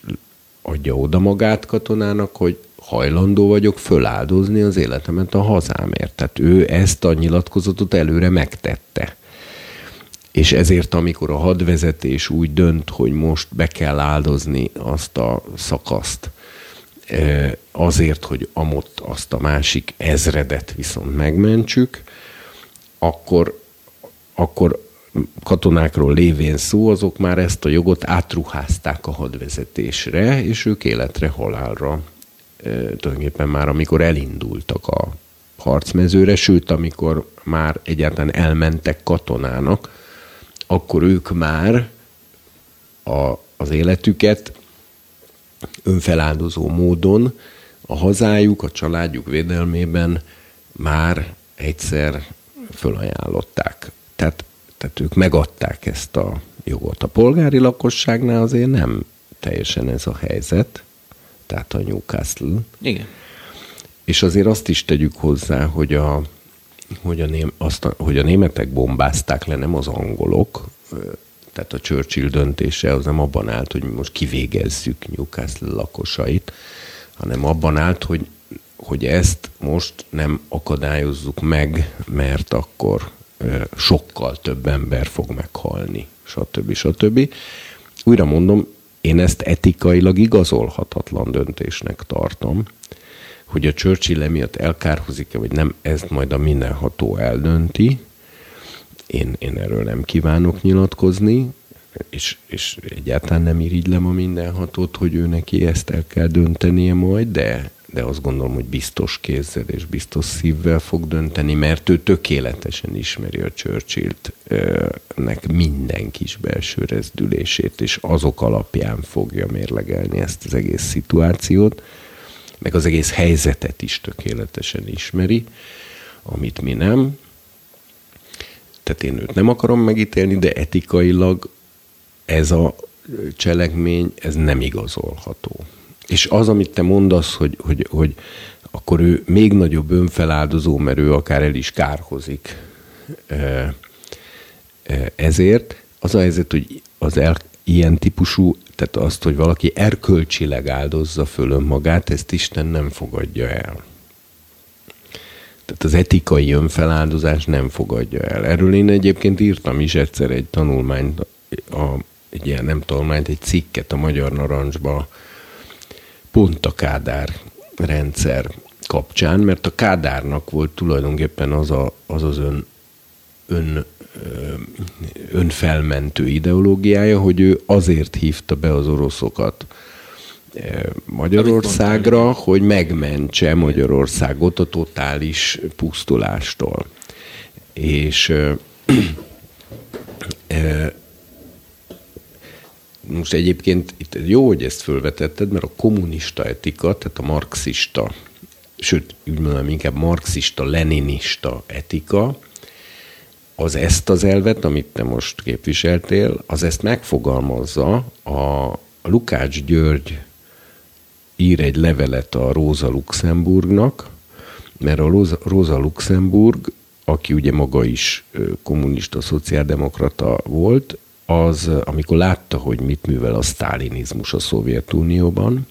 [0.61, 6.13] adja oda magát katonának, hogy hajlandó vagyok föláldozni az életemet a hazámért.
[6.15, 9.15] Tehát ő ezt a nyilatkozatot előre megtette.
[10.33, 16.29] És ezért, amikor a hadvezetés úgy dönt, hogy most be kell áldozni azt a szakaszt,
[17.71, 22.01] azért, hogy amott azt a másik ezredet viszont megmentsük,
[22.97, 23.59] akkor,
[24.33, 24.89] akkor
[25.43, 32.01] katonákról lévén szó, azok már ezt a jogot átruházták a hadvezetésre, és ők életre, halálra
[32.97, 35.07] tulajdonképpen már amikor elindultak a
[35.57, 40.01] harcmezőre, sőt, amikor már egyáltalán elmentek katonának,
[40.67, 41.89] akkor ők már
[43.03, 44.51] a, az életüket
[45.83, 47.39] önfeláldozó módon
[47.85, 50.21] a hazájuk, a családjuk védelmében
[50.71, 52.27] már egyszer
[52.71, 53.91] fölajánlották.
[54.15, 54.43] Tehát,
[54.77, 57.03] tehát ők megadták ezt a jogot.
[57.03, 59.05] A polgári lakosságnál azért nem
[59.39, 60.83] teljesen ez a helyzet,
[61.45, 62.57] tehát a Newcastle.
[62.81, 63.07] Igen.
[64.03, 66.21] És azért azt is tegyük hozzá, hogy a,
[67.01, 70.65] hogy a, ném, azt hogy a németek bombázták le, nem az angolok,
[71.53, 76.53] tehát a Churchill döntése az nem abban állt, hogy most kivégezzük Newcastle lakosait,
[77.13, 78.27] hanem abban állt, hogy,
[78.75, 83.11] hogy ezt most nem akadályozzuk meg, mert akkor
[83.77, 86.73] sokkal több ember fog meghalni, stb.
[86.73, 87.33] stb.
[88.03, 88.67] Újra mondom,
[89.01, 92.63] én ezt etikailag igazolhatatlan döntésnek tartom,
[93.53, 97.99] hogy a Churchill emiatt elkárhozik-e, vagy nem, ezt majd a mindenható eldönti,
[99.07, 101.49] én, én erről nem kívánok nyilatkozni,
[102.09, 107.31] és, és egyáltalán nem irigylem a mindenhatót, hogy ő neki ezt el kell döntenie majd,
[107.31, 112.95] de, de azt gondolom, hogy biztos kézzel és biztos szívvel fog dönteni, mert ő tökéletesen
[112.95, 114.33] ismeri a Churchill-t
[115.15, 121.81] nek minden kis belső rezdülését, és azok alapján fogja mérlegelni ezt az egész szituációt,
[122.63, 125.43] meg az egész helyzetet is tökéletesen ismeri,
[126.23, 127.17] amit mi nem,
[128.83, 131.49] tehát én őt nem akarom megítélni, de etikailag
[132.25, 132.75] ez a
[133.35, 135.59] cselekmény, ez nem igazolható.
[136.07, 138.15] És az, amit te mondasz, hogy, hogy, hogy
[138.71, 142.57] akkor ő még nagyobb önfeláldozó, mert ő akár el is kárhozik
[145.15, 151.25] ezért, az a helyzet, hogy az el, ilyen típusú, tehát azt, hogy valaki erkölcsileg áldozza
[151.25, 153.83] föl önmagát, ezt Isten nem fogadja el.
[155.65, 158.45] Tehát az etikai önfeláldozás nem fogadja el.
[158.45, 161.19] Erről én egyébként írtam is egyszer egy tanulmányt,
[161.71, 161.97] a,
[162.29, 165.07] egy ilyen nem tanulmányt, egy cikket a Magyar Narancsba,
[166.31, 167.29] pont a Kádár
[167.75, 168.49] rendszer
[168.87, 172.65] kapcsán, mert a Kádárnak volt tulajdonképpen az a, az, az ön,
[173.45, 173.85] ön,
[175.31, 179.65] önfelmentő ideológiája, hogy ő azért hívta be az oroszokat
[181.05, 186.85] Magyarországra, hogy megmentse Magyarországot a totális pusztulástól.
[187.73, 188.33] És
[193.07, 198.13] most egyébként itt jó, hogy ezt fölvetetted, mert a kommunista etika, tehát a marxista,
[198.77, 202.39] sőt, úgy mondom, inkább marxista-leninista etika,
[203.63, 208.71] az ezt az elvet, amit te most képviseltél, az ezt megfogalmazza a
[209.03, 210.19] Lukács György
[211.35, 214.09] ír egy levelet a Rosa Luxemburgnak,
[214.79, 216.71] mert a Rosa Luxemburg,
[217.05, 218.23] aki ugye maga is
[218.63, 225.67] kommunista, szociáldemokrata volt, az, amikor látta, hogy mit művel a sztálinizmus a Szovjetunióban,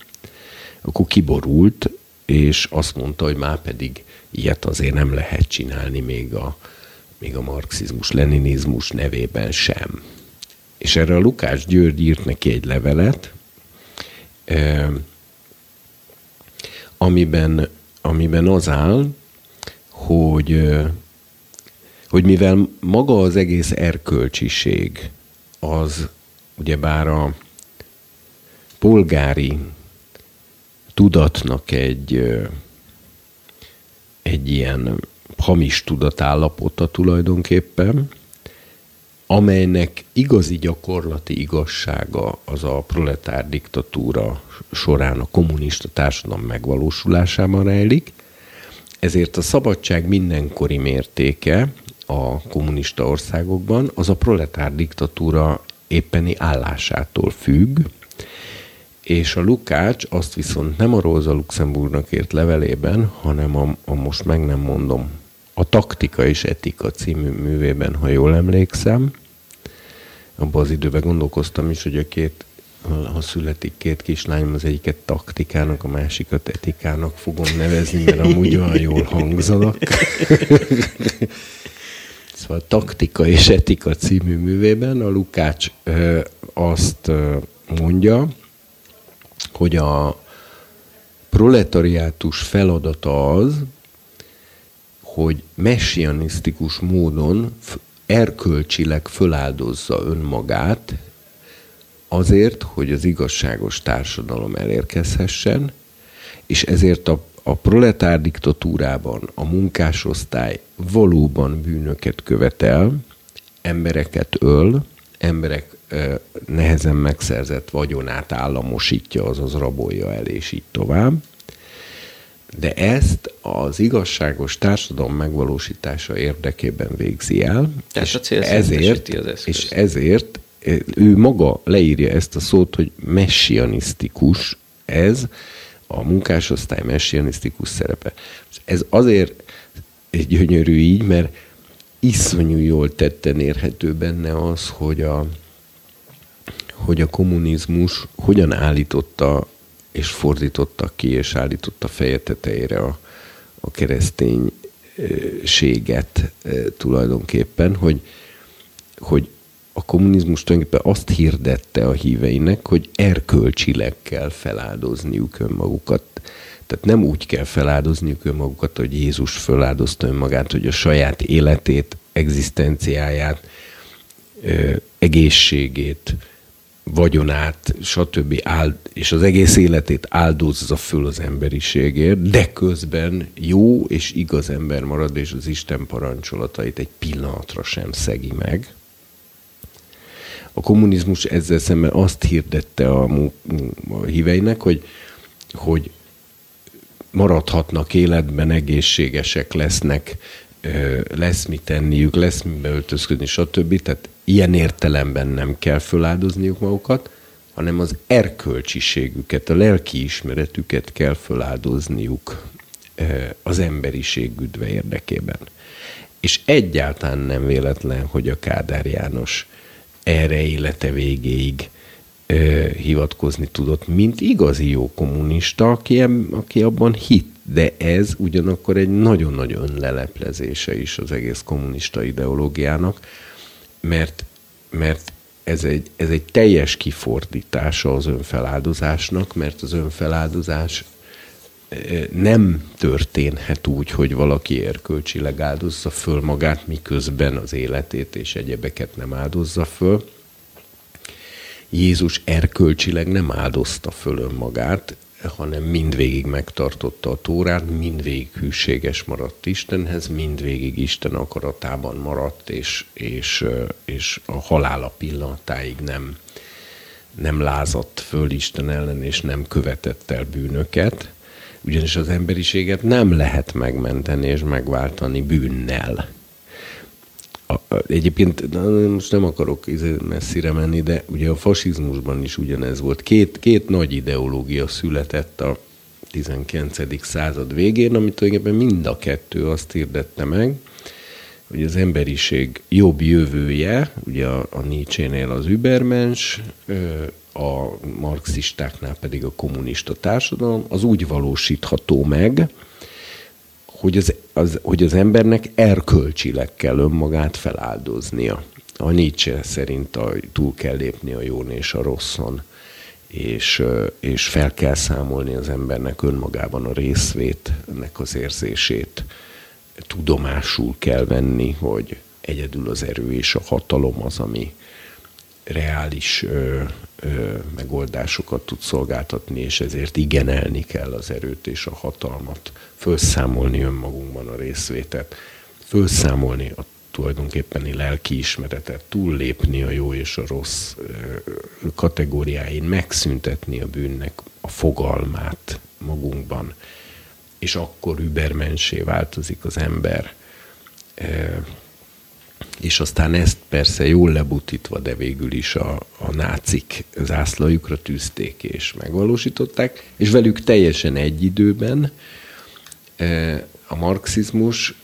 [0.80, 1.90] akkor kiborult,
[2.24, 6.56] és azt mondta, hogy már pedig ilyet azért nem lehet csinálni még a,
[7.22, 10.02] még a marxizmus, leninizmus nevében sem.
[10.78, 13.32] És erre a Lukács György írt neki egy levelet,
[16.96, 17.68] amiben,
[18.00, 19.06] amiben az áll,
[19.88, 20.70] hogy,
[22.08, 25.10] hogy mivel maga az egész erkölcsiség
[25.58, 26.08] az
[26.54, 27.34] ugyebár a
[28.78, 29.58] polgári
[30.94, 32.38] tudatnak egy,
[34.22, 35.10] egy ilyen
[35.42, 38.08] hamis tudatállapota tulajdonképpen,
[39.26, 44.42] amelynek igazi gyakorlati igazsága az a proletár diktatúra
[44.72, 48.12] során a kommunista társadalom megvalósulásában rejlik,
[48.98, 51.72] ezért a szabadság mindenkori mértéke
[52.06, 57.78] a kommunista országokban az a proletár diktatúra éppeni állásától függ,
[59.02, 64.24] és a Lukács azt viszont nem a Róza Luxemburgnak ért levelében, hanem a, a most
[64.24, 65.10] meg nem mondom,
[65.54, 69.10] a Taktika és Etika című művében, ha jól emlékszem,
[70.34, 72.44] abban az időben gondolkoztam is, hogy a két,
[73.12, 78.80] ha születik két kislányom, az egyiket taktikának, a másikat etikának fogom nevezni, mert amúgy olyan
[78.80, 79.76] jól hangzanak.
[82.34, 86.20] szóval Taktika és Etika című művében a Lukács ö,
[86.52, 87.36] azt ö,
[87.78, 88.28] mondja,
[89.52, 90.20] hogy a
[91.28, 93.54] proletariátus feladata az,
[95.14, 97.52] hogy messianisztikus módon
[98.06, 100.94] erkölcsileg föláldozza önmagát
[102.08, 105.72] azért, hogy az igazságos társadalom elérkezhessen,
[106.46, 112.96] és ezért a, a proletár diktatúrában a munkásosztály valóban bűnöket követel,
[113.60, 114.84] embereket öl,
[115.18, 115.76] emberek
[116.46, 121.12] nehezen megszerzett vagyonát államosítja, azaz rabolja el, és így tovább.
[122.58, 127.72] De ezt az igazságos társadalom megvalósítása érdekében végzi el.
[127.92, 129.48] Tehát és a ezért, az eszközt.
[129.48, 130.38] És ezért
[130.94, 135.26] ő maga leírja ezt a szót, hogy messianisztikus ez,
[135.86, 138.12] a munkásosztály messianisztikus szerepe.
[138.64, 139.42] Ez azért
[140.10, 141.36] egy gyönyörű így, mert
[141.98, 145.26] iszonyú jól tetten érhető benne az, hogy a,
[146.74, 149.48] hogy a kommunizmus hogyan állította
[149.92, 152.98] és fordította ki, és állította feje tetejére a,
[153.60, 158.00] a kereszténységet e, tulajdonképpen, hogy,
[158.98, 159.28] hogy
[159.72, 166.02] a kommunizmus tulajdonképpen azt hirdette a híveinek, hogy erkölcsileg kell feláldozniuk önmagukat.
[166.66, 173.48] Tehát nem úgy kell feláldozniuk önmagukat, hogy Jézus feláldozta önmagát, hogy a saját életét, egzisztenciáját,
[174.98, 176.14] egészségét,
[176.84, 178.40] vagyonát, stb.
[178.44, 184.84] Áld, és az egész életét áldozza föl az emberiségért, de közben jó és igaz ember
[184.84, 188.74] marad, és az Isten parancsolatait egy pillanatra sem szegi meg.
[190.52, 193.30] A kommunizmus ezzel szemben azt hirdette a,
[193.88, 194.82] a híveinek, hogy,
[195.52, 195.90] hogy
[197.10, 200.16] maradhatnak életben, egészségesek lesznek,
[201.14, 203.82] lesz mit tenniük, lesz mibe öltözködni, stb.
[203.82, 207.10] Tehát ilyen értelemben nem kell föláldozniuk magukat,
[207.54, 212.50] hanem az erkölcsiségüket, a lelki ismeretüket kell föláldozniuk
[213.42, 215.38] az emberiség üdve érdekében.
[216.20, 219.46] És egyáltalán nem véletlen, hogy a Kádár János
[220.02, 221.70] erre élete végéig
[222.76, 229.70] hivatkozni tudott, mint igazi jó kommunista, aki, aki abban hit de ez ugyanakkor egy nagyon-nagyon
[229.70, 233.00] önleleplezése is az egész kommunista ideológiának,
[233.80, 234.24] mert,
[234.70, 235.12] mert
[235.44, 240.84] ez egy, ez egy teljes kifordítása az önfeláldozásnak, mert az önfeláldozás
[241.68, 248.96] eh, nem történhet úgy, hogy valaki erkölcsileg áldozza föl magát, miközben az életét és egyebeket
[248.96, 250.04] nem áldozza föl.
[251.70, 254.96] Jézus erkölcsileg nem áldozta föl önmagát,
[255.28, 263.44] hanem mindvégig megtartotta a Tórát, mindvégig hűséges maradt Istenhez, mindvégig Isten akaratában maradt, és, és,
[263.84, 266.16] és a halála pillanatáig nem,
[267.14, 271.10] nem lázadt föl Isten ellen, és nem követett el bűnöket,
[271.60, 276.08] ugyanis az emberiséget nem lehet megmenteni és megváltani bűnnel
[277.86, 278.54] egyébként
[278.88, 283.02] most nem akarok izé messzire menni, de ugye a fasizmusban is ugyanez volt.
[283.02, 285.58] Két, két nagy ideológia született a
[286.10, 287.04] 19.
[287.04, 290.54] század végén, amit tulajdonképpen mind a kettő azt hirdette meg,
[291.50, 296.40] hogy az emberiség jobb jövője, ugye a, a Nietzsche-nél az übermens,
[297.32, 302.50] a marxistáknál pedig a kommunista társadalom, az úgy valósítható meg,
[303.82, 308.42] hogy az, az, hogy az embernek erkölcsileg kell önmagát feláldoznia.
[308.76, 312.42] A Nietzsche szerint a, túl kell lépni a jón és a rosszon,
[313.06, 313.62] és,
[314.00, 319.04] és fel kell számolni az embernek önmagában a részvét, ennek az érzését.
[319.86, 324.52] Tudomásul kell venni, hogy egyedül az erő és a hatalom az, ami
[325.44, 326.62] reális ö,
[326.96, 334.28] ö, megoldásokat tud szolgáltatni, és ezért igenelni kell az erőt és a hatalmat, felszámolni önmagunkban
[334.28, 335.14] a részvétet,
[335.64, 340.74] felszámolni a tulajdonképpeni lelki ismeretet, túllépni a jó és a rossz
[341.74, 346.54] kategóriáin, megszüntetni a bűnnek a fogalmát magunkban,
[347.38, 350.14] és akkor übermensé változik az ember
[352.60, 358.72] és aztán ezt persze jól lebutítva, de végül is a, a nácik zászlajukra tűzték és
[358.72, 361.92] megvalósították, és velük teljesen egy időben
[362.96, 364.74] e, a marxizmus,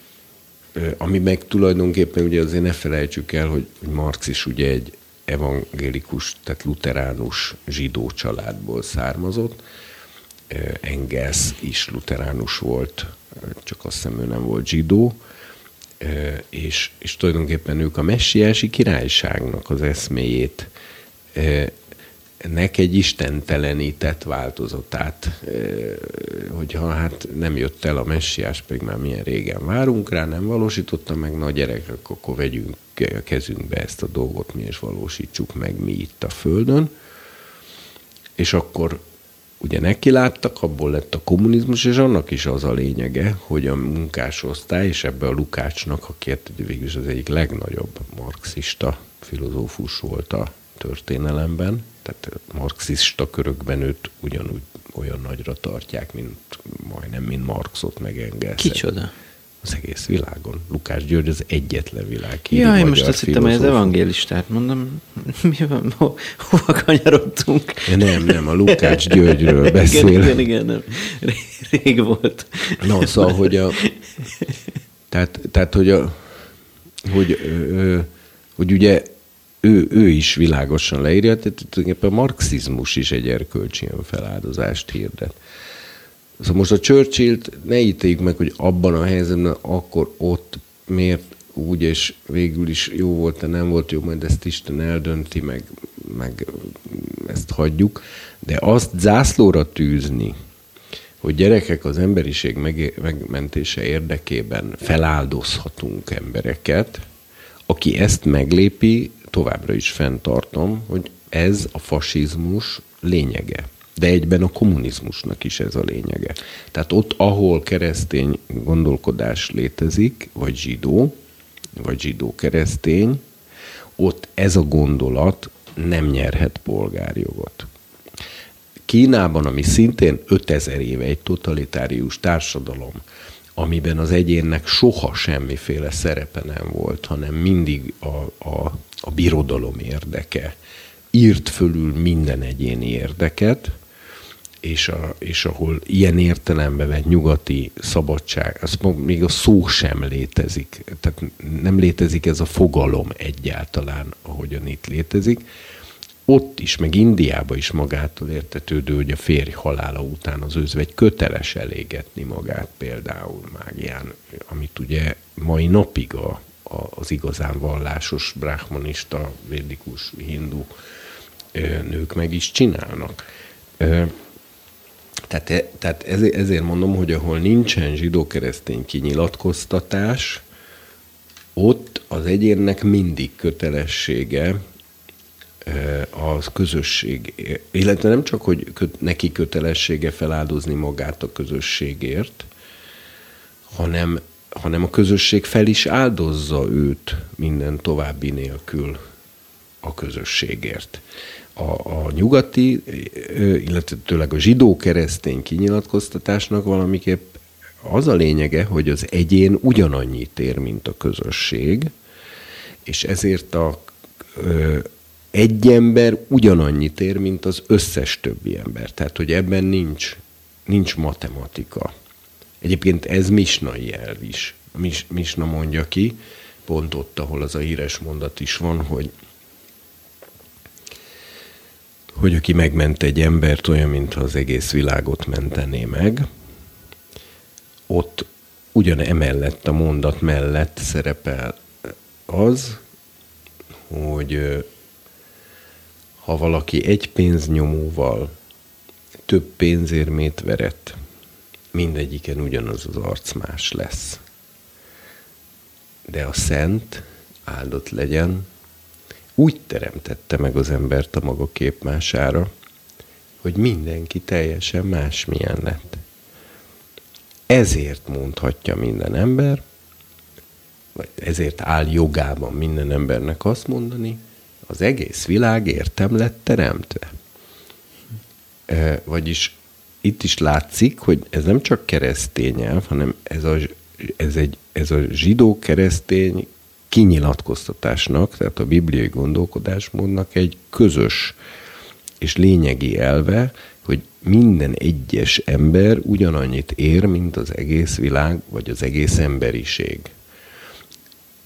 [0.72, 4.92] e, ami meg tulajdonképpen ugye azért ne felejtsük el, hogy Marx is ugye egy
[5.24, 9.62] evangélikus, tehát luteránus zsidó családból származott,
[10.48, 13.06] e, Engels is luteránus volt,
[13.62, 15.14] csak azt hiszem ő nem volt zsidó,
[16.48, 20.68] és, és tulajdonképpen ők a messiási királyságnak az eszméjét
[22.46, 25.40] nek egy istentelenített változatát,
[26.50, 31.14] hogyha hát nem jött el a messiás, pedig már milyen régen várunk rá, nem valósította
[31.14, 35.92] meg, na gyerekek, akkor vegyünk a kezünkbe ezt a dolgot mi, és valósítsuk meg mi
[35.92, 36.90] itt a Földön.
[38.34, 39.00] És akkor
[39.58, 43.76] ugye neki láttak, abból lett a kommunizmus, és annak is az a lényege, hogy a
[43.76, 50.52] munkásosztály, és ebbe a Lukácsnak, aki végül is az egyik legnagyobb marxista filozófus volt a
[50.78, 54.60] történelemben, tehát marxista körökben őt ugyanúgy
[54.92, 56.58] olyan nagyra tartják, mint
[56.94, 58.72] majdnem, mint Marxot meg Engelset.
[58.72, 59.12] Kicsoda?
[59.62, 60.60] Az egész világon.
[60.70, 62.40] Lukács György az egyetlen világ.
[62.50, 65.00] Ja, én most azt hittem, hogy az evangélistát mondom,
[65.58, 67.72] mi van, ho, hova kanyarodtunk?
[67.96, 70.06] Nem, nem, a Lukács Györgyről beszél.
[70.08, 70.82] igen, igen, igen, nem.
[71.70, 72.46] Rég volt.
[72.86, 73.70] Na, szóval, hogy a...
[75.08, 76.16] Tehát, tehát hogy a...
[77.12, 77.98] Hogy, ö,
[78.54, 79.02] hogy ugye
[79.60, 85.34] ő, ő is világosan leírja, tehát tulajdonképpen a marxizmus is egy erkölcsi feláldozást hirdet.
[86.40, 91.82] Szóval most a churchill ne ítéljük meg, hogy abban a helyzetben akkor ott miért úgy,
[91.82, 95.62] és végül is jó volt, de nem volt jó, majd ezt Isten eldönti, meg,
[96.16, 96.46] meg
[97.26, 98.02] ezt hagyjuk.
[98.38, 100.34] De azt zászlóra tűzni,
[101.18, 102.56] hogy gyerekek az emberiség
[103.02, 107.00] megmentése érdekében feláldozhatunk embereket,
[107.66, 113.68] aki ezt meglépi, továbbra is fenntartom, hogy ez a fasizmus lényege.
[113.98, 116.34] De egyben a kommunizmusnak is ez a lényege.
[116.70, 121.14] Tehát ott, ahol keresztény gondolkodás létezik, vagy zsidó,
[121.82, 123.20] vagy zsidó-keresztény,
[123.96, 127.66] ott ez a gondolat nem nyerhet polgárjogot.
[128.84, 132.92] Kínában, ami szintén 5000 éve egy totalitárius társadalom,
[133.54, 140.56] amiben az egyénnek soha semmiféle szerepe nem volt, hanem mindig a, a, a birodalom érdeke
[141.10, 143.70] írt fölül minden egyéni érdeket,
[144.60, 150.84] és, a, és ahol ilyen értelembe vett nyugati szabadság, az még a szó sem létezik,
[151.00, 151.22] tehát
[151.62, 155.40] nem létezik ez a fogalom egyáltalán, ahogyan itt létezik,
[156.24, 161.56] ott is, meg Indiában is magától értetődő, hogy a férj halála után az özvegy köteles
[161.56, 164.12] elégetni magát például mágián,
[164.48, 170.64] amit ugye mai napig a, a, az igazán vallásos, brahmanista, védikus, hindu
[171.90, 173.24] nők meg is csinálnak.
[175.26, 180.42] Tehát, e, tehát ezért mondom, hogy ahol nincsen zsidó-keresztény kinyilatkoztatás,
[181.54, 184.60] ott az egyénnek mindig kötelessége
[186.10, 187.34] az közösség,
[187.70, 192.44] illetve nem csak, hogy neki kötelessége feláldozni magát a közösségért,
[193.74, 198.98] hanem, hanem a közösség fel is áldozza őt minden további nélkül
[199.80, 201.00] a közösségért.
[201.58, 202.82] A, a nyugati,
[203.66, 207.34] illetve tőleg a zsidó-keresztény kinyilatkoztatásnak valamiképp
[207.82, 211.90] az a lényege, hogy az egyén ugyanannyit ér, mint a közösség,
[212.82, 213.82] és ezért a,
[215.30, 218.90] egy ember ugyanannyit ér, mint az összes többi ember.
[218.90, 220.16] Tehát, hogy ebben nincs,
[220.64, 221.94] nincs matematika.
[222.58, 224.54] Egyébként ez misnai elv is.
[224.76, 226.18] Mis, Misna mondja ki,
[226.64, 229.10] pont ott, ahol az a híres mondat is van, hogy
[232.18, 236.26] hogy aki megment egy embert olyan, mintha az egész világot mentené meg,
[237.86, 238.24] ott
[238.72, 241.58] ugyan emellett a mondat mellett szerepel
[242.26, 242.78] az,
[243.86, 244.64] hogy
[246.20, 248.30] ha valaki egy pénznyomóval
[249.24, 250.94] több pénzérmét verett,
[251.70, 254.20] mindegyiken ugyanaz az arc más lesz.
[256.06, 257.02] De a szent,
[257.44, 258.46] áldott legyen,
[259.38, 262.50] úgy teremtette meg az embert a maga képmására,
[263.40, 265.96] hogy mindenki teljesen másmilyen lett.
[267.46, 269.62] Ezért mondhatja minden ember,
[270.92, 274.18] vagy ezért áll jogában minden embernek azt mondani,
[274.66, 277.12] az egész világ értem lett teremtve.
[279.04, 279.56] Vagyis
[280.00, 283.56] itt is látszik, hogy ez nem csak keresztény nyelv, hanem ez a,
[284.16, 286.46] ez egy, ez a zsidó-keresztény
[286.88, 291.34] kinyilatkoztatásnak, tehát a bibliai gondolkodásmódnak egy közös
[292.18, 293.52] és lényegi elve,
[293.82, 300.00] hogy minden egyes ember ugyanannyit ér, mint az egész világ, vagy az egész emberiség.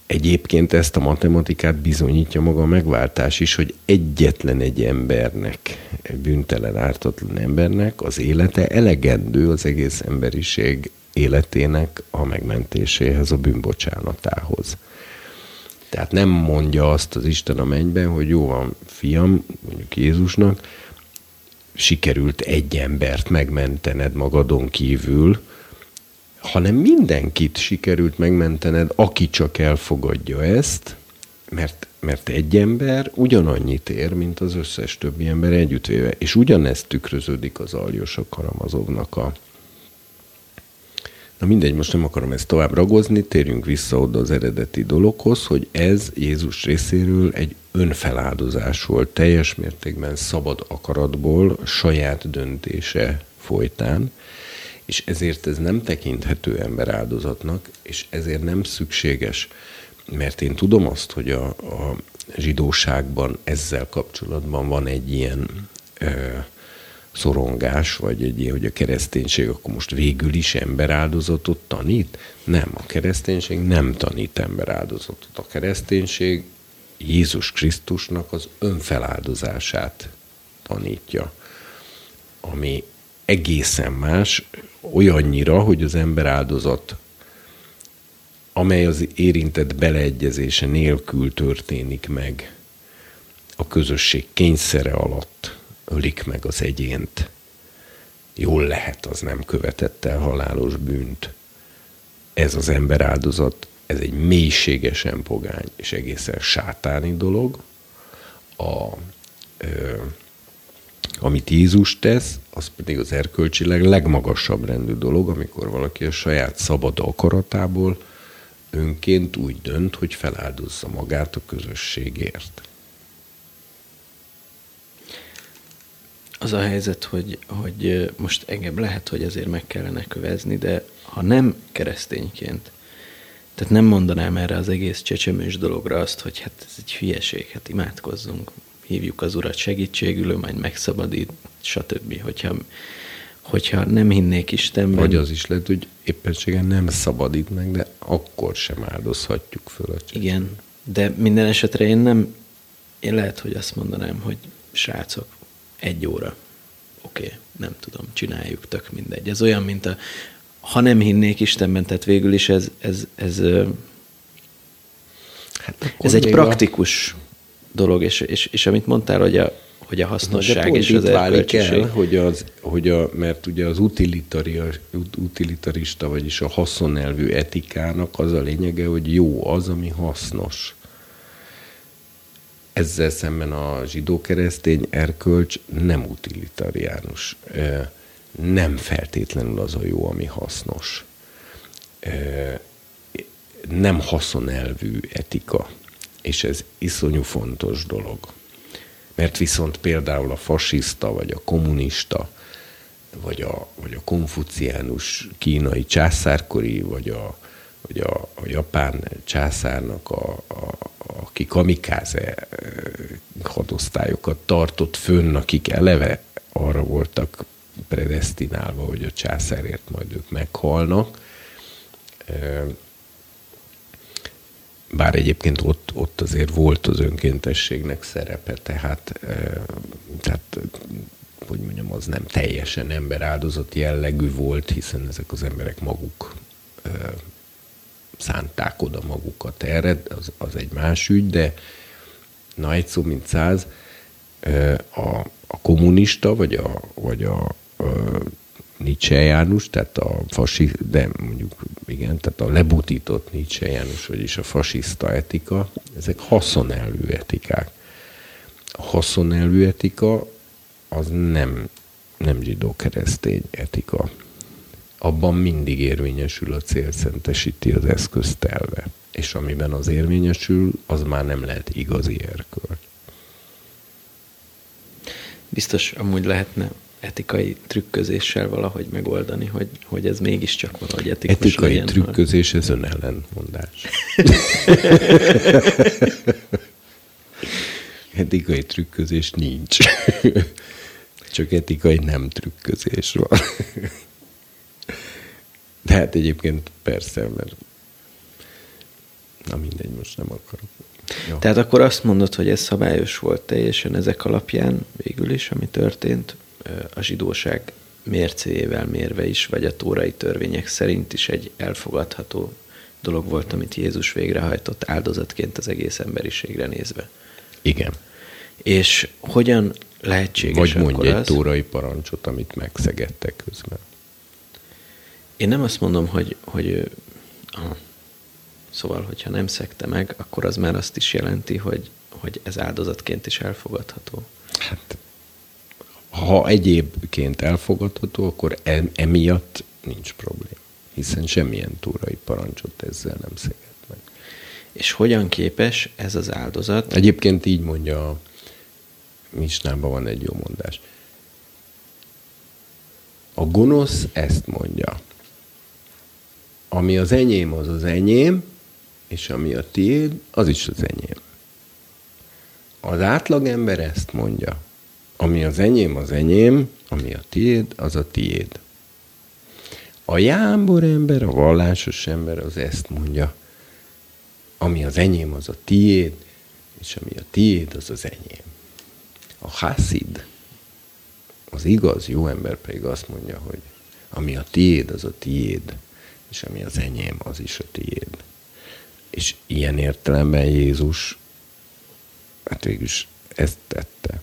[0.06, 5.58] Egyébként ezt a matematikát bizonyítja maga a megváltás is, hogy egyetlen egy embernek,
[6.02, 14.76] egy bűntelen, ártatlan embernek az élete elegendő az egész emberiség életének a megmentéséhez, a bűnbocsánatához.
[15.92, 20.60] Tehát nem mondja azt az Isten a mennyben, hogy jó van, fiam, mondjuk Jézusnak,
[21.72, 25.40] sikerült egy embert megmentened magadon kívül,
[26.38, 30.96] hanem mindenkit sikerült megmentened, aki csak elfogadja ezt,
[31.50, 36.14] mert, mert egy ember ugyanannyit ér, mint az összes többi ember együttvéve.
[36.18, 39.32] És ugyanezt tükröződik az Aljosok Karamazovnak a,
[41.42, 45.68] Na mindegy, most nem akarom ezt tovább ragozni, térjünk vissza oda az eredeti dologhoz, hogy
[45.70, 54.12] ez Jézus részéről egy önfeláldozás volt, teljes mértékben szabad akaratból, saját döntése folytán,
[54.84, 59.48] és ezért ez nem tekinthető emberáldozatnak, és ezért nem szükséges.
[60.12, 61.96] Mert én tudom azt, hogy a, a
[62.36, 66.08] zsidóságban ezzel kapcsolatban van egy ilyen ö,
[67.12, 72.18] szorongás, vagy egy hogy a kereszténység akkor most végül is emberáldozatot tanít?
[72.44, 75.28] Nem, a kereszténység nem tanít emberáldozatot.
[75.34, 76.44] A kereszténység
[76.96, 80.08] Jézus Krisztusnak az önfeláldozását
[80.62, 81.32] tanítja,
[82.40, 82.84] ami
[83.24, 84.48] egészen más,
[84.80, 86.96] olyannyira, hogy az emberáldozat,
[88.52, 92.54] amely az érintett beleegyezése nélkül történik meg,
[93.56, 97.30] a közösség kényszere alatt ölik meg az egyént.
[98.34, 101.32] Jól lehet, az nem követett el halálos bűnt.
[102.34, 107.58] Ez az emberáldozat, ez egy mélységesen pogány és egészen sátáni dolog.
[108.56, 108.88] A,
[109.58, 109.96] ö,
[111.18, 116.98] amit Jézus tesz, az pedig az erkölcsileg legmagasabb rendű dolog, amikor valaki a saját szabad
[116.98, 118.02] akaratából
[118.70, 122.62] önként úgy dönt, hogy feláldozza magát a közösségért.
[126.42, 131.22] Az a helyzet, hogy, hogy most engem lehet, hogy ezért meg kellene kövezni, de ha
[131.22, 132.70] nem keresztényként,
[133.54, 137.68] tehát nem mondanám erre az egész csecsemős dologra azt, hogy hát ez egy hülyeség, hát
[137.68, 138.50] imádkozzunk,
[138.86, 142.22] hívjuk az urat segítségül, majd megszabadít, stb.
[142.22, 142.54] Hogyha,
[143.40, 144.98] hogyha nem hinnék Istenben...
[144.98, 150.00] Vagy az is lehet, hogy éppenségen nem szabadít meg, de akkor sem áldozhatjuk föl a
[150.00, 150.24] csecsemőt.
[150.24, 152.34] Igen, de minden esetre én nem,
[152.98, 154.36] én lehet, hogy azt mondanám, hogy
[154.72, 155.26] srácok,
[155.82, 156.36] egy óra.
[157.00, 159.28] Oké, okay, nem tudom, csináljuk, tök mindegy.
[159.28, 159.96] Ez olyan, mint a,
[160.60, 163.42] ha nem hinnék Istenben, tehát végül is ez, ez, ez,
[165.54, 167.16] hát ez egy praktikus a...
[167.72, 171.88] dolog, és, és, és amit mondtál, hogy a, hogy a hasznosság és az válik el,
[171.88, 173.78] hogy az, hogy a, mert ugye az
[175.16, 180.74] utilitarista, vagyis a haszonelvű etikának az a lényege, hogy jó az, ami hasznos.
[182.72, 187.36] Ezzel szemben a zsidó-keresztény erkölcs nem utilitariánus.
[188.30, 191.04] Nem feltétlenül az a jó, ami hasznos.
[193.68, 195.70] Nem haszonelvű etika.
[196.22, 198.18] És ez iszonyú fontos dolog.
[199.14, 202.30] Mert viszont például a fasiszta, vagy a kommunista,
[203.20, 207.38] vagy a, vagy a konfuciánus kínai császárkori, vagy a,
[207.86, 212.46] vagy a, a japán császárnak a, a, aki kamikáze eh,
[213.42, 216.22] hadosztályokat tartott fönn, akik eleve
[216.52, 217.44] arra voltak
[217.88, 221.20] predestinálva, hogy a császárért majd ők meghalnak.
[222.26, 222.64] Eh,
[224.90, 229.62] bár egyébként ott, ott azért volt az önkéntességnek szerepe, tehát, eh,
[230.20, 230.58] tehát
[231.46, 236.34] hogy mondjam, az nem teljesen emberáldozat jellegű volt, hiszen ezek az emberek maguk
[238.22, 241.54] szánták oda magukat erre, az, az egy más ügy, de
[242.54, 243.66] na egy szó, mint száz,
[244.94, 247.84] a, a kommunista, vagy a, vagy a, a
[248.76, 251.54] Nietzsche János, tehát a fasi, de mondjuk
[251.86, 257.70] igen, tehát a lebutított Nietzsche János, vagyis a fasiszta etika, ezek haszonelvű etikák.
[258.72, 260.26] A haszonelvű etika
[260.88, 261.68] az nem,
[262.16, 264.10] nem zsidó-keresztény etika
[265.04, 268.84] abban mindig érvényesül a célszentesíti az eszközt elve.
[269.12, 272.80] És amiben az érvényesül, az már nem lehet igazi erkölcs.
[275.48, 276.70] Biztos amúgy lehetne
[277.00, 283.86] etikai trükközéssel valahogy megoldani, hogy, hogy ez mégiscsak valahogy etikus Etikai legyen, trükközés, ez önellentmondás.
[288.22, 289.76] etikai trükközés nincs.
[291.32, 293.38] Csak etikai nem trükközés van.
[295.82, 297.54] De hát egyébként persze, mert
[299.46, 300.68] na mindegy, most nem akarok.
[301.28, 301.38] Jó.
[301.38, 306.36] Tehát akkor azt mondod, hogy ez szabályos volt teljesen ezek alapján végül is, ami történt,
[306.94, 307.72] a zsidóság
[308.02, 312.52] mércéjével mérve is, vagy a tórai törvények szerint is egy elfogadható
[313.00, 317.08] dolog volt, amit Jézus végrehajtott áldozatként az egész emberiségre nézve.
[317.62, 317.92] Igen.
[318.62, 321.26] És hogyan lehetséges Vagy mondj egy az?
[321.26, 323.78] tórai parancsot, amit megszegettek közben.
[325.42, 326.90] Én nem azt mondom, hogy, hogy ő,
[327.46, 327.76] ah,
[328.70, 333.26] szóval, hogyha nem szekte meg, akkor az már azt is jelenti, hogy, hogy ez áldozatként
[333.26, 334.22] is elfogadható.
[334.58, 334.96] Hát,
[336.10, 340.60] ha egyébként elfogadható, akkor em- emiatt nincs probléma.
[340.94, 343.98] Hiszen semmilyen túrai parancsot ezzel nem szegett meg.
[344.72, 346.92] És hogyan képes ez az áldozat?
[346.92, 348.18] Egyébként így mondja a
[349.30, 350.80] Misnában van egy jó mondás.
[353.34, 355.00] A gonosz ezt mondja.
[356.74, 358.44] Ami az enyém, az az enyém,
[359.08, 361.20] és ami a tiéd, az is az enyém.
[362.80, 364.60] Az átlagember ezt mondja.
[365.16, 368.60] Ami az enyém, az enyém, ami a tiéd, az a tiéd.
[370.04, 373.34] A jámbor ember, a vallásos ember az ezt mondja.
[374.58, 376.12] Ami az enyém, az a tiéd,
[376.78, 378.44] és ami a tiéd, az az enyém.
[379.38, 380.26] A haszid,
[381.50, 383.60] az igaz jó ember pedig azt mondja, hogy
[384.10, 385.76] ami a tiéd, az a tiéd,
[386.32, 388.08] és ami az enyém, az is a tiéd.
[389.10, 391.18] És ilyen értelemben Jézus
[392.44, 394.20] hát végülis ezt tette.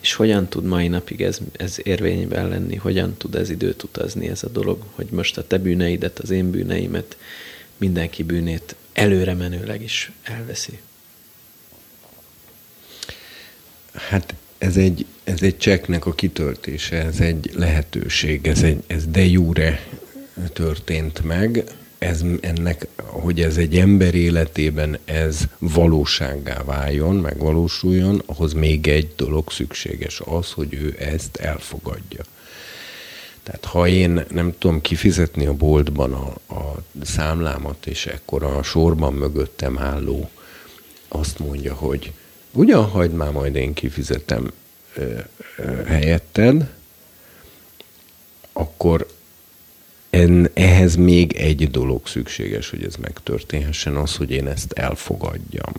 [0.00, 2.76] És hogyan tud mai napig ez, ez érvényben lenni?
[2.76, 4.82] Hogyan tud ez időt utazni ez a dolog?
[4.94, 7.16] Hogy most a te bűneidet, az én bűneimet,
[7.76, 10.80] mindenki bűnét előre menőleg is elveszi.
[13.92, 19.24] Hát ez egy, ez egy cseknek a kitöltése, ez egy lehetőség, ez, egy, ez de
[19.24, 19.86] jure
[20.52, 21.64] történt meg,
[21.98, 29.50] ez, ennek, hogy ez egy ember életében ez valósággá váljon, megvalósuljon, ahhoz még egy dolog
[29.50, 32.22] szükséges, az, hogy ő ezt elfogadja.
[33.42, 39.12] Tehát ha én nem tudom kifizetni a boltban a, a számlámat, és ekkor a sorban
[39.12, 40.30] mögöttem álló
[41.08, 42.12] azt mondja, hogy
[42.52, 44.50] ugyan hagyd már majd én kifizetem
[45.86, 46.68] helyetted,
[48.52, 49.06] akkor
[50.10, 55.72] en, ehhez még egy dolog szükséges, hogy ez megtörténhessen, az, hogy én ezt elfogadjam.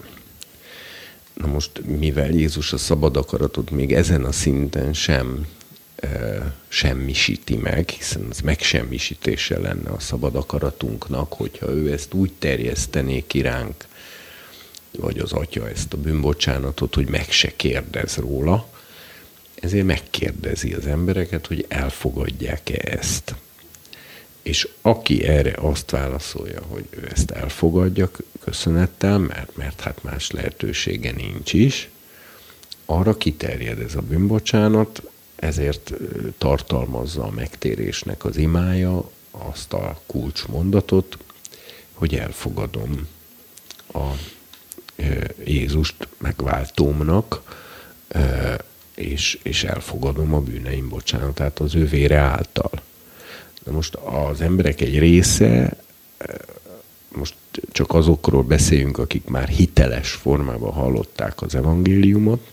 [1.33, 5.47] Na most, mivel Jézus a szabad akaratot még ezen a szinten sem
[5.95, 13.23] ö, semmisíti meg, hiszen az megsemmisítése lenne a szabad akaratunknak, hogyha ő ezt úgy terjesztené
[13.27, 13.87] ki ránk,
[14.97, 18.69] vagy az atya ezt a bűnbocsánatot, hogy meg se kérdez róla,
[19.61, 23.35] ezért megkérdezi az embereket, hogy elfogadják-e ezt.
[24.41, 31.11] És aki erre azt válaszolja, hogy ő ezt elfogadja köszönettel, mert, mert hát más lehetősége
[31.11, 31.89] nincs is,
[32.85, 35.01] arra kiterjed ez a bűnbocsánat,
[35.35, 35.93] ezért
[36.37, 41.17] tartalmazza a megtérésnek az imája azt a kulcsmondatot,
[41.93, 43.07] hogy elfogadom
[43.93, 44.09] a
[45.43, 47.41] Jézust megváltómnak,
[49.01, 52.71] és, és elfogadom a bűneim bocsánatát az ő vére által.
[53.63, 55.77] De most az emberek egy része,
[57.15, 57.35] most
[57.71, 62.51] csak azokról beszéljünk, akik már hiteles formában hallották az evangéliumot,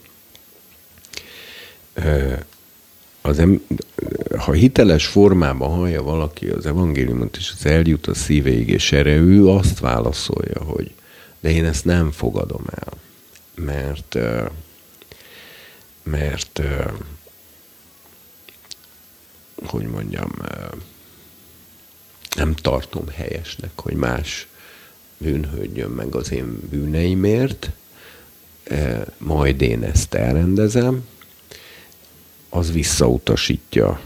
[3.20, 3.66] az em,
[4.38, 9.48] ha hiteles formában hallja valaki az evangéliumot, és az eljut a szívéig, és erre ő
[9.48, 10.92] azt válaszolja, hogy
[11.40, 12.92] de én ezt nem fogadom el,
[13.54, 14.18] mert
[16.10, 16.60] mert
[19.66, 20.30] hogy mondjam,
[22.36, 24.46] nem tartom helyesnek, hogy más
[25.18, 27.70] bűnhődjön meg az én bűneimért,
[29.18, 31.06] majd én ezt elrendezem,
[32.48, 34.00] az visszautasítja.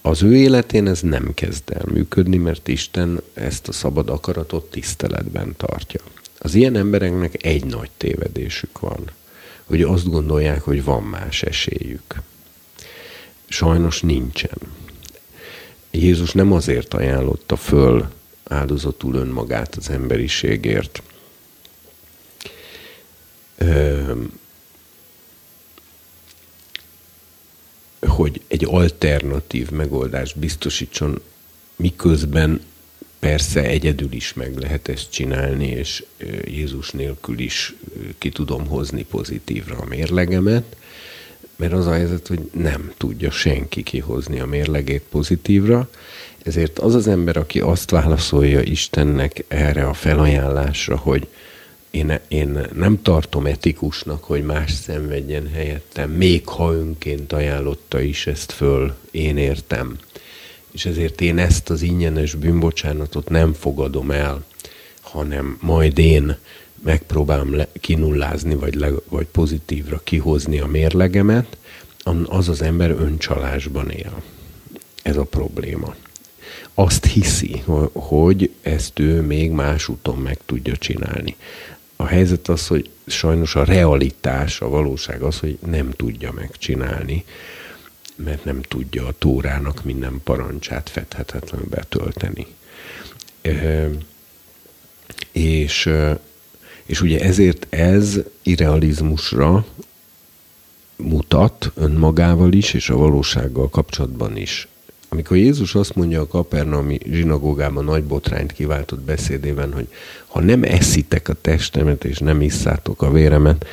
[0.00, 5.54] Az ő életén ez nem kezd el működni, mert Isten ezt a szabad akaratot tiszteletben
[5.56, 6.00] tartja.
[6.38, 9.10] Az ilyen embereknek egy nagy tévedésük van,
[9.68, 12.20] hogy azt gondolják, hogy van más esélyük.
[13.48, 14.58] Sajnos nincsen.
[15.90, 18.08] Jézus nem azért ajánlotta föl
[18.44, 21.02] áldozatul önmagát az emberiségért,
[28.06, 31.22] hogy egy alternatív megoldást biztosítson,
[31.76, 32.60] miközben
[33.18, 36.04] persze egyedül is meg lehet ezt csinálni, és
[36.44, 37.74] Jézus nélkül is
[38.18, 40.76] ki tudom hozni pozitívra a mérlegemet,
[41.56, 45.88] mert az a helyzet, hogy nem tudja senki kihozni a mérlegét pozitívra,
[46.42, 51.26] ezért az az ember, aki azt válaszolja Istennek erre a felajánlásra, hogy
[51.90, 58.52] én, én nem tartom etikusnak, hogy más szenvedjen helyettem, még ha önként ajánlotta is ezt
[58.52, 59.98] föl, én értem.
[60.78, 64.44] És ezért én ezt az ingyenes bűnbocsánatot nem fogadom el,
[65.00, 66.36] hanem majd én
[66.84, 71.56] megpróbálom le, kinullázni, vagy, le, vagy pozitívra kihozni a mérlegemet,
[72.24, 74.22] az az ember öncsalásban él.
[75.02, 75.94] Ez a probléma.
[76.74, 81.36] Azt hiszi, hogy ezt ő még más úton meg tudja csinálni.
[81.96, 87.24] A helyzet az, hogy sajnos a realitás, a valóság az, hogy nem tudja megcsinálni,
[88.24, 92.46] mert nem tudja a tórának minden parancsát fedhetetlenül betölteni.
[95.32, 95.90] És,
[96.84, 99.66] és ugye ezért ez irrealizmusra
[100.96, 104.68] mutat önmagával is, és a valósággal kapcsolatban is.
[105.08, 109.88] Amikor Jézus azt mondja a Kapernaumi zsinagógában nagy botrányt kiváltott beszédében, hogy
[110.26, 113.66] ha nem eszitek a testemet, és nem isszátok a véremet,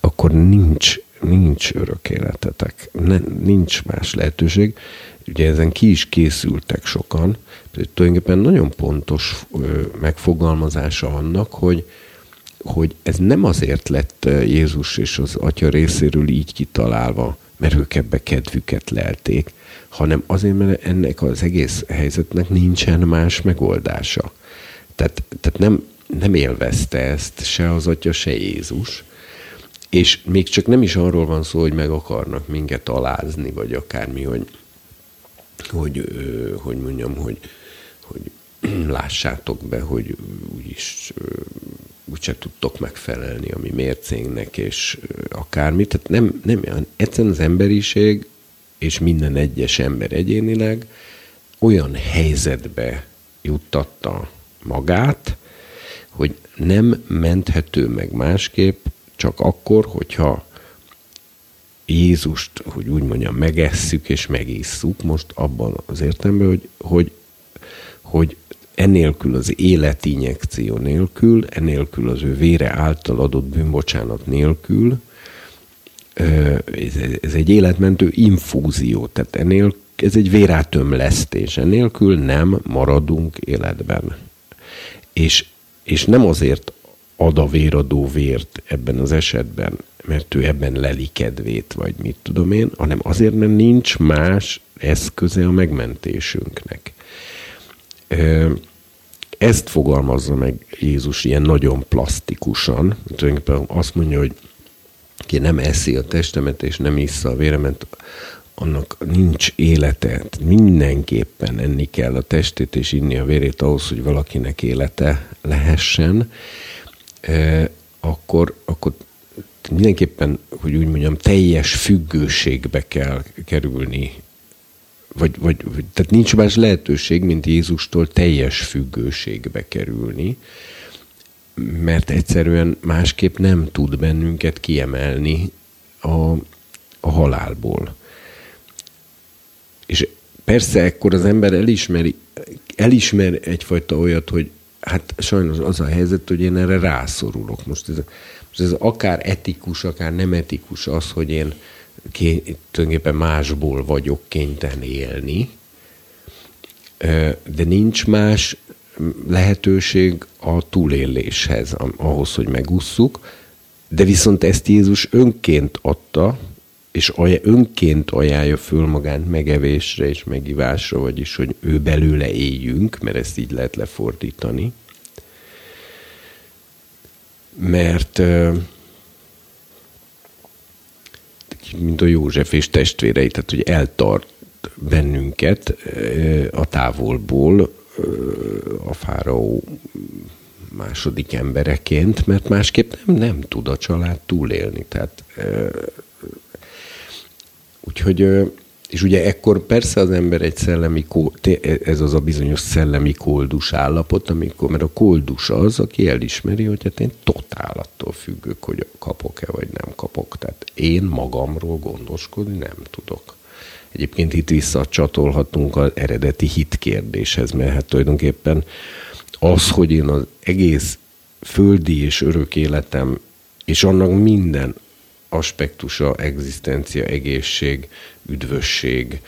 [0.00, 2.88] akkor nincs, nincs örök életetek.
[2.92, 4.74] Ne, nincs más lehetőség.
[5.28, 7.36] Ugye ezen ki is készültek sokan.
[7.70, 11.84] Tehát tulajdonképpen nagyon pontos ö, megfogalmazása annak, hogy,
[12.62, 18.22] hogy ez nem azért lett Jézus és az Atya részéről így kitalálva, mert ők ebbe
[18.22, 19.52] kedvüket lelték,
[19.88, 24.32] hanem azért, mert ennek az egész helyzetnek nincsen más megoldása.
[24.94, 29.04] Tehát, tehát nem, nem élvezte ezt se az Atya, se Jézus,
[29.88, 34.22] és még csak nem is arról van szó, hogy meg akarnak minket alázni, vagy akármi,
[34.22, 34.46] hogy,
[35.68, 36.04] hogy,
[36.56, 37.38] hogy mondjam, hogy,
[38.00, 38.30] hogy
[38.88, 40.16] lássátok be, hogy
[40.56, 41.12] úgyis
[42.04, 44.98] úgyse tudtok megfelelni a mi mércénknek, és
[45.28, 45.86] akármi.
[45.86, 48.26] Tehát nem, nem, egyszerűen az emberiség,
[48.78, 50.86] és minden egyes ember egyénileg
[51.58, 53.06] olyan helyzetbe
[53.42, 54.30] juttatta
[54.62, 55.36] magát,
[56.08, 58.86] hogy nem menthető meg másképp,
[59.16, 60.44] csak akkor, hogyha
[61.86, 67.12] Jézust, hogy úgy mondjam, megesszük és megisszuk, most abban az értelemben, hogy, hogy,
[68.00, 68.36] hogy
[68.74, 75.00] enélkül az életinjekció nélkül, enélkül az ő vére által adott bűnbocsánat nélkül,
[77.20, 84.16] ez egy életmentő infúzió, tehát ennél, ez egy vérátömlesztés, enélkül nem maradunk életben.
[85.12, 85.46] És,
[85.82, 86.72] és nem azért
[87.16, 92.52] ad a véradó vért ebben az esetben, mert ő ebben leli kedvét, vagy mit tudom
[92.52, 96.92] én, hanem azért, mert nincs más eszköze a megmentésünknek.
[99.38, 102.96] Ezt fogalmazza meg Jézus ilyen nagyon plastikusan.
[103.16, 104.32] Tulajdonképpen azt mondja, hogy
[105.18, 107.86] ki nem eszi a testemet és nem issza a véremet,
[108.54, 110.22] annak nincs élete.
[110.44, 116.30] Mindenképpen enni kell a testét és inni a vérét ahhoz, hogy valakinek élete lehessen.
[118.00, 118.92] Akkor, akkor
[119.70, 124.12] mindenképpen, hogy úgy mondjam, teljes függőségbe kell kerülni
[125.18, 125.56] vagy, vagy,
[125.92, 130.36] tehát nincs más lehetőség, mint Jézustól teljes függőségbe kerülni,
[131.80, 135.52] mert egyszerűen másképp nem tud bennünket kiemelni
[136.00, 136.32] a,
[137.00, 137.94] a halálból.
[139.86, 140.08] És
[140.44, 142.14] persze ekkor az ember elismeri,
[142.74, 144.50] elismer egyfajta olyat, hogy
[144.86, 147.66] hát sajnos az a helyzet, hogy én erre rászorulok.
[147.66, 147.96] Most ez,
[148.48, 151.54] most ez akár etikus, akár nem etikus az, hogy én
[152.70, 155.50] tulajdonképpen másból vagyok kénytelen élni,
[157.44, 158.56] de nincs más
[159.28, 163.20] lehetőség a túléléshez, ahhoz, hogy megusszuk,
[163.88, 166.38] de viszont ezt Jézus önként adta,
[166.96, 167.12] és
[167.42, 173.50] önként ajánlja föl magát megevésre és megivásra, vagyis, hogy ő belőle éljünk, mert ezt így
[173.50, 174.72] lehet lefordítani.
[177.54, 178.22] Mert
[181.78, 184.26] mint a József és testvérei, tehát hogy eltart
[184.74, 185.74] bennünket
[186.50, 187.72] a távolból
[188.84, 189.64] a fáraó
[190.72, 194.84] második embereként, mert másképp nem, nem tud a család túlélni.
[194.88, 195.24] Tehát,
[197.86, 198.50] úgyhogy,
[198.90, 201.06] és ugye ekkor persze az ember egy szellemi,
[201.84, 206.82] ez az a bizonyos szellemi koldus állapot, amikor, mert a koldus az, aki elismeri, hogy
[206.82, 210.38] hát én totálattól függök, hogy kapok-e vagy nem kapok.
[210.38, 213.36] Tehát én magamról gondoskodni nem tudok.
[213.92, 218.64] Egyébként itt visszacsatolhatunk az eredeti hit kérdéshez, mert hát tulajdonképpen
[219.38, 220.98] az, hogy én az egész
[221.40, 223.18] földi és örök életem,
[223.64, 224.74] és annak minden
[225.28, 227.88] aspektusa, egzisztencia, egészség,
[228.26, 229.20] üdvösség,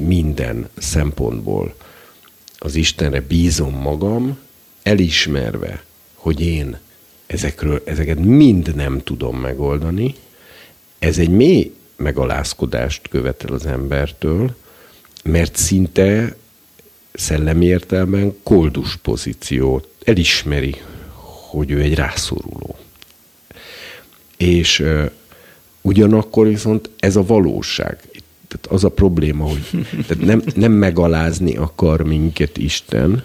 [0.00, 1.74] minden szempontból
[2.58, 4.38] az Istenre bízom magam,
[4.82, 5.82] elismerve,
[6.14, 6.78] hogy én
[7.26, 10.14] ezekről, ezeket mind nem tudom megoldani,
[10.98, 14.56] ez egy mély megalázkodást követel az embertől,
[15.24, 16.36] mert szinte
[17.12, 20.74] szellemi értelmen koldus pozíciót elismeri,
[21.50, 22.76] hogy ő egy rászoruló.
[24.38, 24.84] És
[25.80, 27.98] ugyanakkor viszont ez a valóság.
[28.48, 33.24] Tehát az a probléma, hogy tehát nem, nem megalázni akar minket Isten,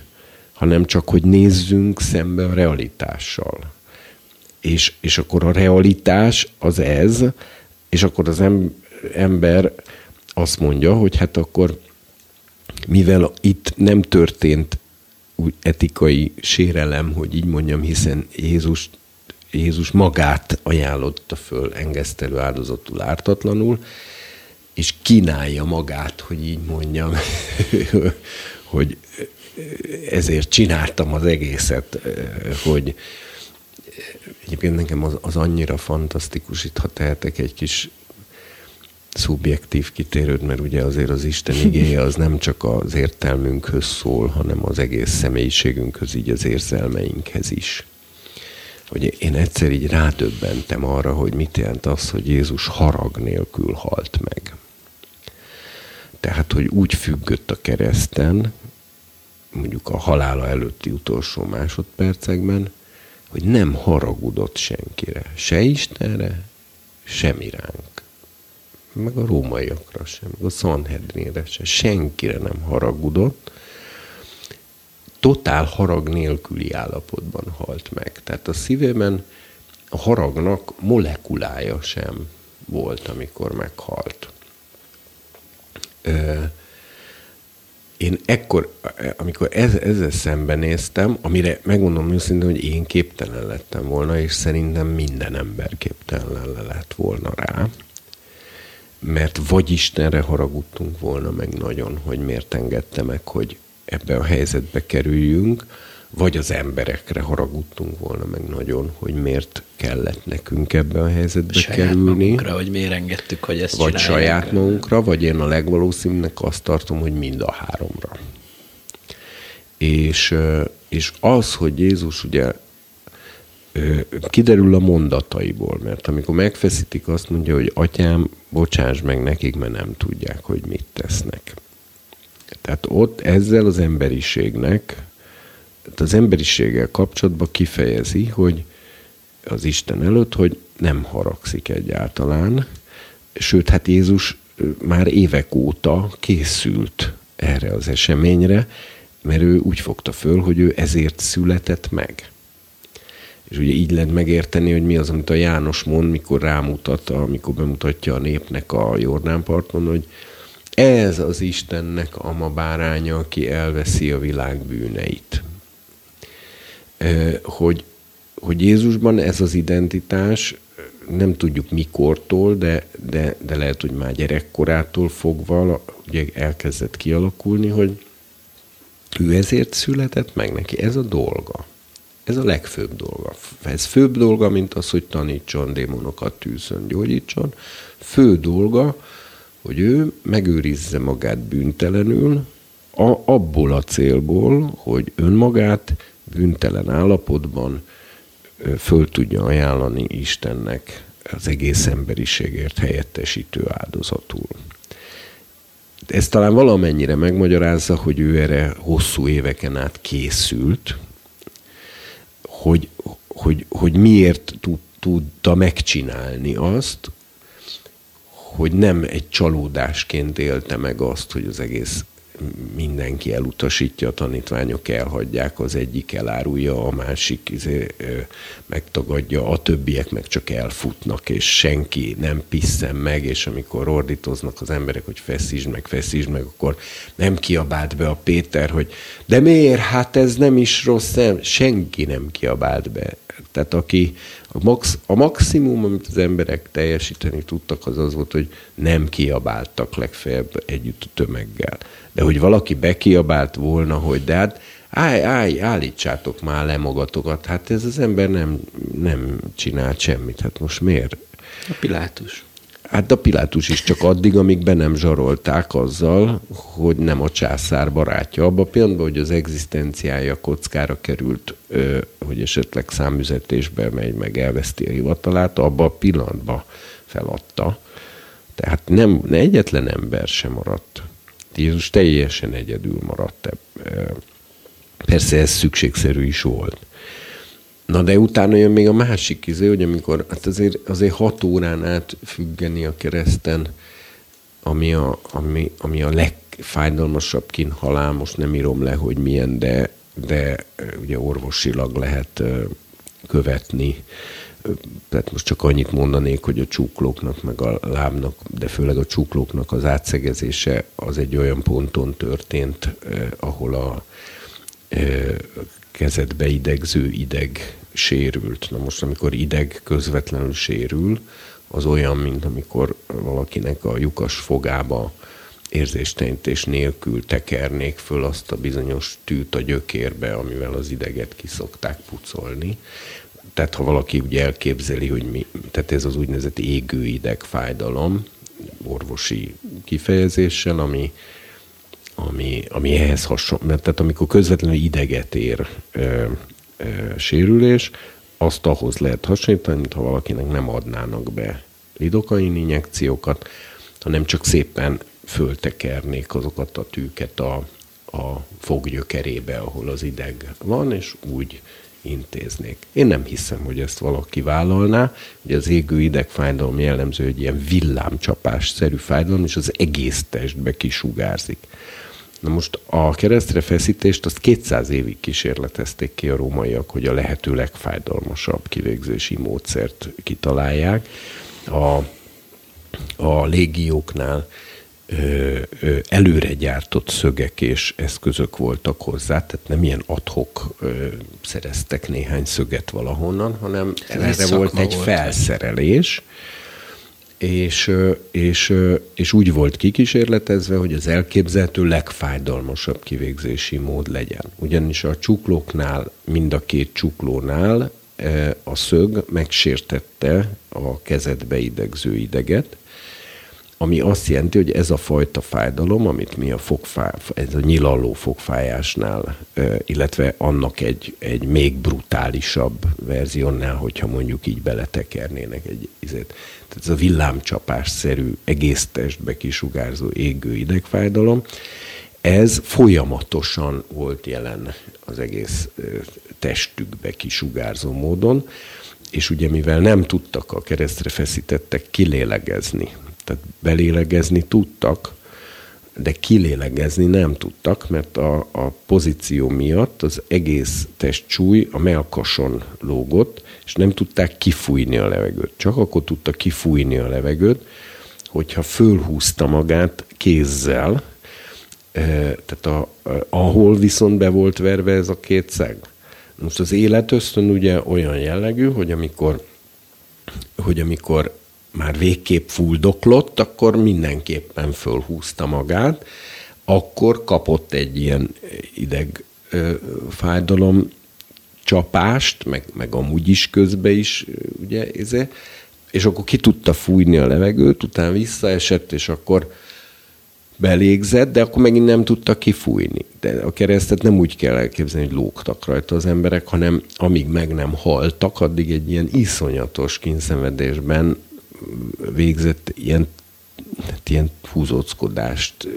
[0.54, 3.60] hanem csak, hogy nézzünk szembe a realitással.
[4.60, 7.24] És, és akkor a realitás az ez,
[7.90, 8.44] és akkor az
[9.14, 9.74] ember
[10.34, 11.80] azt mondja, hogy hát akkor
[12.88, 14.78] mivel itt nem történt
[15.36, 18.90] úgy etikai sérelem, hogy így mondjam, hiszen Jézus,
[19.54, 23.80] Jézus magát ajánlotta föl engesztelő áldozatul ártatlanul,
[24.74, 27.14] és kínálja magát, hogy így mondjam,
[28.74, 28.98] hogy
[30.10, 32.00] ezért csináltam az egészet,
[32.64, 32.96] hogy
[34.46, 37.90] egyébként nekem az, az annyira fantasztikus, itt ha tehetek egy kis
[39.10, 44.66] szubjektív kitérőd, mert ugye azért az Isten igéje az nem csak az értelmünkhöz szól, hanem
[44.66, 47.86] az egész személyiségünkhöz, így az érzelmeinkhez is.
[48.94, 54.20] Hogy én egyszer így rádöbbentem arra, hogy mit jelent az, hogy Jézus harag nélkül halt
[54.22, 54.56] meg.
[56.20, 58.54] Tehát, hogy úgy függött a kereszten,
[59.52, 62.72] mondjuk a halála előtti utolsó másodpercekben,
[63.30, 66.42] hogy nem haragudott senkire, se Istenre,
[67.04, 68.04] sem iránk.
[68.92, 73.52] Meg a rómaiakra sem, meg a Sanhedrinre sem, senkire nem haragudott,
[75.24, 78.12] totál harag nélküli állapotban halt meg.
[78.24, 79.26] Tehát a szívében
[79.90, 82.30] a haragnak molekulája sem
[82.66, 84.30] volt, amikor meghalt.
[87.98, 88.74] Én ekkor,
[89.18, 95.36] amikor ez, ezzel szembenéztem, amire megmondom őszintén, hogy én képtelen lettem volna, és szerintem minden
[95.36, 97.68] ember képtelen lett volna rá,
[99.00, 103.58] mert vagy Istenre haragudtunk volna meg nagyon, hogy miért engedte meg, hogy
[103.94, 105.66] ebbe a helyzetbe kerüljünk,
[106.10, 111.88] vagy az emberekre haragudtunk volna meg nagyon, hogy miért kellett nekünk ebbe a helyzetbe saját
[111.88, 112.10] kerülni.
[112.10, 117.00] Magunkra, hogy miért engedtük, hogy ezt Vagy saját magunkra, vagy én a legvalószínűnek azt tartom,
[117.00, 118.10] hogy mind a háromra.
[119.78, 120.36] És,
[120.90, 122.52] és az, hogy Jézus ugye
[124.30, 129.94] kiderül a mondataiból, mert amikor megfeszítik, azt mondja, hogy atyám, bocsáss meg nekik, mert nem
[129.98, 131.54] tudják, hogy mit tesznek.
[132.64, 135.04] Tehát ott ezzel az emberiségnek,
[135.98, 138.64] az emberiséggel kapcsolatban kifejezi, hogy
[139.46, 142.68] az Isten előtt, hogy nem haragszik egyáltalán,
[143.34, 144.38] sőt, hát Jézus
[144.82, 148.68] már évek óta készült erre az eseményre,
[149.22, 152.32] mert ő úgy fogta föl, hogy ő ezért született meg.
[153.44, 157.54] És ugye így lehet megérteni, hogy mi az, amit a János mond, mikor rámutat, amikor
[157.54, 160.08] bemutatja a népnek a Jordánparton, hogy
[160.76, 165.44] ez az Istennek a ma báránya, aki elveszi a világ bűneit.
[167.44, 167.84] Hogy,
[168.40, 170.56] hogy Jézusban ez az identitás,
[171.10, 178.06] nem tudjuk mikortól, de, de, de lehet, hogy már gyerekkorától fogva ugye elkezdett kialakulni, hogy
[179.20, 181.66] ő ezért született meg neki, ez a dolga.
[182.24, 183.34] Ez a legfőbb dolga.
[183.64, 187.54] Ez főbb dolga, mint az, hogy tanítson démonokat tűzön, gyógyítson.
[187.98, 188.98] Fő dolga,
[189.64, 192.46] hogy ő megőrizze magát bűntelenül,
[192.92, 197.84] a, abból a célból, hogy önmagát bűntelen állapotban
[198.78, 204.48] föl tudja ajánlani Istennek az egész emberiségért helyettesítő áldozatul.
[206.08, 210.98] Ez talán valamennyire megmagyarázza, hogy ő erre hosszú éveken át készült,
[212.48, 212.90] hogy,
[213.28, 217.12] hogy, hogy miért tud, tudta megcsinálni azt,
[218.56, 222.04] hogy nem egy csalódásként élte meg azt, hogy az egész
[222.76, 227.88] mindenki elutasítja, a tanítványok elhagyják, az egyik elárulja, a másik izé,
[228.66, 234.70] megtagadja, a többiek meg csak elfutnak, és senki nem piszem meg, és amikor ordítoznak az
[234.70, 236.78] emberek, hogy feszítsd meg, feszítsd meg, akkor
[237.16, 238.94] nem kiabált be a Péter, hogy
[239.26, 239.80] de miért?
[239.80, 241.42] Hát ez nem is rossz, nem.
[241.42, 243.16] senki nem kiabált be.
[243.52, 244.16] Tehát aki
[244.56, 249.96] a, max, a maximum, amit az emberek teljesíteni tudtak, az az volt, hogy nem kiabáltak
[249.96, 251.78] legfeljebb együtt a tömeggel.
[252.12, 257.70] De hogy valaki bekiabált volna, hogy de hát állj, állj, állítsátok már le magatokat, hát
[257.70, 258.60] ez az ember nem,
[258.94, 261.18] nem csinált semmit, hát most miért?
[261.70, 262.44] A Pilátus.
[262.94, 267.94] Hát a Pilátus is csak addig, amíg be nem zsarolták azzal, hogy nem a császár
[267.94, 268.46] barátja.
[268.46, 271.54] Abban a pillanatban, hogy az egzisztenciája kockára került,
[272.26, 276.64] hogy esetleg számüzetésbe megy, meg elveszti a hivatalát, abban a pillanatban
[277.06, 277.80] feladta.
[278.56, 281.04] Tehát nem, egyetlen ember sem maradt
[281.56, 283.50] Jézus teljesen egyedül maradt.
[285.06, 286.78] Persze ez szükségszerű is volt.
[287.86, 291.86] Na de utána jön még a másik izé, hogy amikor hát azért, azért hat órán
[291.86, 293.68] át függeni a kereszten,
[294.64, 300.66] ami a, ami, ami a legfájdalmasabb halál, most nem írom le, hogy milyen, de, de
[301.02, 302.44] ugye orvosilag lehet
[303.28, 304.04] követni.
[305.10, 309.72] Tehát most csak annyit mondanék, hogy a csúklóknak, meg a lábnak, de főleg a csúklóknak
[309.72, 312.96] az átszegezése az egy olyan ponton történt,
[313.40, 314.04] ahol a
[315.94, 318.68] kezedbe idegző ideg sérült.
[318.70, 321.20] Na most, amikor ideg közvetlenül sérül,
[321.68, 325.14] az olyan, mint amikor valakinek a lyukas fogába
[325.70, 332.78] érzéstenítés nélkül tekernék föl azt a bizonyos tűt a gyökérbe, amivel az ideget kiszokták pucolni.
[333.54, 338.26] Tehát ha valaki ugye elképzeli, hogy mi, tehát ez az úgynevezett égő idegfájdalom,
[338.84, 341.12] orvosi kifejezéssel, ami,
[342.16, 343.66] ami, ami ehhez hasonló.
[343.66, 346.26] Tehát amikor közvetlenül ideget ér ö,
[346.78, 346.86] ö,
[347.18, 347.92] sérülés,
[348.38, 351.64] azt ahhoz lehet hasonlítani, mintha valakinek nem adnának be
[351.98, 353.50] lidokain injekciókat,
[354.00, 357.68] hanem csak szépen föltekernék azokat a tűket a,
[358.06, 361.62] a foggyökerébe, ahol az ideg van, és úgy
[362.02, 362.78] intéznék.
[362.92, 365.16] Én nem hiszem, hogy ezt valaki vállalná.
[365.42, 371.58] Ugye az égő idegfájdalom jellemző, hogy ilyen villámcsapás-szerű fájdalom, és az egész testbe kisugárzik.
[372.44, 377.54] Na most a keresztre feszítést azt 200 évig kísérletezték ki a rómaiak, hogy a lehető
[377.54, 381.08] legfájdalmasabb kivégzési módszert kitalálják.
[381.66, 381.98] A,
[383.24, 384.48] a légióknál
[386.10, 390.76] előre gyártott szögek és eszközök voltak hozzá, tehát nem ilyen adhok
[391.46, 396.22] szereztek néhány szöget valahonnan, hanem Ez erre volt egy volt felszerelés,
[397.44, 397.92] és,
[398.32, 398.74] és,
[399.14, 404.44] és úgy volt kikísérletezve, hogy az elképzelhető legfájdalmasabb kivégzési mód legyen.
[404.56, 407.92] Ugyanis a csuklóknál, mind a két csuklónál
[408.64, 412.78] a szög megsértette a kezedbe idegző ideget,
[413.84, 418.14] ami azt jelenti, hogy ez a fajta fájdalom, amit mi a fogfáj, ez a nyilalló
[418.14, 419.38] fogfájásnál,
[419.86, 426.34] illetve annak egy, egy még brutálisabb verziónál, hogyha mondjuk így beletekernének egy izét.
[426.68, 431.42] Tehát ez a villámcsapásszerű, egész testbe kisugárzó égő idegfájdalom,
[432.22, 434.74] ez folyamatosan volt jelen
[435.06, 435.70] az egész
[436.40, 438.48] testükbe kisugárzó módon,
[439.12, 442.90] és ugye mivel nem tudtak a keresztre feszítettek kilélegezni,
[443.24, 445.14] tehát belélegezni tudtak,
[445.98, 453.44] de kilélegezni nem tudtak, mert a, a pozíció miatt az egész testcsúly a melkason lógott,
[453.66, 455.52] és nem tudták kifújni a levegőt.
[455.56, 457.66] Csak akkor tudta kifújni a levegőt,
[458.26, 461.04] hogyha fölhúzta magát kézzel,
[461.92, 462.94] eh, tehát a,
[463.30, 465.78] ahol viszont be volt verve ez a két szeg.
[466.36, 469.46] Most az életösztön ugye olyan jellegű, hogy amikor,
[470.58, 471.38] hogy amikor
[471.74, 476.06] már végképp fuldoklott, akkor mindenképpen fölhúzta magát,
[476.66, 478.30] akkor kapott egy ilyen
[478.74, 479.24] ideg
[480.10, 480.90] fájdalom
[481.64, 484.26] csapást, meg, meg amúgy is közbe is,
[484.62, 485.16] ugye, ez,
[485.92, 489.52] és akkor ki tudta fújni a levegőt, utána visszaesett, és akkor
[490.56, 493.06] belégzett, de akkor megint nem tudta kifújni.
[493.20, 497.54] De a keresztet nem úgy kell elképzelni, hogy lógtak rajta az emberek, hanem amíg meg
[497.54, 501.18] nem haltak, addig egy ilyen iszonyatos kínszenvedésben
[502.14, 503.08] végzett ilyen,
[503.86, 505.68] hát ilyen húzóckodást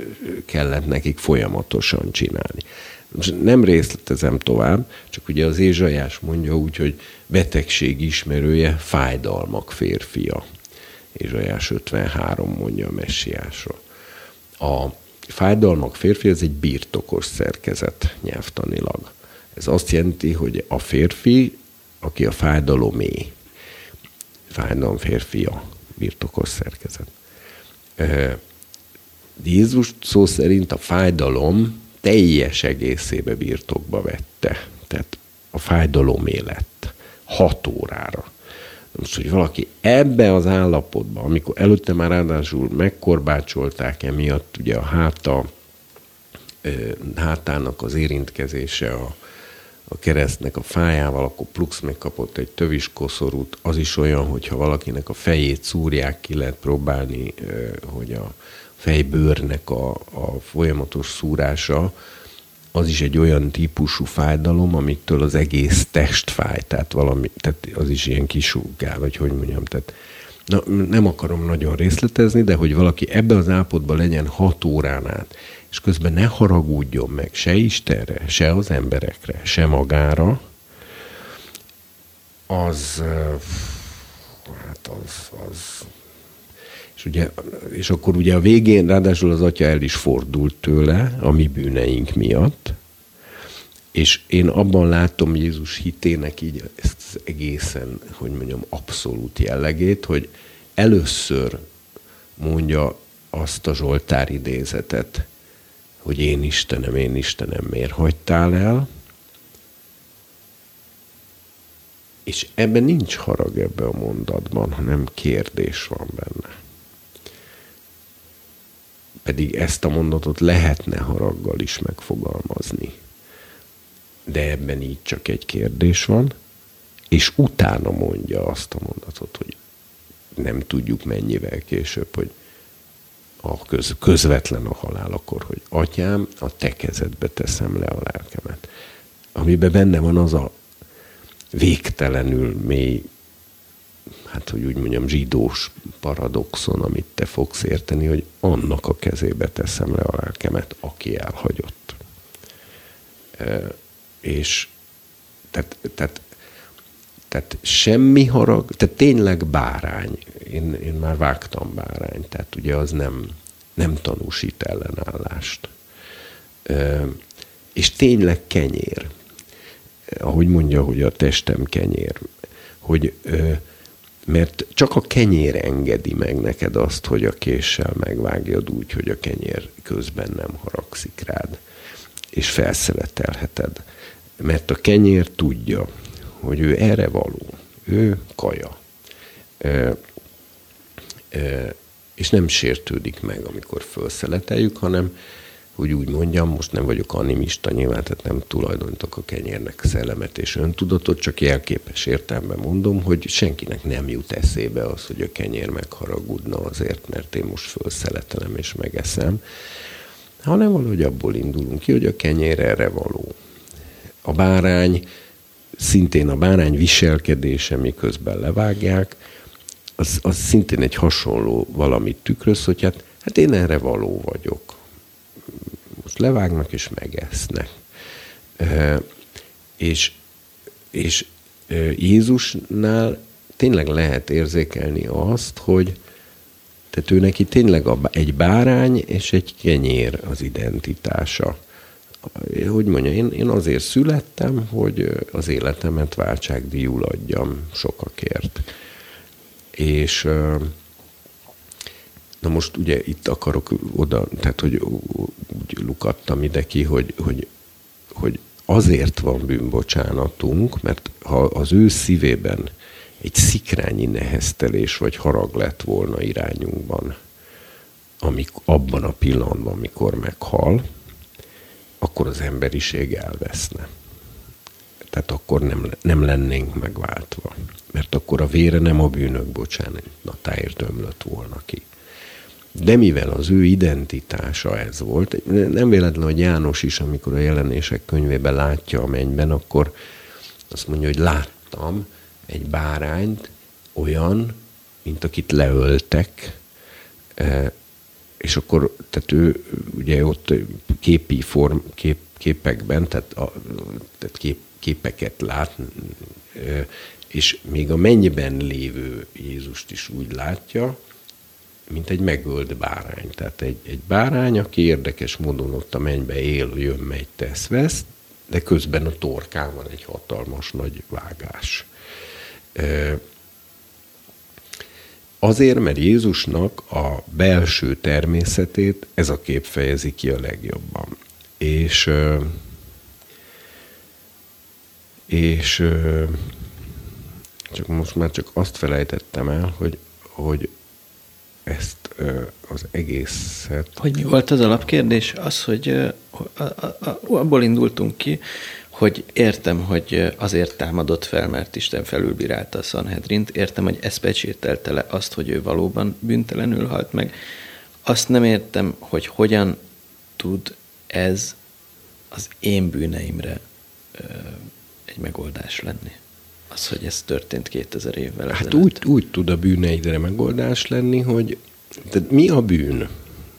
[0.45, 2.63] kellett nekik folyamatosan csinálni.
[3.09, 10.45] Most nem részletezem tovább, csak ugye az Ézsajás mondja úgy, hogy betegség ismerője, fájdalmak férfia.
[11.13, 13.79] Ézsajás 53 mondja a messiásról.
[14.59, 14.87] A
[15.29, 19.11] fájdalmak férfi, ez egy birtokos szerkezet nyelvtanilag.
[19.55, 21.57] Ez azt jelenti, hogy a férfi,
[21.99, 23.33] aki a fájdalomé,
[24.51, 25.63] fájdalom férfia,
[25.99, 27.09] birtokos szerkezet.
[29.43, 34.67] Jézus szó szerint a fájdalom teljes egészébe birtokba vette.
[34.87, 35.19] Tehát
[35.51, 36.95] a fájdalom élet
[37.25, 38.25] hat órára.
[38.93, 45.45] Most, hogy valaki ebbe az állapotban, amikor előtte már ráadásul megkorbácsolták emiatt, ugye a háta,
[47.17, 49.17] hátának az érintkezése a,
[49.89, 55.09] a keresztnek a fájával, akkor Plux megkapott egy tövis koszorút, az is olyan, hogyha valakinek
[55.09, 57.35] a fejét szúrják, ki lehet próbálni,
[57.87, 58.33] hogy a
[58.77, 61.93] fejbőrnek a, a folyamatos szúrása,
[62.73, 67.91] az is egy olyan típusú fájdalom, amitől az egész test fáj, tehát valami, tehát az
[67.91, 69.95] is ilyen kisúgál, vagy hogy mondjam, tehát
[70.47, 75.37] na, nem akarom nagyon részletezni, de hogy valaki ebbe az állapotban legyen hat órán át,
[75.77, 80.41] és közben ne haragudjon meg se Istenre, se az emberekre, se magára,
[82.47, 83.03] az,
[84.67, 85.87] hát az, az.
[86.95, 87.31] És, ugye,
[87.71, 92.15] és akkor ugye a végén ráadásul az atya el is fordult tőle a mi bűneink
[92.15, 92.73] miatt,
[93.91, 100.29] és én abban látom Jézus hitének így ezt az egészen, hogy mondjam, abszolút jellegét, hogy
[100.75, 101.59] először
[102.35, 102.99] mondja
[103.31, 105.27] azt a Zsoltár idézetet,
[106.07, 108.89] hogy én Istenem, én Istenem, miért hagytál el?
[112.23, 116.55] És ebben nincs harag ebbe a mondatban, hanem kérdés van benne.
[119.23, 122.93] Pedig ezt a mondatot lehetne haraggal is megfogalmazni.
[124.25, 126.33] De ebben így csak egy kérdés van,
[127.09, 129.57] és utána mondja azt a mondatot, hogy
[130.35, 132.31] nem tudjuk mennyivel később, hogy
[133.47, 138.69] a köz, közvetlen a halál, akkor, hogy atyám, a te kezedbe teszem le a lelkemet.
[139.33, 140.51] Amiben benne van az a
[141.51, 143.05] végtelenül mély,
[144.27, 145.71] hát hogy úgy mondjam, zsidós
[146.01, 151.95] paradoxon, amit te fogsz érteni, hogy annak a kezébe teszem le a lelkemet, aki elhagyott.
[153.39, 153.75] E,
[154.21, 154.69] és
[155.51, 156.21] tehát, tehát
[157.37, 160.19] tehát semmi harag, tehát tényleg bárány.
[160.51, 163.29] Én, én már vágtam bárány, tehát ugye az nem,
[163.75, 165.69] nem tanúsít ellenállást.
[166.63, 167.03] Ö,
[167.73, 169.07] és tényleg kenyér.
[170.19, 172.19] Ahogy mondja, hogy a testem kenyér.
[172.79, 173.53] Hogy, ö,
[174.27, 179.21] mert csak a kenyér engedi meg neked azt, hogy a késsel megvágjad úgy, hogy a
[179.21, 181.59] kenyér közben nem haragszik rád,
[182.31, 183.83] és felszeletelheted.
[184.37, 185.89] Mert a kenyér tudja,
[186.47, 187.47] hogy ő erre való,
[187.85, 188.79] ő kaja.
[189.59, 189.97] E,
[191.29, 191.75] e,
[192.15, 195.17] és nem sértődik meg, amikor felszeleteljük, hanem,
[195.75, 200.57] hogy úgy mondjam, most nem vagyok animista nyilván, tehát nem tulajdonítok a kenyérnek szellemet és
[200.57, 206.57] öntudatot, csak jelképes értelemben mondom, hogy senkinek nem jut eszébe az, hogy a kenyér megharagudna
[206.57, 209.43] azért, mert én most felszeletelem és megeszem,
[210.43, 213.35] hanem valahogy abból indulunk ki, hogy a kenyér erre való.
[214.23, 215.09] A bárány
[215.77, 219.17] szintén a bárány viselkedése, miközben levágják,
[219.95, 224.75] az, az szintén egy hasonló valamit tükröz, hogy hát, hát én erre való vagyok.
[226.03, 227.69] Most levágnak és megesznek.
[228.57, 229.01] E,
[229.77, 230.13] és,
[230.91, 231.25] és
[231.97, 233.19] Jézusnál
[233.57, 235.99] tényleg lehet érzékelni azt, hogy
[236.91, 241.59] tehát ő neki tényleg egy bárány és egy kenyér az identitása
[242.69, 248.61] hogy mondja, én, én azért születtem, hogy az életemet váltságdíjul adjam sokakért.
[249.71, 250.23] És
[252.39, 254.75] na most ugye itt akarok oda, tehát hogy
[255.49, 257.47] úgy lukadtam ide ki, hogy, hogy,
[258.13, 262.69] hogy azért van bűnbocsánatunk, mert ha az ő szívében
[263.21, 267.17] egy szikrányi neheztelés vagy harag lett volna irányunkban,
[268.19, 270.83] amik, abban a pillanatban, amikor meghal,
[272.07, 273.89] akkor az emberiség elveszne.
[275.11, 277.55] Tehát akkor nem, nem lennénk megváltva.
[277.93, 281.83] Mert akkor a vére nem a bűnök bocsánatáért ömlött volna ki.
[282.73, 288.05] De mivel az ő identitása ez volt, nem véletlen, hogy János is, amikor a jelenések
[288.05, 289.95] könyvében látja a mennyben, akkor
[290.69, 292.07] azt mondja, hogy láttam
[292.47, 293.51] egy bárányt
[293.93, 294.55] olyan,
[295.03, 296.59] mint akit leöltek,
[297.35, 297.71] eh,
[298.47, 299.65] és akkor, tehát ő
[299.97, 300.53] ugye ott
[301.01, 303.53] képi form, kép, képekben, tehát, a,
[304.19, 305.77] tehát kép, képeket lát,
[307.27, 310.99] és még a mennyiben lévő Jézust is úgy látja,
[311.91, 313.31] mint egy megölt bárány.
[313.31, 318.05] Tehát egy, egy bárány, aki érdekes módon ott a mennybe él, jön, megy, tesz, vesz,
[318.47, 321.87] de közben a torkán van egy hatalmas nagy vágás.
[325.47, 331.17] Azért, mert Jézusnak a belső természetét ez a kép fejezi ki a legjobban.
[331.59, 332.11] És,
[335.27, 335.91] és
[337.73, 340.69] csak most már csak azt felejtettem el, hogy, hogy
[341.65, 342.15] ezt
[342.69, 343.89] az egészet...
[343.95, 345.33] Hogy mi volt az alapkérdés?
[345.33, 346.13] Az, hogy
[347.29, 348.41] abból indultunk ki,
[348.97, 354.93] hogy értem, hogy azért támadott fel, mert Isten felülbírálta a Sanhedrint, értem, hogy ez pecsételte
[354.93, 357.35] le azt, hogy ő valóban büntelenül halt meg.
[358.03, 359.77] Azt nem értem, hogy hogyan
[360.37, 360.75] tud
[361.07, 361.55] ez
[362.29, 363.61] az én bűneimre
[364.13, 364.25] ö,
[365.05, 366.13] egy megoldás lenni.
[366.69, 371.59] Az, hogy ez történt 2000 évvel Hát úgy, úgy tud a bűneidre megoldás lenni, hogy
[372.11, 373.09] de mi a bűn?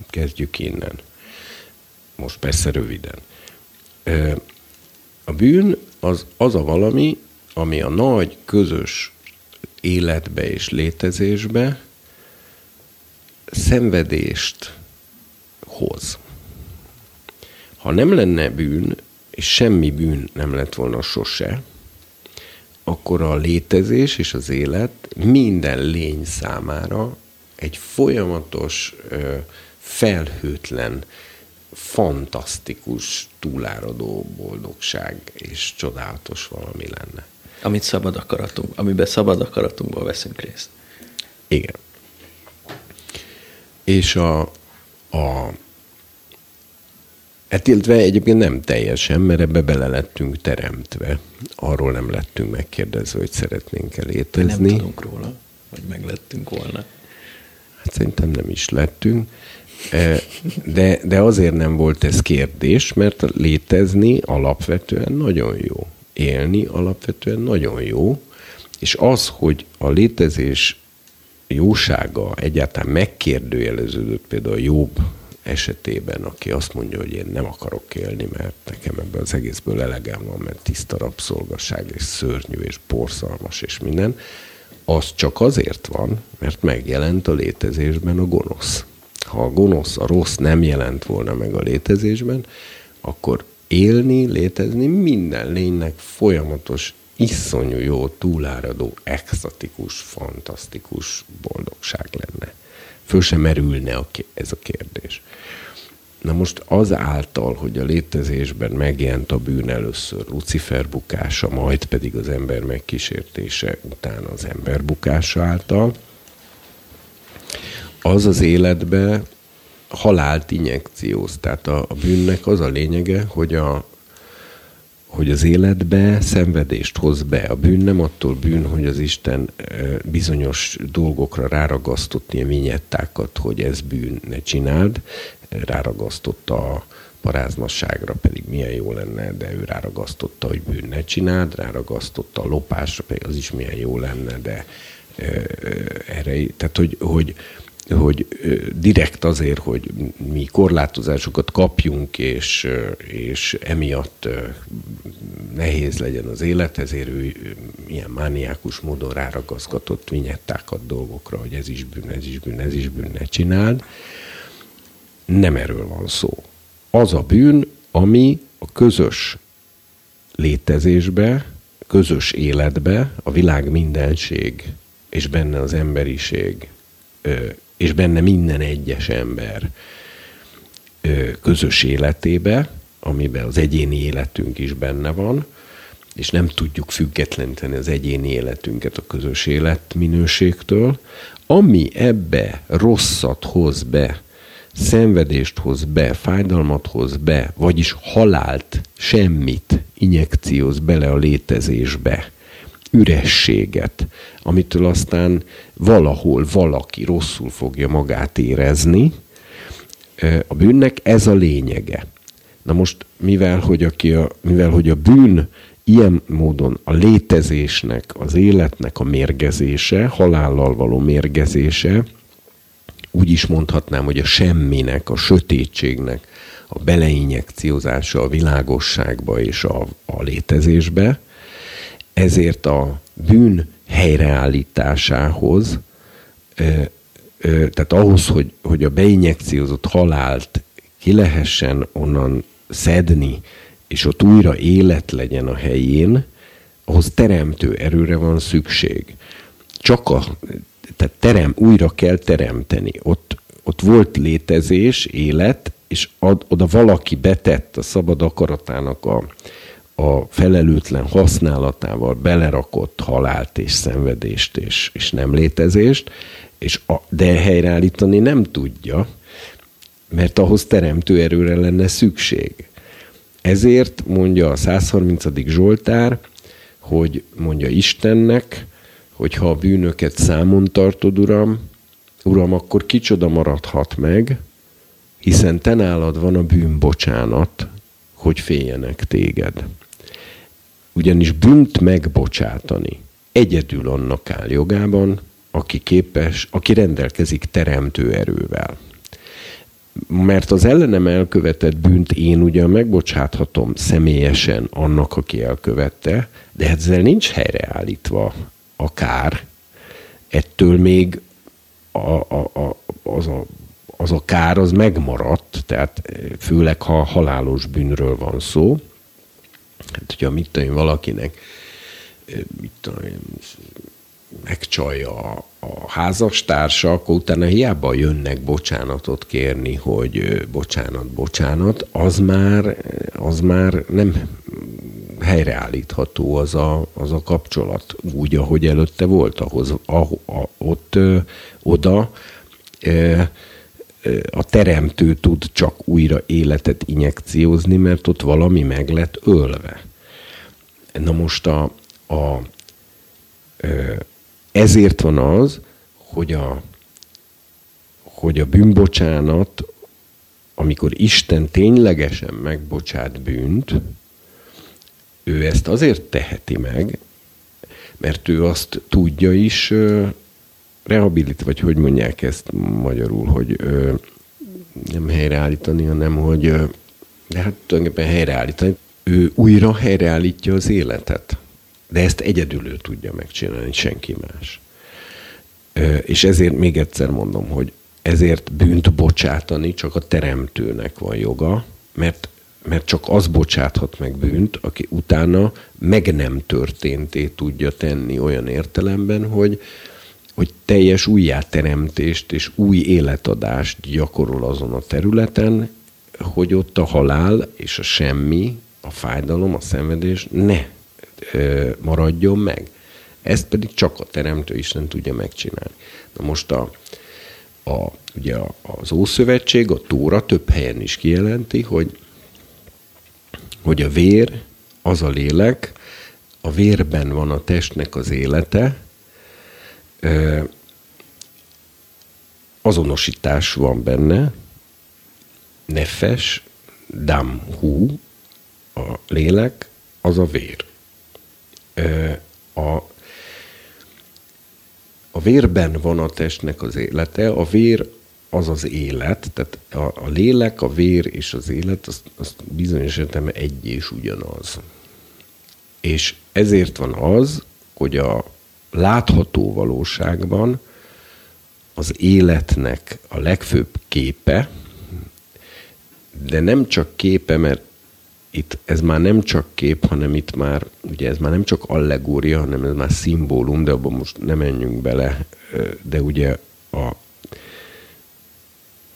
[0.10, 1.00] Kezdjük innen.
[2.16, 3.20] Most persze röviden.
[5.28, 7.18] A bűn az, az a valami,
[7.54, 9.12] ami a nagy közös
[9.82, 11.82] életbe és létezésbe
[13.46, 14.78] szenvedést
[15.66, 16.18] hoz.
[17.78, 18.96] Ha nem lenne bűn,
[19.30, 21.62] és semmi bűn nem lett volna sose,
[22.84, 27.18] akkor a létezés és az élet minden lény számára
[27.56, 28.96] egy folyamatos,
[29.80, 31.04] felhőtlen,
[31.78, 37.26] fantasztikus, túláradó boldogság és csodálatos valami lenne.
[37.62, 40.70] Amit szabad akaratunk, amiben szabad akaratunkból veszünk részt.
[41.48, 41.76] Igen.
[43.84, 44.40] És a,
[45.12, 45.52] a
[47.50, 51.20] Hát illetve egyébként nem teljesen, mert ebbe bele lettünk teremtve.
[51.56, 54.68] Arról nem lettünk megkérdezve, hogy szeretnénk-e létezni.
[54.68, 55.34] Nem tudunk róla,
[55.70, 56.86] hogy meglettünk volna.
[57.78, 59.30] Hát szerintem nem is lettünk.
[60.66, 65.88] De, de azért nem volt ez kérdés, mert létezni alapvetően nagyon jó.
[66.14, 68.22] Élni alapvetően nagyon jó.
[68.80, 70.80] És az, hogy a létezés
[71.48, 75.00] jósága egyáltalán megkérdőjeleződött például Jobb
[75.44, 80.22] esetében, aki azt mondja, hogy én nem akarok élni, mert nekem ebből az egészből elegem
[80.26, 84.20] van, mert tiszta rabszolgaság, és szörnyű, és porszalmas, és minden,
[84.86, 88.86] az csak azért van, mert megjelent a létezésben a gonosz.
[89.20, 92.46] Ha a gonosz, a rossz nem jelent volna meg a létezésben,
[93.02, 102.54] akkor élni, létezni minden lénynek folyamatos, iszonyú jó, túláradó, extatikus, fantasztikus boldogság lenne
[103.08, 105.22] föl sem merülne a, ez a kérdés.
[106.22, 112.16] Na most az által, hogy a létezésben megjelent a bűn először Lucifer bukása, majd pedig
[112.16, 115.94] az ember megkísértése után az ember bukása által,
[118.02, 119.24] az az életbe
[119.88, 121.38] halált injekcióz.
[121.40, 123.86] Tehát a, a bűnnek az a lényege, hogy a,
[125.06, 127.38] hogy az életbe szenvedést hoz be.
[127.38, 129.50] A bűn nem attól bűn, hogy az Isten
[130.04, 135.02] bizonyos dolgokra ráragasztott ilyen vinyettákat, hogy ez bűn, ne csináld.
[135.50, 136.86] Ráragasztotta a
[137.22, 143.04] parázmasságra, pedig milyen jó lenne, de ő ráragasztotta, hogy bűn ne csináld, ráragasztotta a lopásra,
[143.08, 144.66] pedig az is milyen jó lenne, de
[146.08, 147.36] erre, tehát hogy, hogy
[147.90, 148.28] hogy
[148.76, 149.92] direkt azért, hogy
[150.32, 152.68] mi korlátozásokat kapjunk, és,
[153.08, 154.28] és emiatt
[155.56, 157.34] nehéz legyen az élet, ezért ő
[157.88, 162.90] ilyen mániákus módon ráragaszgatott vinyettákat dolgokra, hogy ez is bűn, ez is bűn, ez is
[162.90, 163.84] bűn, ne csináld.
[165.26, 166.44] Nem erről van szó.
[166.90, 169.38] Az a bűn, ami a közös
[170.36, 171.46] létezésbe,
[171.88, 174.74] közös életbe, a világ mindenség
[175.10, 176.68] és benne az emberiség
[177.78, 179.70] és benne minden egyes ember
[181.42, 185.46] közös életébe, amiben az egyéni életünk is benne van,
[186.16, 191.00] és nem tudjuk függetleníteni az egyéni életünket a közös életminőségtől,
[191.46, 194.22] ami ebbe rosszat hoz be,
[194.74, 202.32] szenvedést hoz be, fájdalmat hoz be, vagyis halált, semmit injekcióz bele a létezésbe,
[202.92, 204.08] ürességet,
[204.42, 205.44] amitől aztán
[205.74, 209.12] valahol valaki rosszul fogja magát érezni.
[210.48, 212.06] A bűnnek ez a lényege.
[212.64, 215.50] Na most, mivel hogy, aki a, mivel, hogy a bűn
[215.84, 222.04] ilyen módon a létezésnek, az életnek a mérgezése, halállal való mérgezése,
[223.12, 226.28] úgy is mondhatnám, hogy a semminek, a sötétségnek
[226.68, 231.20] a beleinjekciózása a világosságba és a, a létezésbe,
[232.18, 235.80] ezért a bűn helyreállításához,
[237.42, 240.62] tehát ahhoz, hogy, hogy a beinjekciózott halált
[241.00, 243.40] ki lehessen onnan szedni,
[243.88, 246.26] és ott újra élet legyen a helyén,
[246.86, 249.16] ahhoz teremtő erőre van szükség.
[249.68, 250.24] Csak a,
[250.96, 252.92] tehát terem, újra kell teremteni.
[253.02, 259.24] Ott, ott volt létezés, élet, és ad, oda valaki betett a szabad akaratának a,
[260.00, 266.12] a felelőtlen használatával belerakott halált és szenvedést és, és nem létezést,
[266.58, 269.08] és a, de helyreállítani nem tudja,
[270.10, 272.54] mert ahhoz teremtő erőre lenne szükség.
[273.42, 275.26] Ezért mondja a 130.
[275.46, 276.20] Zsoltár,
[276.80, 278.66] hogy mondja Istennek,
[279.12, 281.60] hogy ha a bűnöket számon tartod, Uram,
[282.24, 284.40] Uram, akkor kicsoda maradhat meg,
[285.18, 287.68] hiszen te nálad van a bűnbocsánat,
[288.14, 289.64] hogy féljenek téged.
[290.98, 293.00] Ugyanis bűnt megbocsátani
[293.32, 295.20] egyedül annak áll jogában,
[295.52, 298.78] aki képes, aki rendelkezik teremtő erővel.
[300.08, 307.30] mert az ellenem elkövetett bűnt én ugyan megbocsáthatom személyesen annak, aki elkövette, de ezzel nincs
[307.30, 308.34] helyreállítva
[308.76, 309.46] a kár.
[310.28, 311.22] Ettől még
[311.92, 313.46] a, a, a, az, a,
[313.98, 316.02] az a kár az megmaradt, tehát
[316.40, 318.78] főleg ha halálos bűnről van szó.
[319.92, 321.38] Hát, hogyha mit tudom valakinek
[322.62, 323.00] mit tudom
[324.44, 332.78] megcsalja a, a házastársa, akkor utána hiába jönnek bocsánatot kérni, hogy bocsánat, bocsánat, az már,
[333.14, 334.30] az már nem
[335.20, 341.18] helyreállítható az a, az a kapcsolat úgy, ahogy előtte volt, ahhoz, a, a, ott, ö,
[341.64, 342.12] oda.
[342.82, 343.22] Ö,
[344.32, 349.86] a teremtő tud csak újra életet injekciózni, mert ott valami meg lett ölve.
[350.94, 351.64] Na most a,
[352.08, 352.42] a
[354.52, 355.60] ezért van az,
[355.94, 356.62] hogy a,
[358.04, 359.64] hogy a bűnbocsánat,
[360.56, 363.74] amikor Isten ténylegesen megbocsát bűnt,
[365.24, 366.98] ő ezt azért teheti meg,
[367.98, 369.74] mert ő azt tudja is
[370.88, 372.52] rehabilit, vagy hogy mondják ezt
[372.82, 373.56] magyarul, hogy
[374.92, 376.54] nem helyreállítani, hanem hogy
[377.28, 378.78] de hát tulajdonképpen helyreállítani.
[379.04, 381.38] Ő újra helyreállítja az életet.
[381.90, 384.60] De ezt egyedül ő tudja megcsinálni, senki más.
[386.02, 392.30] És ezért még egyszer mondom, hogy ezért bűnt bocsátani csak a teremtőnek van joga, mert,
[392.64, 399.30] mert csak az bocsáthat meg bűnt, aki utána meg nem történté tudja tenni olyan értelemben,
[399.30, 399.62] hogy,
[400.38, 405.70] hogy teljes újjáteremtést és új életadást gyakorol azon a területen,
[406.20, 410.66] hogy ott a halál és a semmi, a fájdalom, a szenvedés ne
[411.80, 412.70] maradjon meg.
[413.22, 415.74] Ezt pedig csak a Teremtő Isten tudja megcsinálni.
[416.18, 416.72] Na most a,
[417.64, 421.98] a, ugye az Ószövetség, a Tóra több helyen is kijelenti, hogy,
[423.62, 424.42] hogy a vér,
[424.82, 425.72] az a lélek,
[426.42, 428.86] a vérben van a testnek az élete,
[432.62, 434.34] azonosítás van benne,
[435.66, 436.44] nefes,
[436.94, 438.00] dam, hú,
[438.76, 439.70] a lélek,
[440.02, 440.66] az a vér
[442.54, 442.84] a,
[445.12, 447.90] a vérben van a testnek az élete, a vér
[448.30, 452.98] az az élet, tehát a, a lélek, a vér és az élet, az, az bizonyos
[452.98, 454.60] értelme egy és ugyanaz.
[455.80, 457.44] És ezért van az,
[457.74, 458.26] hogy a
[458.72, 460.60] látható valóságban
[461.74, 464.50] az életnek a legfőbb képe,
[466.26, 467.62] de nem csak képe, mert
[468.30, 472.40] itt ez már nem csak kép, hanem itt már, ugye ez már nem csak allegória,
[472.40, 475.26] hanem ez már szimbólum, de abban most nem menjünk bele,
[475.82, 476.38] de ugye
[476.72, 476.92] a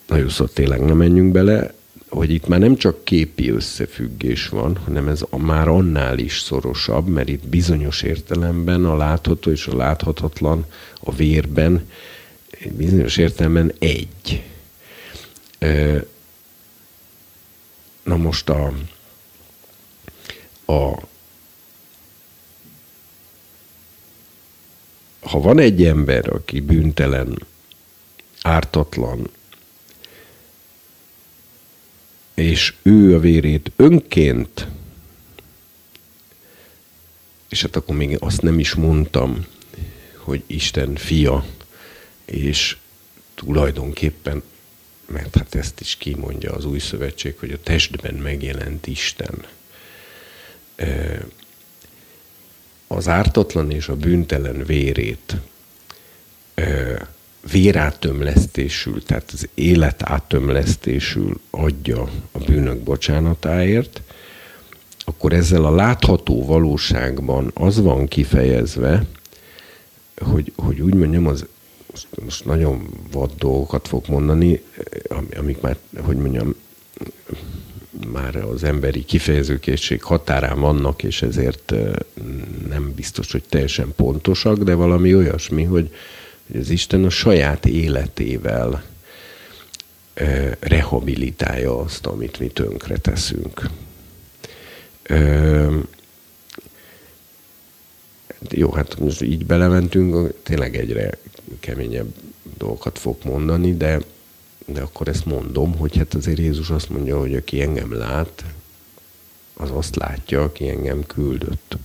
[0.07, 1.73] nagyon szó tényleg nem menjünk bele,
[2.11, 7.27] hogy itt már nem csak képi összefüggés van, hanem ez már annál is szorosabb, mert
[7.27, 10.65] itt bizonyos értelemben a látható és a láthatatlan
[10.99, 11.89] a vérben
[12.69, 14.43] bizonyos értelemben egy.
[18.03, 18.73] Na most a,
[20.65, 21.09] a
[25.21, 27.45] ha van egy ember, aki bűntelen,
[28.41, 29.29] ártatlan,
[32.33, 34.67] és ő a vérét önként,
[37.49, 39.45] és hát akkor még azt nem is mondtam,
[40.15, 41.45] hogy Isten fia,
[42.25, 42.77] és
[43.35, 44.43] tulajdonképpen,
[45.05, 49.45] mert hát ezt is kimondja az új szövetség, hogy a testben megjelent Isten.
[52.87, 55.35] Az ártatlan és a bűntelen vérét
[57.51, 64.01] vérátömlesztésül, tehát az életátömlesztésül adja a bűnök bocsánatáért,
[64.99, 69.05] akkor ezzel a látható valóságban az van kifejezve,
[70.17, 71.45] hogy, hogy úgy mondjam, az
[72.23, 74.61] most, nagyon vad dolgokat fog mondani,
[75.37, 76.55] amik már, hogy mondjam,
[78.11, 81.73] már az emberi kifejezőkészség határán vannak, és ezért
[82.69, 85.91] nem biztos, hogy teljesen pontosak, de valami olyasmi, hogy
[86.59, 88.83] az Isten a saját életével
[90.59, 93.69] rehabilitálja azt, amit mi tönkre teszünk.
[98.49, 101.17] Jó, hát most így belementünk, tényleg egyre
[101.59, 102.13] keményebb
[102.57, 103.99] dolgokat fog mondani, de
[104.65, 108.43] de akkor ezt mondom, hogy hát azért Jézus azt mondja, hogy aki engem lát,
[109.53, 111.77] az azt látja, aki engem küldött.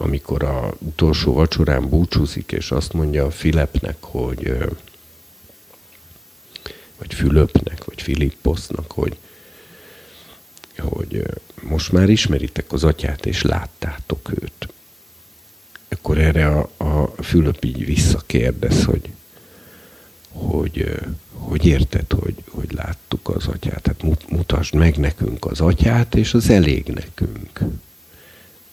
[0.00, 4.56] Amikor a utolsó vacsorán búcsúzik, és azt mondja a Filepnek, hogy
[6.98, 9.16] vagy Fülöpnek, vagy Filipposznak, hogy,
[10.78, 11.22] hogy
[11.62, 14.68] most már ismeritek az atyát, és láttátok őt.
[15.88, 19.08] Akkor erre a, a Fülöp így visszakérdez, hogy,
[20.28, 21.00] hogy,
[21.32, 23.82] hogy érted, hogy, hogy láttuk az atyát.
[23.82, 27.60] Tehát mutasd meg nekünk az atyát, és az elég nekünk.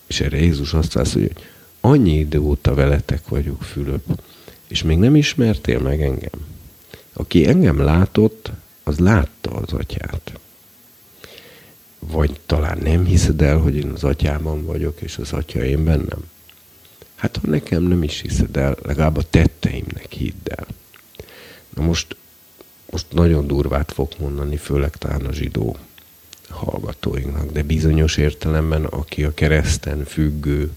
[0.07, 1.43] És erre Jézus azt válaszolja, hogy
[1.79, 4.21] annyi idő óta veletek vagyok, Fülöp,
[4.67, 6.45] és még nem ismertél meg engem.
[7.13, 8.51] Aki engem látott,
[8.83, 10.39] az látta az atyát.
[11.99, 16.23] Vagy talán nem hiszed el, hogy én az atyában vagyok, és az atya én bennem?
[17.15, 20.67] Hát ha nekem nem is hiszed el, legalább a tetteimnek hidd el.
[21.75, 22.15] Na most,
[22.89, 25.77] most nagyon durvát fog mondani, főleg talán a zsidó
[26.55, 30.71] hallgatóinknak, de bizonyos értelemben, aki a kereszten függő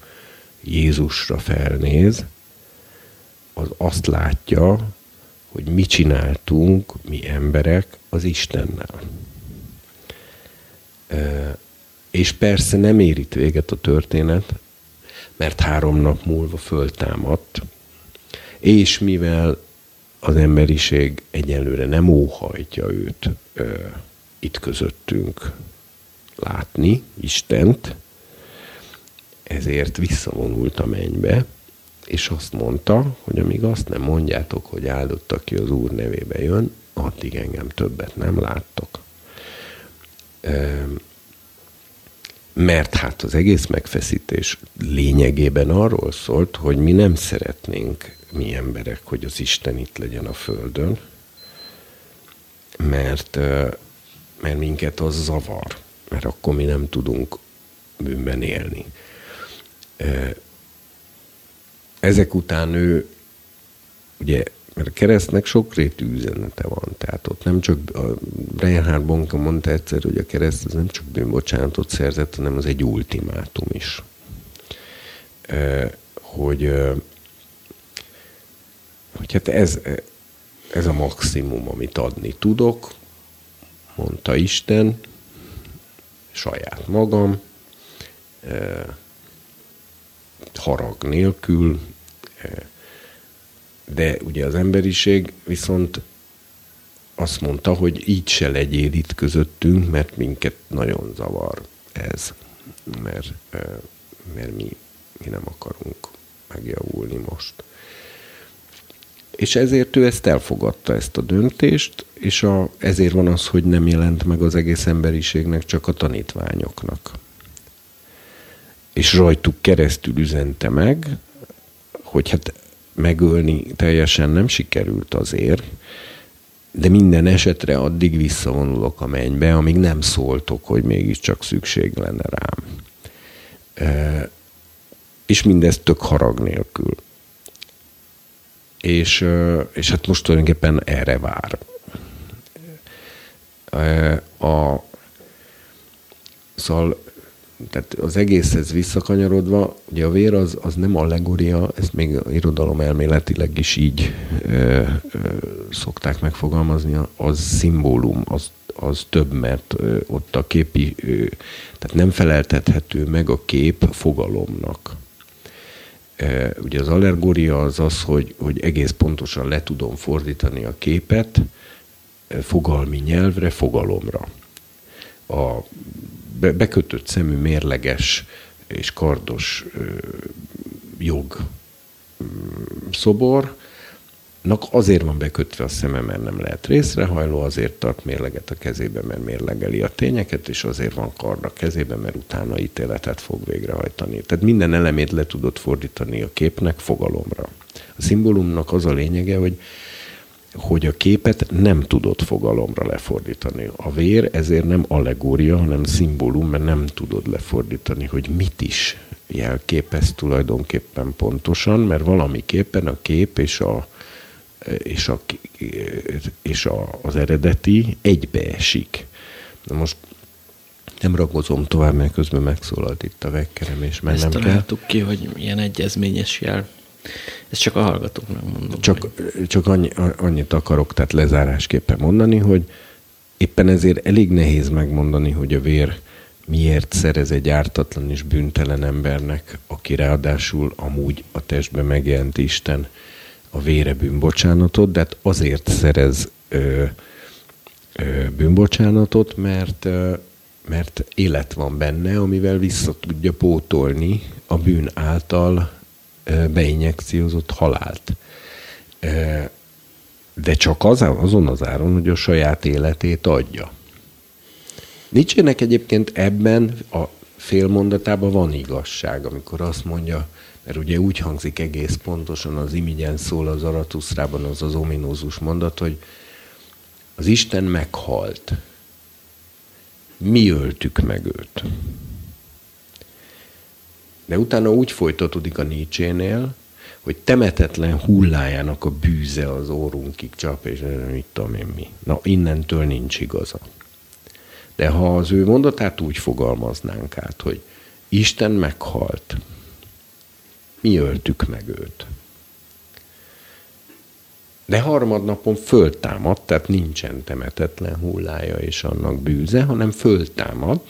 [0.61, 2.25] Jézusra felnéz,
[3.53, 4.89] az azt látja,
[5.49, 9.01] hogy mi csináltunk, mi emberek az Istennel.
[12.11, 14.55] És persze nem ér itt véget a történet,
[15.37, 17.63] mert három nap múlva föltámadt,
[18.59, 19.61] és mivel
[20.19, 23.75] az emberiség egyelőre nem óhajtja őt ö,
[24.39, 25.53] itt közöttünk
[26.39, 27.95] látni, Istent,
[29.43, 31.45] ezért visszavonult a mennybe,
[32.07, 36.75] és azt mondta, hogy amíg azt nem mondjátok, hogy áldott, aki az Úr nevébe jön,
[36.93, 38.99] addig engem többet nem láttok.
[42.53, 49.25] Mert hát az egész megfeszítés lényegében arról szólt, hogy mi nem szeretnénk mi emberek, hogy
[49.25, 50.99] az Isten itt legyen a Földön,
[52.79, 53.37] mert,
[54.41, 55.77] mert minket az zavar,
[56.11, 57.37] mert akkor mi nem tudunk
[57.97, 58.87] bűnben élni
[62.01, 63.09] ezek után ő,
[64.21, 64.43] ugye,
[64.75, 68.15] mert a keresztnek sokrétű üzenete van, tehát ott nem csak, a
[68.59, 72.85] Reinhard Bonka mondta egyszer, hogy a kereszt az nem csak bűnbocsánatot szerzett, hanem az egy
[72.85, 74.03] ultimátum is.
[76.21, 76.73] Hogy,
[79.17, 79.81] hogy hát ez,
[80.73, 82.93] ez a maximum, amit adni tudok,
[83.95, 85.01] mondta Isten,
[86.39, 87.41] saját magam,
[90.55, 91.81] harag nélkül,
[93.85, 96.01] de ugye az emberiség viszont
[97.15, 102.35] azt mondta, hogy így se legyél itt közöttünk, mert minket nagyon zavar ez,
[103.03, 103.33] mert,
[104.35, 104.77] mert mi,
[105.19, 106.09] mi nem akarunk
[106.47, 107.55] megjavulni most.
[109.39, 113.87] És ezért ő ezt elfogadta, ezt a döntést, és a, ezért van az, hogy nem
[113.87, 117.11] jelent meg az egész emberiségnek, csak a tanítványoknak
[118.99, 121.07] és rajtuk keresztül üzente meg,
[122.03, 122.53] hogy hát
[122.93, 125.63] megölni teljesen nem sikerült azért,
[126.71, 132.79] de minden esetre addig visszavonulok a mennybe, amíg nem szóltok, hogy mégiscsak szükség lenne rám.
[133.75, 134.31] E,
[135.27, 136.95] és mindez tök harag nélkül.
[138.81, 139.27] És,
[139.73, 141.59] és hát most tulajdonképpen erre vár.
[144.39, 144.85] A,
[146.55, 146.99] szóval
[147.71, 153.59] tehát az egészhez visszakanyarodva, ugye a vér az, az nem allegoria, ezt még irodalom elméletileg
[153.59, 155.19] is így ö, ö,
[155.71, 156.21] szokták
[157.17, 161.07] az szimbólum, az, az több, mert ö, ott a képi, ö,
[161.79, 164.97] tehát nem feleltethető meg a kép fogalomnak.
[166.21, 171.41] Ö, ugye az allegória az az, hogy, hogy egész pontosan le tudom fordítani a képet
[172.43, 174.29] fogalmi nyelvre, fogalomra.
[175.29, 175.59] A
[176.39, 178.25] bekötött szemű mérleges
[178.67, 179.65] és kardos
[180.99, 181.37] jog
[182.93, 183.57] szobor,
[184.71, 189.25] azért van bekötve a szeme, mert nem lehet részrehajló, azért tart mérleget a kezébe, mert
[189.25, 194.21] mérlegeli a tényeket, és azért van kard a kezébe, mert utána ítéletet fog végrehajtani.
[194.21, 197.49] Tehát minden elemét le tudott fordítani a képnek fogalomra.
[197.97, 199.59] A szimbólumnak az a lényege, hogy
[200.53, 203.71] hogy a képet nem tudod fogalomra lefordítani.
[203.77, 208.97] A vér ezért nem allegória, hanem szimbólum, mert nem tudod lefordítani, hogy mit is
[209.27, 213.87] jelképez tulajdonképpen pontosan, mert valamiképpen a kép és, a,
[214.79, 215.21] és, a,
[216.43, 219.07] és a, az eredeti egybeesik.
[219.65, 219.97] Na most
[221.01, 225.29] nem ragozom tovább, mert közben megszólalt itt a vekkerem, és mennem Ezt találtuk ki, hogy
[225.37, 226.69] ilyen egyezményes jel
[227.49, 228.81] ezt csak a hallgatóknak mondom.
[228.81, 229.47] Csak, hogy...
[229.47, 232.63] csak annyi, annyit akarok tehát lezárásképpen mondani, hogy
[233.37, 235.99] éppen ezért elég nehéz megmondani, hogy a vér
[236.47, 242.87] miért szerez egy ártatlan és bűntelen embernek, aki ráadásul amúgy a testben megjelent Isten
[243.51, 246.85] a vére bűnbocsánatot, de hát azért szerez ö,
[248.37, 249.89] bűnbocsánatot, mert,
[250.69, 255.71] mert élet van benne, amivel vissza tudja pótolni a bűn által
[256.53, 258.13] beinjekciózott halált.
[260.35, 263.71] De csak az, azon az áron, hogy a saját életét adja.
[265.09, 267.03] Nietzsének egyébként ebben a
[267.37, 270.29] félmondatában van igazság, amikor azt mondja,
[270.69, 275.79] mert ugye úgy hangzik egész pontosan, az imigyen szól az Aratuszrában az az ominózus mondat,
[275.79, 275.99] hogy
[277.15, 278.53] az Isten meghalt.
[280.17, 281.65] Mi öltük meg őt.
[284.25, 286.55] De utána úgy folytatódik a Nietzsénél,
[287.01, 290.83] hogy temetetlen hullájának a bűze az órunkig csap, és
[291.13, 291.89] mit tudom én mi.
[292.05, 293.59] Na, innentől nincs igaza.
[294.77, 297.61] De ha az ő mondatát úgy fogalmaznánk át, hogy
[298.09, 299.37] Isten meghalt,
[300.81, 302.07] mi öltük meg őt.
[304.65, 310.81] De harmadnapon föltámad, tehát nincsen temetetlen hullája és annak bűze, hanem föltámad,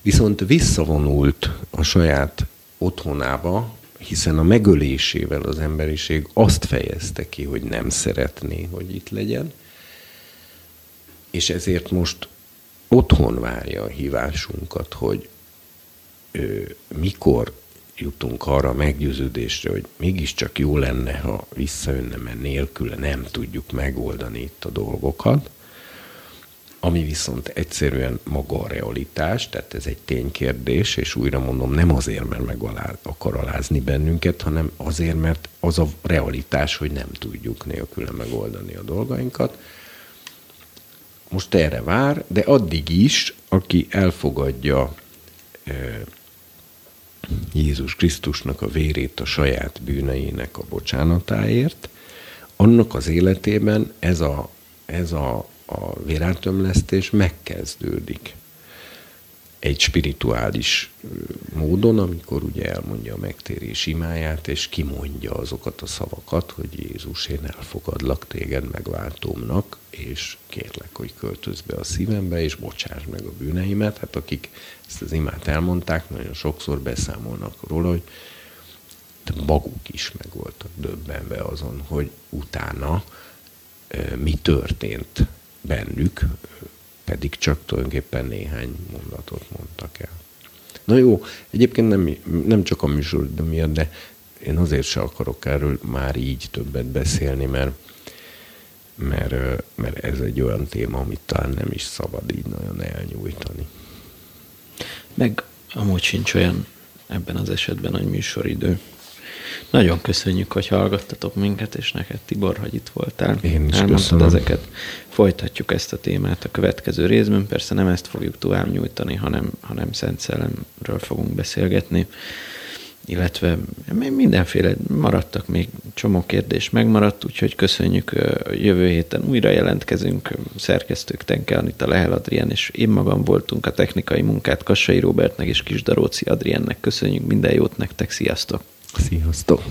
[0.00, 2.46] viszont visszavonult a saját
[2.78, 9.52] otthonába, hiszen a megölésével az emberiség azt fejezte ki, hogy nem szeretné, hogy itt legyen,
[11.30, 12.28] és ezért most
[12.88, 15.28] otthon várja a hívásunkat, hogy
[16.30, 17.52] ő, mikor
[18.02, 24.40] jutunk arra a meggyőződésre, hogy mégiscsak jó lenne, ha visszajönne, mert nélküle nem tudjuk megoldani
[24.40, 25.50] itt a dolgokat,
[26.84, 32.28] ami viszont egyszerűen maga a realitás, tehát ez egy ténykérdés, és újra mondom, nem azért,
[32.28, 32.62] mert meg
[33.02, 38.82] akar alázni bennünket, hanem azért, mert az a realitás, hogy nem tudjuk nélküle megoldani a
[38.82, 39.58] dolgainkat.
[41.28, 44.94] Most erre vár, de addig is, aki elfogadja
[47.52, 51.88] Jézus Krisztusnak a vérét a saját bűneinek a bocsánatáért,
[52.56, 54.50] annak az életében ez a,
[54.84, 58.34] ez a, a vérátömlesztés megkezdődik
[59.62, 60.90] egy spirituális
[61.54, 67.44] módon, amikor ugye elmondja a megtérés imáját, és kimondja azokat a szavakat, hogy Jézus, én
[67.56, 73.98] elfogadlak téged megváltómnak, és kérlek, hogy költözz be a szívembe, és bocsáss meg a bűneimet.
[73.98, 74.50] Hát akik
[74.92, 78.02] ezt az imát elmondták, nagyon sokszor beszámolnak róla, hogy
[79.46, 83.04] maguk is meg voltak döbbenve azon, hogy utána
[84.16, 85.26] mi történt
[85.60, 86.20] bennük,
[87.04, 90.20] pedig csak tulajdonképpen néhány mondatot mondtak el.
[90.84, 93.92] Na jó, egyébként nem, nem csak a műsor miatt, de
[94.44, 97.72] én azért se akarok erről már így többet beszélni, mert,
[98.94, 103.66] mert, mert ez egy olyan téma, amit talán nem is szabad így nagyon elnyújtani.
[105.14, 105.42] Meg
[105.74, 106.66] amúgy sincs olyan
[107.06, 108.78] ebben az esetben nagy műsoridő.
[109.70, 113.38] Nagyon köszönjük, hogy hallgattatok minket, és neked Tibor, hogy itt voltál.
[113.42, 114.26] Én is Elmondtad köszönöm.
[114.26, 114.68] ezeket.
[115.08, 117.46] Folytatjuk ezt a témát a következő részben.
[117.46, 122.06] Persze nem ezt fogjuk tovább nyújtani, hanem, hanem Szent Szellemről fogunk beszélgetni
[123.04, 123.58] illetve
[124.16, 128.12] mindenféle maradtak még csomó kérdés megmaradt, úgyhogy köszönjük,
[128.50, 134.22] jövő héten újra jelentkezünk, szerkesztők Tenke Anita, Lehel Adrien, és én magam voltunk a technikai
[134.22, 136.80] munkát Kassai Robertnek és Kisdaróci Adriennek.
[136.80, 138.62] Köszönjük, minden jót nektek, sziasztok!
[138.96, 139.62] Sziasztok!